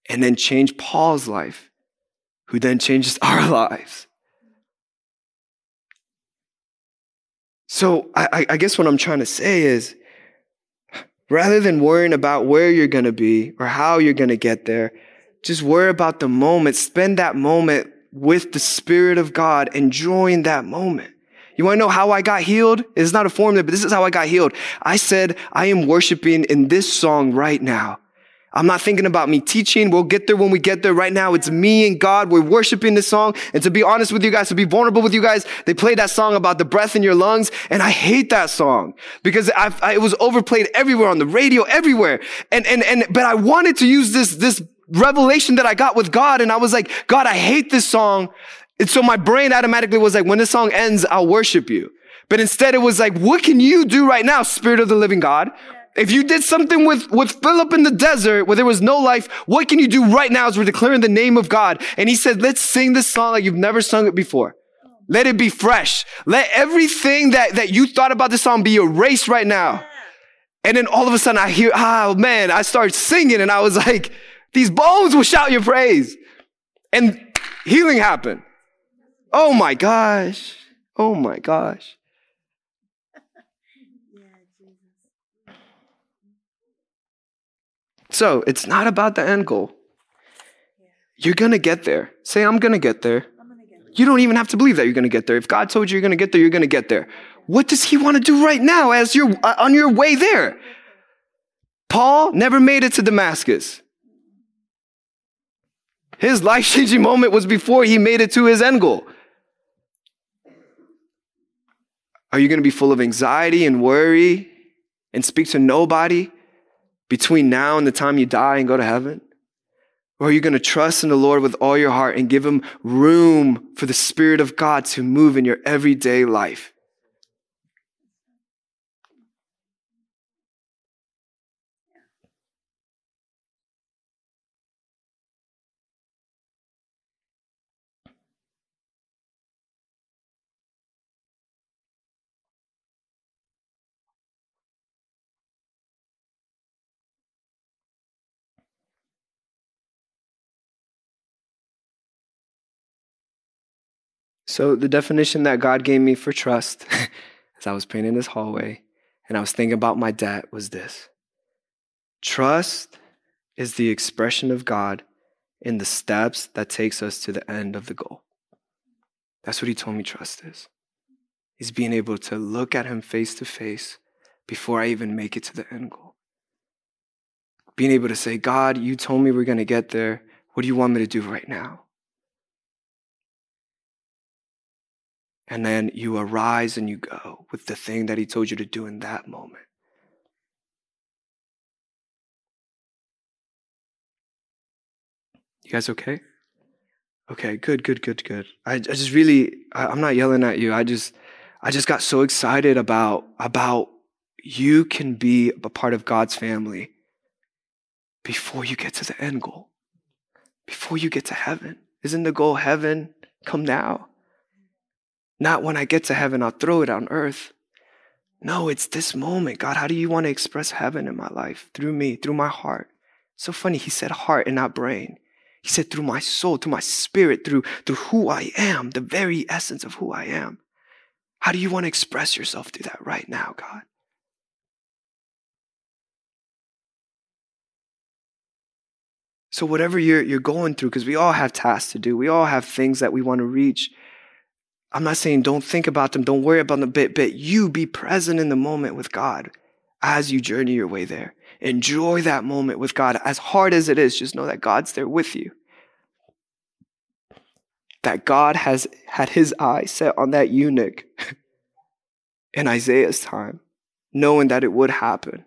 and 0.10 0.22
then 0.22 0.36
changed 0.36 0.78
Paul's 0.78 1.30
life, 1.30 1.70
who 2.48 2.60
then 2.60 2.78
changes 2.78 3.18
our 3.22 3.50
lives. 3.50 4.06
So 7.70 8.10
I, 8.14 8.46
I, 8.50 8.58
guess 8.58 8.78
what 8.78 8.86
I'm 8.86 8.98
trying 8.98 9.20
to 9.20 9.26
say 9.26 9.62
is 9.62 9.96
rather 11.30 11.62
than 11.62 11.80
worrying 11.80 12.12
about 12.12 12.48
where 12.48 12.70
you're 12.70 12.88
going 12.88 13.06
to 13.06 13.14
be 13.14 13.54
or 13.60 13.66
how 13.66 13.98
you're 13.98 14.14
going 14.14 14.28
to 14.28 14.36
get 14.36 14.66
there, 14.66 14.92
just 15.44 15.62
worry 15.62 15.90
about 15.90 16.20
the 16.20 16.28
moment. 16.28 16.76
Spend 16.76 17.18
that 17.18 17.38
moment 17.38 17.94
with 18.12 18.52
the 18.52 18.60
Spirit 18.60 19.18
of 19.18 19.32
God, 19.32 19.74
enjoying 19.74 20.44
that 20.44 20.66
moment. 20.66 21.14
You 21.60 21.66
want 21.66 21.76
to 21.76 21.80
know 21.80 21.90
how 21.90 22.12
I 22.12 22.22
got 22.22 22.44
healed? 22.44 22.86
It's 22.96 23.12
not 23.12 23.26
a 23.26 23.30
formula, 23.30 23.66
but 23.66 23.72
this 23.72 23.84
is 23.84 23.92
how 23.92 24.06
I 24.06 24.10
got 24.12 24.28
healed. 24.28 24.54
I 24.82 24.96
said, 24.96 25.36
I 25.52 25.66
am 25.66 25.88
worshiping 25.88 26.46
in 26.46 26.70
this 26.70 26.92
song 26.92 27.34
right 27.34 27.62
now. 27.62 28.00
I'm 28.54 28.66
not 28.66 28.80
thinking 28.80 29.06
about 29.06 29.28
me 29.28 29.42
teaching. 29.42 29.90
We'll 29.90 30.04
get 30.06 30.26
there 30.26 30.38
when 30.38 30.52
we 30.52 30.60
get 30.60 30.84
there. 30.84 30.94
Right 30.94 31.12
now, 31.12 31.34
it's 31.34 31.50
me 31.50 31.86
and 31.86 32.00
God. 32.00 32.32
We're 32.32 32.40
worshiping 32.40 32.94
this 32.94 33.10
song. 33.10 33.36
And 33.54 33.62
to 33.62 33.70
be 33.70 33.84
honest 33.84 34.14
with 34.14 34.24
you 34.24 34.32
guys, 34.32 34.48
to 34.48 34.56
be 34.56 34.64
vulnerable 34.64 35.02
with 35.02 35.14
you 35.14 35.22
guys, 35.22 35.46
they 35.66 35.74
played 35.74 36.00
that 36.00 36.12
song 36.12 36.34
about 36.34 36.60
the 36.60 36.66
breath 36.66 36.96
in 36.96 37.04
your 37.04 37.14
lungs. 37.14 37.52
And 37.70 37.84
I 37.84 37.90
hate 37.90 38.30
that 38.30 38.50
song 38.50 38.94
because 39.22 39.52
I, 39.54 39.96
it 39.96 40.02
was 40.02 40.16
overplayed 40.22 40.70
everywhere 40.74 41.10
on 41.10 41.20
the 41.20 41.28
radio, 41.28 41.64
everywhere. 41.64 42.22
And, 42.54 42.66
and, 42.68 42.84
and, 42.84 43.06
but 43.10 43.26
I 43.26 43.34
wanted 43.34 43.76
to 43.80 43.86
use 43.86 44.14
this, 44.14 44.38
this 44.38 44.64
revelation 44.88 45.56
that 45.56 45.66
I 45.66 45.74
got 45.74 45.98
with 45.98 46.10
God. 46.10 46.40
And 46.40 46.54
I 46.54 46.56
was 46.56 46.72
like, 46.72 46.90
God, 47.08 47.28
I 47.28 47.36
hate 47.36 47.70
this 47.70 47.86
song 47.86 48.30
and 48.80 48.90
so 48.90 49.04
my 49.04 49.18
brain 49.18 49.52
automatically 49.52 49.98
was 49.98 50.16
like, 50.16 50.26
when 50.26 50.38
the 50.38 50.46
song 50.46 50.72
ends, 50.72 51.06
I'll 51.06 51.28
worship 51.28 51.70
you. 51.70 51.92
But 52.30 52.40
instead 52.40 52.76
it 52.76 52.80
was 52.80 53.00
like, 53.00 53.18
what 53.18 53.44
can 53.44 53.60
you 53.60 53.86
do 53.86 54.08
right 54.08 54.26
now, 54.26 54.44
Spirit 54.44 54.80
of 54.80 54.88
the 54.88 54.96
living 54.96 55.20
God? 55.20 55.50
If 55.96 56.12
you 56.12 56.24
did 56.24 56.44
something 56.44 56.86
with, 56.86 57.12
with 57.12 57.32
Philip 57.42 57.74
in 57.74 57.84
the 57.84 57.92
desert 57.92 58.46
where 58.46 58.56
there 58.56 58.66
was 58.66 58.82
no 58.82 59.00
life, 59.00 59.28
what 59.48 59.68
can 59.68 59.80
you 59.80 59.88
do 59.88 60.06
right 60.06 60.32
now 60.32 60.48
as 60.48 60.58
we're 60.58 60.64
declaring 60.64 61.02
the 61.02 61.10
name 61.10 61.36
of 61.36 61.50
God? 61.50 61.82
And 61.98 62.08
he 62.08 62.16
said, 62.16 62.42
let's 62.42 62.62
sing 62.62 62.94
this 62.94 63.08
song 63.08 63.34
like 63.34 63.44
you've 63.44 63.56
never 63.56 63.82
sung 63.82 64.08
it 64.08 64.16
before. 64.16 64.56
Let 65.10 65.26
it 65.26 65.38
be 65.38 65.50
fresh. 65.50 66.06
Let 66.26 66.50
everything 66.54 67.32
that, 67.32 67.56
that 67.56 67.72
you 67.72 67.88
thought 67.88 68.12
about 68.12 68.30
this 68.30 68.44
song 68.44 68.64
be 68.64 68.76
erased 68.76 69.28
right 69.28 69.48
now. 69.48 69.84
And 70.64 70.78
then 70.78 70.88
all 70.88 71.08
of 71.08 71.14
a 71.14 71.20
sudden 71.20 71.40
I 71.40 71.50
hear, 71.50 71.72
oh 71.74 72.14
man, 72.16 72.52
I 72.52 72.62
start 72.62 72.94
singing 72.94 73.42
and 73.42 73.52
I 73.52 73.60
was 73.60 73.76
like, 73.76 74.12
these 74.54 74.70
bones 74.70 75.16
will 75.16 75.24
shout 75.24 75.52
your 75.52 75.62
praise. 75.62 76.16
And 76.94 77.20
healing 77.66 77.98
happened. 77.98 78.44
Oh 79.32 79.54
my 79.54 79.74
gosh. 79.74 80.56
Oh 80.96 81.16
my 81.16 81.40
gosh. 81.40 81.98
So 88.12 88.44
it's 88.48 88.66
not 88.66 88.88
about 88.88 89.14
the 89.14 89.22
end 89.22 89.46
goal. 89.46 89.72
You're 91.16 91.36
going 91.36 91.52
to 91.52 91.60
get 91.60 91.84
there. 91.84 92.12
Say, 92.24 92.44
I'm 92.44 92.58
going 92.58 92.72
to 92.72 92.80
get 92.80 93.04
there. 93.04 93.28
You 93.94 94.06
don't 94.06 94.20
even 94.20 94.36
have 94.36 94.48
to 94.48 94.58
believe 94.58 94.78
that 94.78 94.86
you're 94.86 94.94
going 94.94 95.04
to 95.04 95.10
get 95.10 95.28
there. 95.28 95.38
If 95.38 95.48
God 95.48 95.70
told 95.70 95.92
you 95.92 95.96
you're 95.96 96.02
going 96.02 96.12
to 96.12 96.18
get 96.18 96.32
there, 96.32 96.42
you're 96.42 96.50
going 96.50 96.64
to 96.64 96.68
get 96.68 96.90
there. 96.90 97.08
What 97.46 97.68
does 97.68 97.84
He 97.84 97.98
want 97.98 98.18
to 98.18 98.22
do 98.22 98.44
right 98.44 98.62
now 98.62 98.92
as 98.92 99.14
you're 99.14 99.32
uh, 99.44 99.56
on 99.60 99.74
your 99.76 99.92
way 99.92 100.16
there? 100.16 100.58
Paul 101.90 102.32
never 102.34 102.60
made 102.60 102.84
it 102.84 102.94
to 102.94 103.02
Damascus. 103.02 103.82
His 106.20 106.44
life 106.44 106.66
changing 106.66 107.02
moment 107.02 107.32
was 107.32 107.46
before 107.46 107.84
he 107.84 107.98
made 107.98 108.22
it 108.22 108.32
to 108.34 108.46
his 108.46 108.62
end 108.62 108.82
goal. 108.82 109.08
Are 112.32 112.40
you 112.40 112.48
going 112.48 112.60
to 112.60 112.64
be 112.64 112.70
full 112.70 112.92
of 112.92 113.02
anxiety 113.02 113.66
and 113.66 113.82
worry 113.82 114.50
and 115.14 115.26
speak 115.26 115.50
to 115.50 115.60
nobody 115.60 116.30
between 117.10 117.50
now 117.50 117.78
and 117.78 117.88
the 117.88 117.92
time 117.92 118.18
you 118.18 118.26
die 118.26 118.58
and 118.58 118.68
go 118.68 118.78
to 118.78 118.84
heaven? 118.84 119.22
Or 120.20 120.28
are 120.28 120.32
you 120.32 120.42
going 120.42 120.54
to 120.54 120.60
trust 120.60 121.04
in 121.04 121.10
the 121.10 121.16
Lord 121.16 121.42
with 121.42 121.56
all 121.56 121.78
your 121.78 121.92
heart 121.92 122.18
and 122.18 122.30
give 122.30 122.46
him 122.46 122.62
room 122.84 123.70
for 123.76 123.86
the 123.86 123.94
Spirit 123.94 124.42
of 124.42 124.56
God 124.56 124.86
to 124.86 125.02
move 125.02 125.38
in 125.38 125.46
your 125.46 125.58
everyday 125.66 126.26
life? 126.26 126.74
So, 154.60 154.76
the 154.76 154.90
definition 154.90 155.44
that 155.44 155.62
God 155.62 155.86
gave 155.86 156.02
me 156.02 156.16
for 156.16 156.34
trust 156.34 156.86
as 156.92 157.66
I 157.66 157.72
was 157.72 157.86
painting 157.86 158.16
this 158.16 158.28
hallway 158.28 158.82
and 159.30 159.38
I 159.38 159.40
was 159.40 159.54
thinking 159.54 159.72
about 159.72 159.98
my 159.98 160.12
dad 160.12 160.48
was 160.52 160.72
this 160.72 161.08
Trust 162.22 162.98
is 163.56 163.76
the 163.76 163.88
expression 163.88 164.52
of 164.52 164.66
God 164.66 165.04
in 165.62 165.78
the 165.78 165.86
steps 165.86 166.48
that 166.56 166.68
takes 166.68 167.02
us 167.02 167.22
to 167.22 167.32
the 167.32 167.50
end 167.50 167.78
of 167.78 167.86
the 167.86 167.94
goal. 167.94 168.22
That's 169.46 169.62
what 169.62 169.70
he 169.70 169.74
told 169.74 169.96
me 169.96 170.04
trust 170.04 170.44
is. 170.44 170.68
Is 171.58 171.72
being 171.72 171.94
able 171.94 172.18
to 172.18 172.36
look 172.36 172.76
at 172.76 172.86
him 172.86 173.00
face 173.00 173.36
to 173.36 173.46
face 173.46 173.98
before 174.46 174.82
I 174.82 174.88
even 174.88 175.16
make 175.16 175.38
it 175.38 175.44
to 175.44 175.56
the 175.56 175.74
end 175.74 175.92
goal. 175.92 176.16
Being 177.78 177.92
able 177.92 178.10
to 178.10 178.16
say, 178.18 178.38
God, 178.38 178.78
you 178.78 178.98
told 178.98 179.22
me 179.22 179.32
we're 179.32 179.46
going 179.46 179.58
to 179.58 179.64
get 179.64 179.88
there. 179.88 180.22
What 180.54 180.64
do 180.64 180.68
you 180.68 180.76
want 180.76 180.92
me 180.92 181.00
to 181.00 181.08
do 181.08 181.22
right 181.22 181.48
now? 181.48 181.84
And 185.50 185.66
then 185.66 185.90
you 185.96 186.16
arise 186.18 186.78
and 186.78 186.88
you 186.88 186.98
go 186.98 187.46
with 187.52 187.66
the 187.66 187.76
thing 187.76 188.06
that 188.06 188.20
he 188.20 188.26
told 188.28 188.52
you 188.52 188.58
to 188.58 188.66
do 188.66 188.86
in 188.86 189.00
that 189.00 189.28
moment. 189.28 189.66
You 195.64 195.72
guys 195.72 195.90
okay? 195.90 196.22
Okay, 197.32 197.58
good, 197.58 197.84
good, 197.84 198.02
good, 198.02 198.24
good. 198.24 198.46
I, 198.66 198.76
I 198.76 198.80
just 198.80 199.12
really, 199.12 199.54
I, 199.74 199.88
I'm 199.88 200.02
not 200.02 200.16
yelling 200.16 200.44
at 200.44 200.60
you. 200.60 200.74
I 200.74 200.84
just, 200.84 201.14
I 201.62 201.72
just 201.72 201.88
got 201.88 202.02
so 202.02 202.22
excited 202.22 202.78
about, 202.78 203.26
about 203.40 203.90
you 204.44 204.86
can 204.86 205.16
be 205.16 205.52
a 205.64 205.70
part 205.70 205.94
of 205.94 206.06
God's 206.06 206.36
family 206.36 206.92
before 208.24 208.66
you 208.66 208.76
get 208.76 208.94
to 208.96 209.06
the 209.06 209.20
end 209.22 209.42
goal, 209.42 209.70
before 210.66 210.98
you 210.98 211.10
get 211.10 211.26
to 211.26 211.34
heaven. 211.34 211.78
Isn't 212.04 212.24
the 212.24 212.32
goal 212.32 212.56
heaven? 212.56 213.14
Come 213.46 213.64
now. 213.64 214.09
Not 215.40 215.64
when 215.64 215.78
I 215.78 215.86
get 215.86 216.04
to 216.06 216.14
heaven, 216.14 216.44
I'll 216.44 216.52
throw 216.52 216.82
it 216.82 216.90
on 216.90 217.08
earth. 217.10 217.54
No, 218.42 218.70
it's 218.70 218.88
this 218.88 219.16
moment. 219.16 219.60
God, 219.60 219.78
how 219.78 219.88
do 219.88 219.96
you 219.96 220.10
want 220.10 220.26
to 220.26 220.30
express 220.30 220.72
heaven 220.72 221.08
in 221.08 221.16
my 221.16 221.28
life? 221.30 221.70
Through 221.74 221.94
me, 221.94 222.16
through 222.16 222.34
my 222.34 222.48
heart. 222.48 222.90
So 223.36 223.52
funny, 223.52 223.78
he 223.78 223.90
said 223.90 224.12
heart 224.12 224.48
and 224.48 224.56
not 224.56 224.76
brain. 224.76 225.18
He 225.62 225.70
said 225.70 225.92
through 225.92 226.04
my 226.04 226.20
soul, 226.20 226.58
through 226.58 226.72
my 226.72 226.80
spirit, 226.80 227.44
through, 227.46 227.64
through 227.86 227.96
who 227.96 228.30
I 228.30 228.52
am, 228.58 228.92
the 228.92 229.02
very 229.02 229.46
essence 229.50 229.84
of 229.84 229.96
who 229.96 230.12
I 230.12 230.26
am. 230.26 230.60
How 231.40 231.52
do 231.52 231.58
you 231.58 231.70
want 231.70 231.86
to 231.86 231.90
express 231.90 232.38
yourself 232.38 232.68
through 232.68 232.84
that 232.84 233.06
right 233.06 233.28
now, 233.28 233.56
God? 233.58 233.82
So 239.52 239.66
whatever 239.66 239.98
you're, 240.00 240.22
you're 240.22 240.40
going 240.40 240.76
through, 240.76 240.92
because 240.92 241.06
we 241.06 241.16
all 241.16 241.34
have 241.34 241.52
tasks 241.52 241.92
to 241.94 242.00
do, 242.00 242.16
we 242.16 242.28
all 242.28 242.46
have 242.46 242.66
things 242.66 243.00
that 243.00 243.12
we 243.12 243.22
want 243.22 243.40
to 243.40 243.46
reach. 243.46 243.90
I'm 244.92 245.04
not 245.04 245.18
saying 245.18 245.44
don't 245.44 245.64
think 245.64 245.88
about 245.88 246.14
them, 246.14 246.24
don't 246.24 246.44
worry 246.44 246.60
about 246.60 246.80
them, 246.80 246.92
but, 246.92 247.14
but 247.14 247.34
you 247.34 247.70
be 247.70 247.86
present 247.86 248.40
in 248.40 248.50
the 248.50 248.56
moment 248.56 248.96
with 248.96 249.12
God 249.12 249.52
as 250.02 250.32
you 250.32 250.42
journey 250.42 250.74
your 250.74 250.88
way 250.88 251.06
there. 251.06 251.36
Enjoy 251.62 252.22
that 252.22 252.44
moment 252.44 252.80
with 252.80 252.96
God. 252.96 253.20
As 253.24 253.38
hard 253.38 253.74
as 253.74 253.90
it 253.90 254.00
is, 254.00 254.18
just 254.18 254.34
know 254.34 254.46
that 254.46 254.62
God's 254.62 254.94
there 254.94 255.08
with 255.08 255.36
you. 255.36 255.52
That 258.04 258.26
God 258.26 258.56
has 258.56 258.88
had 259.08 259.30
his 259.30 259.54
eye 259.60 259.86
set 259.86 260.18
on 260.18 260.32
that 260.32 260.50
eunuch 260.50 261.06
in 262.54 262.68
Isaiah's 262.68 263.20
time, 263.20 263.60
knowing 264.14 264.48
that 264.48 264.64
it 264.64 264.72
would 264.72 264.90
happen 264.90 265.44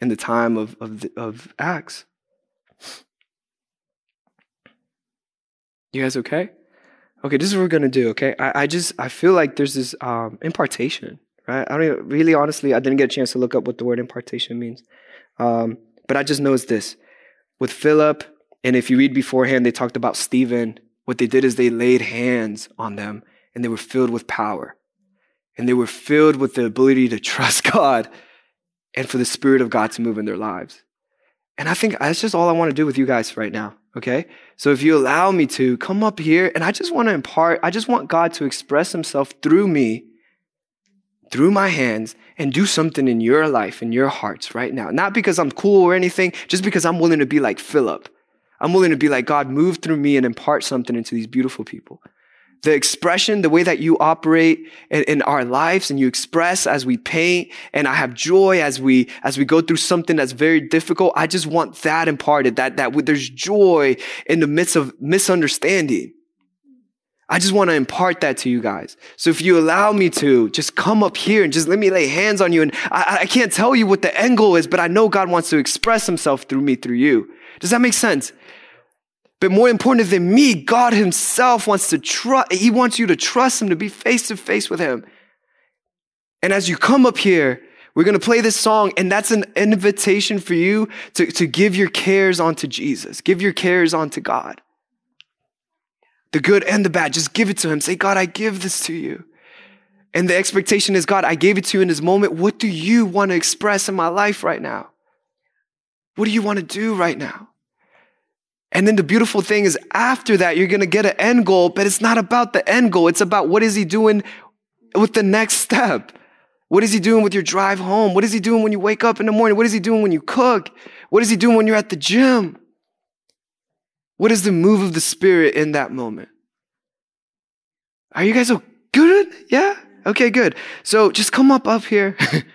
in 0.00 0.08
the 0.08 0.16
time 0.16 0.56
of, 0.56 0.76
of, 0.80 1.04
of 1.16 1.54
Acts. 1.58 2.04
You 5.92 6.02
guys 6.02 6.16
okay? 6.18 6.50
Okay, 7.24 7.36
this 7.36 7.48
is 7.48 7.56
what 7.56 7.62
we're 7.62 7.68
gonna 7.68 7.88
do. 7.88 8.10
Okay, 8.10 8.34
I, 8.38 8.62
I 8.62 8.66
just 8.66 8.92
I 8.98 9.08
feel 9.08 9.32
like 9.32 9.56
there's 9.56 9.74
this 9.74 9.94
um, 10.00 10.38
impartation, 10.42 11.18
right? 11.48 11.66
I 11.68 11.76
don't 11.76 11.82
even, 11.82 12.08
really 12.08 12.34
honestly 12.34 12.74
I 12.74 12.80
didn't 12.80 12.98
get 12.98 13.04
a 13.04 13.14
chance 13.14 13.32
to 13.32 13.38
look 13.38 13.54
up 13.54 13.66
what 13.66 13.78
the 13.78 13.84
word 13.84 13.98
impartation 13.98 14.58
means, 14.58 14.82
um, 15.38 15.78
but 16.06 16.16
I 16.16 16.22
just 16.22 16.40
know 16.40 16.52
it's 16.52 16.66
this 16.66 16.96
with 17.58 17.72
Philip, 17.72 18.24
and 18.62 18.76
if 18.76 18.90
you 18.90 18.98
read 18.98 19.14
beforehand, 19.14 19.64
they 19.64 19.72
talked 19.72 19.96
about 19.96 20.16
Stephen. 20.16 20.78
What 21.06 21.18
they 21.18 21.26
did 21.26 21.44
is 21.44 21.56
they 21.56 21.70
laid 21.70 22.00
hands 22.00 22.68
on 22.78 22.96
them, 22.96 23.22
and 23.54 23.64
they 23.64 23.68
were 23.68 23.76
filled 23.76 24.10
with 24.10 24.26
power, 24.26 24.76
and 25.56 25.68
they 25.68 25.74
were 25.74 25.86
filled 25.86 26.36
with 26.36 26.54
the 26.54 26.66
ability 26.66 27.08
to 27.08 27.20
trust 27.32 27.64
God, 27.64 28.08
and 28.94 29.08
for 29.08 29.18
the 29.18 29.24
Spirit 29.24 29.60
of 29.60 29.70
God 29.70 29.92
to 29.92 30.02
move 30.02 30.18
in 30.18 30.24
their 30.24 30.36
lives. 30.36 30.82
And 31.56 31.68
I 31.68 31.74
think 31.74 31.94
uh, 31.94 31.98
that's 32.00 32.20
just 32.20 32.34
all 32.34 32.48
I 32.48 32.52
want 32.52 32.70
to 32.70 32.74
do 32.74 32.86
with 32.86 32.98
you 32.98 33.06
guys 33.06 33.36
right 33.36 33.52
now. 33.52 33.74
Okay. 33.96 34.26
So 34.56 34.70
if 34.72 34.82
you 34.82 34.96
allow 34.96 35.30
me 35.30 35.46
to 35.46 35.76
come 35.78 36.02
up 36.02 36.18
here 36.18 36.50
and 36.54 36.64
I 36.64 36.72
just 36.72 36.92
want 36.92 37.08
to 37.08 37.14
impart, 37.14 37.60
I 37.62 37.70
just 37.70 37.88
want 37.88 38.08
God 38.08 38.32
to 38.34 38.44
express 38.44 38.90
himself 38.90 39.32
through 39.40 39.68
me, 39.68 40.04
through 41.30 41.52
my 41.52 41.68
hands 41.68 42.16
and 42.36 42.52
do 42.52 42.66
something 42.66 43.06
in 43.06 43.20
your 43.20 43.48
life, 43.48 43.82
in 43.82 43.92
your 43.92 44.08
hearts 44.08 44.54
right 44.54 44.74
now. 44.74 44.90
Not 44.90 45.14
because 45.14 45.38
I'm 45.38 45.52
cool 45.52 45.82
or 45.82 45.94
anything, 45.94 46.32
just 46.48 46.64
because 46.64 46.84
I'm 46.84 46.98
willing 46.98 47.20
to 47.20 47.26
be 47.26 47.38
like 47.38 47.60
Philip. 47.60 48.08
I'm 48.60 48.72
willing 48.72 48.90
to 48.90 48.96
be 48.96 49.08
like, 49.08 49.26
God, 49.26 49.48
move 49.48 49.78
through 49.78 49.96
me 49.96 50.16
and 50.16 50.26
impart 50.26 50.64
something 50.64 50.96
into 50.96 51.14
these 51.14 51.26
beautiful 51.26 51.64
people 51.64 52.00
the 52.64 52.74
expression, 52.74 53.42
the 53.42 53.50
way 53.50 53.62
that 53.62 53.78
you 53.78 53.96
operate 53.98 54.66
in, 54.90 55.04
in, 55.04 55.22
our 55.22 55.44
lives 55.44 55.90
and 55.90 56.00
you 56.00 56.08
express 56.08 56.66
as 56.66 56.84
we 56.84 56.96
paint 56.96 57.50
and 57.72 57.86
I 57.86 57.94
have 57.94 58.14
joy 58.14 58.60
as 58.60 58.80
we, 58.80 59.08
as 59.22 59.38
we 59.38 59.44
go 59.44 59.60
through 59.60 59.76
something 59.76 60.16
that's 60.16 60.32
very 60.32 60.60
difficult. 60.60 61.12
I 61.14 61.26
just 61.26 61.46
want 61.46 61.76
that 61.82 62.08
imparted, 62.08 62.56
that, 62.56 62.76
that 62.78 63.06
there's 63.06 63.28
joy 63.28 63.96
in 64.26 64.40
the 64.40 64.46
midst 64.46 64.76
of 64.76 64.92
misunderstanding. 65.00 66.12
I 67.28 67.38
just 67.38 67.52
want 67.52 67.70
to 67.70 67.74
impart 67.74 68.20
that 68.20 68.36
to 68.38 68.50
you 68.50 68.60
guys. 68.60 68.96
So 69.16 69.30
if 69.30 69.40
you 69.40 69.58
allow 69.58 69.92
me 69.92 70.10
to, 70.10 70.50
just 70.50 70.76
come 70.76 71.02
up 71.02 71.16
here 71.16 71.44
and 71.44 71.52
just 71.52 71.68
let 71.68 71.78
me 71.78 71.90
lay 71.90 72.06
hands 72.06 72.40
on 72.40 72.52
you. 72.52 72.62
And 72.62 72.72
I, 72.90 73.18
I 73.22 73.26
can't 73.26 73.52
tell 73.52 73.74
you 73.74 73.86
what 73.86 74.02
the 74.02 74.18
end 74.18 74.36
goal 74.36 74.56
is, 74.56 74.66
but 74.66 74.80
I 74.80 74.88
know 74.88 75.08
God 75.08 75.30
wants 75.30 75.50
to 75.50 75.58
express 75.58 76.06
himself 76.06 76.42
through 76.42 76.60
me, 76.60 76.76
through 76.76 76.96
you. 76.96 77.28
Does 77.60 77.70
that 77.70 77.80
make 77.80 77.94
sense? 77.94 78.32
But 79.40 79.50
more 79.50 79.68
important 79.68 80.08
than 80.10 80.32
me, 80.32 80.54
God 80.54 80.92
Himself 80.92 81.66
wants 81.66 81.90
to 81.90 81.98
trust, 81.98 82.52
He 82.52 82.70
wants 82.70 82.98
you 82.98 83.06
to 83.06 83.16
trust 83.16 83.60
Him, 83.60 83.68
to 83.68 83.76
be 83.76 83.88
face 83.88 84.28
to 84.28 84.36
face 84.36 84.70
with 84.70 84.80
Him. 84.80 85.04
And 86.42 86.52
as 86.52 86.68
you 86.68 86.76
come 86.76 87.06
up 87.06 87.18
here, 87.18 87.60
we're 87.94 88.04
going 88.04 88.18
to 88.18 88.24
play 88.24 88.40
this 88.40 88.56
song, 88.56 88.92
and 88.96 89.10
that's 89.10 89.30
an 89.30 89.44
invitation 89.54 90.38
for 90.38 90.54
you 90.54 90.88
to, 91.14 91.26
to 91.26 91.46
give 91.46 91.76
your 91.76 91.88
cares 91.88 92.40
onto 92.40 92.66
Jesus, 92.66 93.20
give 93.20 93.40
your 93.40 93.52
cares 93.52 93.94
onto 93.94 94.20
God. 94.20 94.60
The 96.32 96.40
good 96.40 96.64
and 96.64 96.84
the 96.84 96.90
bad, 96.90 97.12
just 97.12 97.32
give 97.32 97.50
it 97.50 97.58
to 97.58 97.70
Him. 97.70 97.80
Say, 97.80 97.94
God, 97.94 98.16
I 98.16 98.26
give 98.26 98.62
this 98.62 98.80
to 98.86 98.92
you. 98.92 99.24
And 100.12 100.28
the 100.28 100.36
expectation 100.36 100.96
is, 100.96 101.06
God, 101.06 101.24
I 101.24 101.34
gave 101.34 101.58
it 101.58 101.64
to 101.66 101.78
you 101.78 101.82
in 101.82 101.88
this 101.88 102.02
moment. 102.02 102.34
What 102.34 102.58
do 102.58 102.68
you 102.68 103.06
want 103.06 103.30
to 103.30 103.36
express 103.36 103.88
in 103.88 103.94
my 103.94 104.08
life 104.08 104.42
right 104.42 104.62
now? 104.62 104.90
What 106.16 106.26
do 106.26 106.30
you 106.30 106.42
want 106.42 106.58
to 106.58 106.64
do 106.64 106.94
right 106.94 107.18
now? 107.18 107.48
And 108.74 108.88
then 108.88 108.96
the 108.96 109.04
beautiful 109.04 109.40
thing 109.40 109.64
is 109.64 109.78
after 109.92 110.36
that, 110.36 110.56
you're 110.56 110.66
going 110.66 110.80
to 110.80 110.86
get 110.86 111.06
an 111.06 111.14
end 111.18 111.46
goal, 111.46 111.68
but 111.68 111.86
it's 111.86 112.00
not 112.00 112.18
about 112.18 112.52
the 112.52 112.68
end 112.68 112.92
goal. 112.92 113.06
It's 113.06 113.20
about 113.20 113.48
what 113.48 113.62
is 113.62 113.76
he 113.76 113.84
doing 113.84 114.24
with 114.96 115.14
the 115.14 115.22
next 115.22 115.54
step? 115.54 116.12
What 116.68 116.82
is 116.82 116.92
he 116.92 116.98
doing 116.98 117.22
with 117.22 117.34
your 117.34 117.42
drive 117.44 117.78
home? 117.78 118.14
What 118.14 118.24
is 118.24 118.32
he 118.32 118.40
doing 118.40 118.64
when 118.64 118.72
you 118.72 118.80
wake 118.80 119.04
up 119.04 119.20
in 119.20 119.26
the 119.26 119.32
morning? 119.32 119.56
What 119.56 119.64
is 119.64 119.72
he 119.72 119.78
doing 119.78 120.02
when 120.02 120.10
you 120.10 120.20
cook? 120.20 120.70
What 121.10 121.22
is 121.22 121.30
he 121.30 121.36
doing 121.36 121.56
when 121.56 121.68
you're 121.68 121.76
at 121.76 121.88
the 121.88 121.96
gym? 121.96 122.58
What 124.16 124.32
is 124.32 124.42
the 124.42 124.52
move 124.52 124.82
of 124.82 124.92
the 124.92 125.00
spirit 125.00 125.54
in 125.54 125.72
that 125.72 125.92
moment? 125.92 126.30
Are 128.12 128.24
you 128.24 128.34
guys 128.34 128.50
good? 128.92 129.28
Yeah? 129.50 129.76
Okay, 130.06 130.30
good. 130.30 130.56
So 130.82 131.12
just 131.12 131.32
come 131.32 131.52
up 131.52 131.68
up 131.68 131.84
here. 131.84 132.16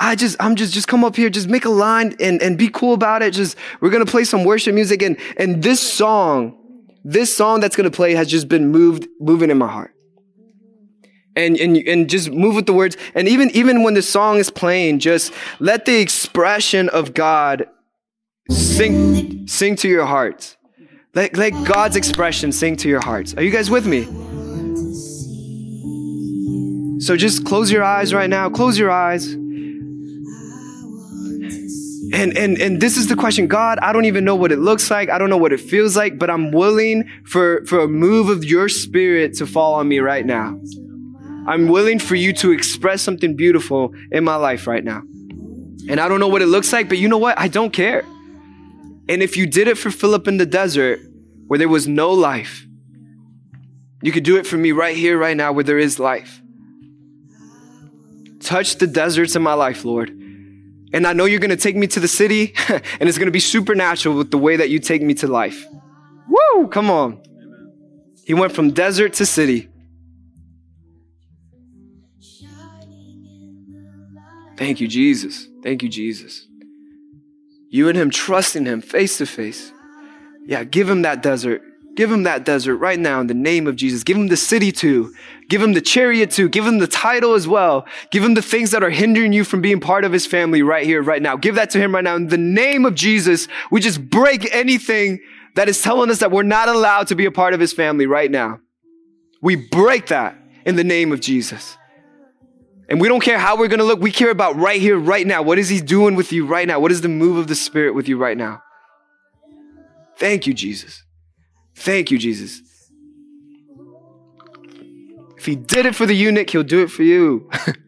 I 0.00 0.14
just, 0.14 0.36
I'm 0.38 0.54
just, 0.56 0.72
just 0.72 0.88
come 0.88 1.04
up 1.04 1.16
here, 1.16 1.28
just 1.30 1.48
make 1.48 1.64
a 1.64 1.70
line 1.70 2.14
and, 2.20 2.40
and 2.40 2.56
be 2.56 2.68
cool 2.68 2.94
about 2.94 3.22
it. 3.22 3.32
Just, 3.34 3.56
we're 3.80 3.90
going 3.90 4.04
to 4.04 4.10
play 4.10 4.24
some 4.24 4.44
worship 4.44 4.74
music. 4.74 5.02
And, 5.02 5.16
and 5.36 5.62
this 5.62 5.80
song, 5.80 6.56
this 7.04 7.36
song 7.36 7.60
that's 7.60 7.76
going 7.76 7.90
to 7.90 7.96
play 7.96 8.14
has 8.14 8.28
just 8.28 8.48
been 8.48 8.70
moved, 8.70 9.08
moving 9.20 9.50
in 9.50 9.58
my 9.58 9.68
heart. 9.68 9.94
And, 11.34 11.56
and, 11.56 11.76
and 11.76 12.10
just 12.10 12.30
move 12.30 12.56
with 12.56 12.66
the 12.66 12.72
words. 12.72 12.96
And 13.14 13.28
even, 13.28 13.50
even 13.50 13.82
when 13.82 13.94
the 13.94 14.02
song 14.02 14.38
is 14.38 14.50
playing, 14.50 14.98
just 14.98 15.32
let 15.60 15.84
the 15.84 16.00
expression 16.00 16.88
of 16.88 17.14
God 17.14 17.66
Sing, 18.50 19.46
sing 19.46 19.76
to 19.76 19.88
your 19.88 20.06
hearts. 20.06 20.56
Let, 21.14 21.36
let 21.36 21.50
God's 21.66 21.96
expression 21.96 22.52
sing 22.52 22.76
to 22.76 22.88
your 22.88 23.00
hearts. 23.00 23.34
Are 23.34 23.42
you 23.42 23.50
guys 23.50 23.70
with 23.70 23.86
me? 23.86 24.04
So 27.00 27.16
just 27.16 27.44
close 27.44 27.70
your 27.70 27.84
eyes 27.84 28.14
right 28.14 28.30
now. 28.30 28.48
Close 28.48 28.78
your 28.78 28.90
eyes. 28.90 29.34
And, 32.12 32.36
and, 32.38 32.58
and 32.58 32.80
this 32.80 32.96
is 32.96 33.08
the 33.08 33.16
question 33.16 33.48
God, 33.48 33.78
I 33.80 33.92
don't 33.92 34.04
even 34.04 34.24
know 34.24 34.34
what 34.34 34.52
it 34.52 34.58
looks 34.58 34.90
like. 34.90 35.10
I 35.10 35.18
don't 35.18 35.30
know 35.30 35.36
what 35.36 35.52
it 35.52 35.60
feels 35.60 35.96
like, 35.96 36.18
but 36.18 36.30
I'm 36.30 36.52
willing 36.52 37.08
for, 37.24 37.64
for 37.66 37.80
a 37.80 37.88
move 37.88 38.28
of 38.28 38.44
your 38.44 38.68
spirit 38.68 39.34
to 39.34 39.46
fall 39.46 39.74
on 39.74 39.88
me 39.88 39.98
right 39.98 40.24
now. 40.24 40.58
I'm 41.46 41.68
willing 41.68 41.98
for 41.98 42.14
you 42.14 42.32
to 42.34 42.52
express 42.52 43.02
something 43.02 43.34
beautiful 43.34 43.94
in 44.10 44.24
my 44.24 44.36
life 44.36 44.66
right 44.66 44.84
now. 44.84 45.02
And 45.88 45.98
I 45.98 46.08
don't 46.08 46.20
know 46.20 46.28
what 46.28 46.42
it 46.42 46.46
looks 46.46 46.72
like, 46.72 46.88
but 46.88 46.98
you 46.98 47.08
know 47.08 47.18
what? 47.18 47.38
I 47.38 47.48
don't 47.48 47.72
care. 47.72 48.04
And 49.08 49.22
if 49.22 49.36
you 49.36 49.46
did 49.46 49.68
it 49.68 49.78
for 49.78 49.90
Philip 49.90 50.28
in 50.28 50.36
the 50.36 50.46
desert 50.46 51.00
where 51.46 51.58
there 51.58 51.68
was 51.68 51.88
no 51.88 52.12
life, 52.12 52.66
you 54.02 54.12
could 54.12 54.24
do 54.24 54.36
it 54.36 54.46
for 54.46 54.58
me 54.58 54.72
right 54.72 54.96
here, 54.96 55.18
right 55.18 55.36
now, 55.36 55.52
where 55.52 55.64
there 55.64 55.78
is 55.78 55.98
life. 55.98 56.42
Touch 58.40 58.76
the 58.76 58.86
deserts 58.86 59.34
in 59.34 59.42
my 59.42 59.54
life, 59.54 59.84
Lord. 59.84 60.10
And 60.92 61.06
I 61.06 61.12
know 61.12 61.26
you're 61.26 61.40
going 61.40 61.50
to 61.50 61.56
take 61.56 61.76
me 61.76 61.86
to 61.88 62.00
the 62.00 62.08
city, 62.08 62.54
and 62.68 63.08
it's 63.08 63.18
going 63.18 63.26
to 63.26 63.32
be 63.32 63.40
supernatural 63.40 64.16
with 64.16 64.30
the 64.30 64.38
way 64.38 64.56
that 64.56 64.70
you 64.70 64.78
take 64.78 65.02
me 65.02 65.14
to 65.14 65.26
life. 65.26 65.66
Woo! 66.28 66.68
Come 66.68 66.90
on. 66.90 67.22
He 68.24 68.34
went 68.34 68.52
from 68.52 68.72
desert 68.72 69.14
to 69.14 69.26
city. 69.26 69.68
Thank 74.56 74.80
you, 74.80 74.88
Jesus. 74.88 75.46
Thank 75.62 75.82
you, 75.82 75.88
Jesus. 75.88 76.46
You 77.70 77.88
and 77.88 77.96
him 77.96 78.10
trusting 78.10 78.64
him 78.64 78.80
face 78.80 79.18
to 79.18 79.26
face. 79.26 79.72
Yeah, 80.46 80.64
give 80.64 80.88
him 80.88 81.02
that 81.02 81.22
desert. 81.22 81.62
Give 81.98 82.12
him 82.12 82.22
that 82.22 82.44
desert 82.44 82.76
right 82.76 82.96
now 82.96 83.20
in 83.20 83.26
the 83.26 83.34
name 83.34 83.66
of 83.66 83.74
Jesus. 83.74 84.04
Give 84.04 84.16
him 84.16 84.28
the 84.28 84.36
city 84.36 84.70
too. 84.70 85.12
Give 85.48 85.60
him 85.60 85.72
the 85.72 85.80
chariot 85.80 86.30
too. 86.30 86.48
Give 86.48 86.64
him 86.64 86.78
the 86.78 86.86
title 86.86 87.34
as 87.34 87.48
well. 87.48 87.88
Give 88.12 88.22
him 88.22 88.34
the 88.34 88.40
things 88.40 88.70
that 88.70 88.84
are 88.84 88.90
hindering 88.90 89.32
you 89.32 89.42
from 89.42 89.60
being 89.60 89.80
part 89.80 90.04
of 90.04 90.12
his 90.12 90.24
family 90.24 90.62
right 90.62 90.86
here, 90.86 91.02
right 91.02 91.20
now. 91.20 91.34
Give 91.34 91.56
that 91.56 91.70
to 91.70 91.78
him 91.80 91.92
right 91.92 92.04
now. 92.04 92.14
In 92.14 92.28
the 92.28 92.38
name 92.38 92.86
of 92.86 92.94
Jesus, 92.94 93.48
we 93.72 93.80
just 93.80 94.08
break 94.10 94.48
anything 94.54 95.18
that 95.56 95.68
is 95.68 95.82
telling 95.82 96.08
us 96.08 96.20
that 96.20 96.30
we're 96.30 96.44
not 96.44 96.68
allowed 96.68 97.08
to 97.08 97.16
be 97.16 97.24
a 97.24 97.32
part 97.32 97.52
of 97.52 97.58
his 97.58 97.72
family 97.72 98.06
right 98.06 98.30
now. 98.30 98.60
We 99.42 99.56
break 99.56 100.06
that 100.06 100.38
in 100.64 100.76
the 100.76 100.84
name 100.84 101.10
of 101.10 101.18
Jesus. 101.18 101.76
And 102.88 103.00
we 103.00 103.08
don't 103.08 103.24
care 103.24 103.40
how 103.40 103.56
we're 103.56 103.66
going 103.66 103.80
to 103.80 103.84
look. 103.84 103.98
We 103.98 104.12
care 104.12 104.30
about 104.30 104.54
right 104.54 104.80
here, 104.80 104.96
right 104.96 105.26
now. 105.26 105.42
What 105.42 105.58
is 105.58 105.68
he 105.68 105.80
doing 105.80 106.14
with 106.14 106.30
you 106.32 106.46
right 106.46 106.68
now? 106.68 106.78
What 106.78 106.92
is 106.92 107.00
the 107.00 107.08
move 107.08 107.38
of 107.38 107.48
the 107.48 107.56
Spirit 107.56 107.96
with 107.96 108.08
you 108.08 108.16
right 108.18 108.36
now? 108.36 108.62
Thank 110.16 110.46
you, 110.46 110.54
Jesus. 110.54 111.02
Thank 111.78 112.10
you, 112.10 112.18
Jesus. 112.18 112.62
If 115.36 115.46
he 115.46 115.54
did 115.54 115.86
it 115.86 115.94
for 115.94 116.06
the 116.06 116.14
eunuch, 116.14 116.50
he'll 116.50 116.64
do 116.64 116.82
it 116.82 116.90
for 116.90 117.04
you. 117.04 117.48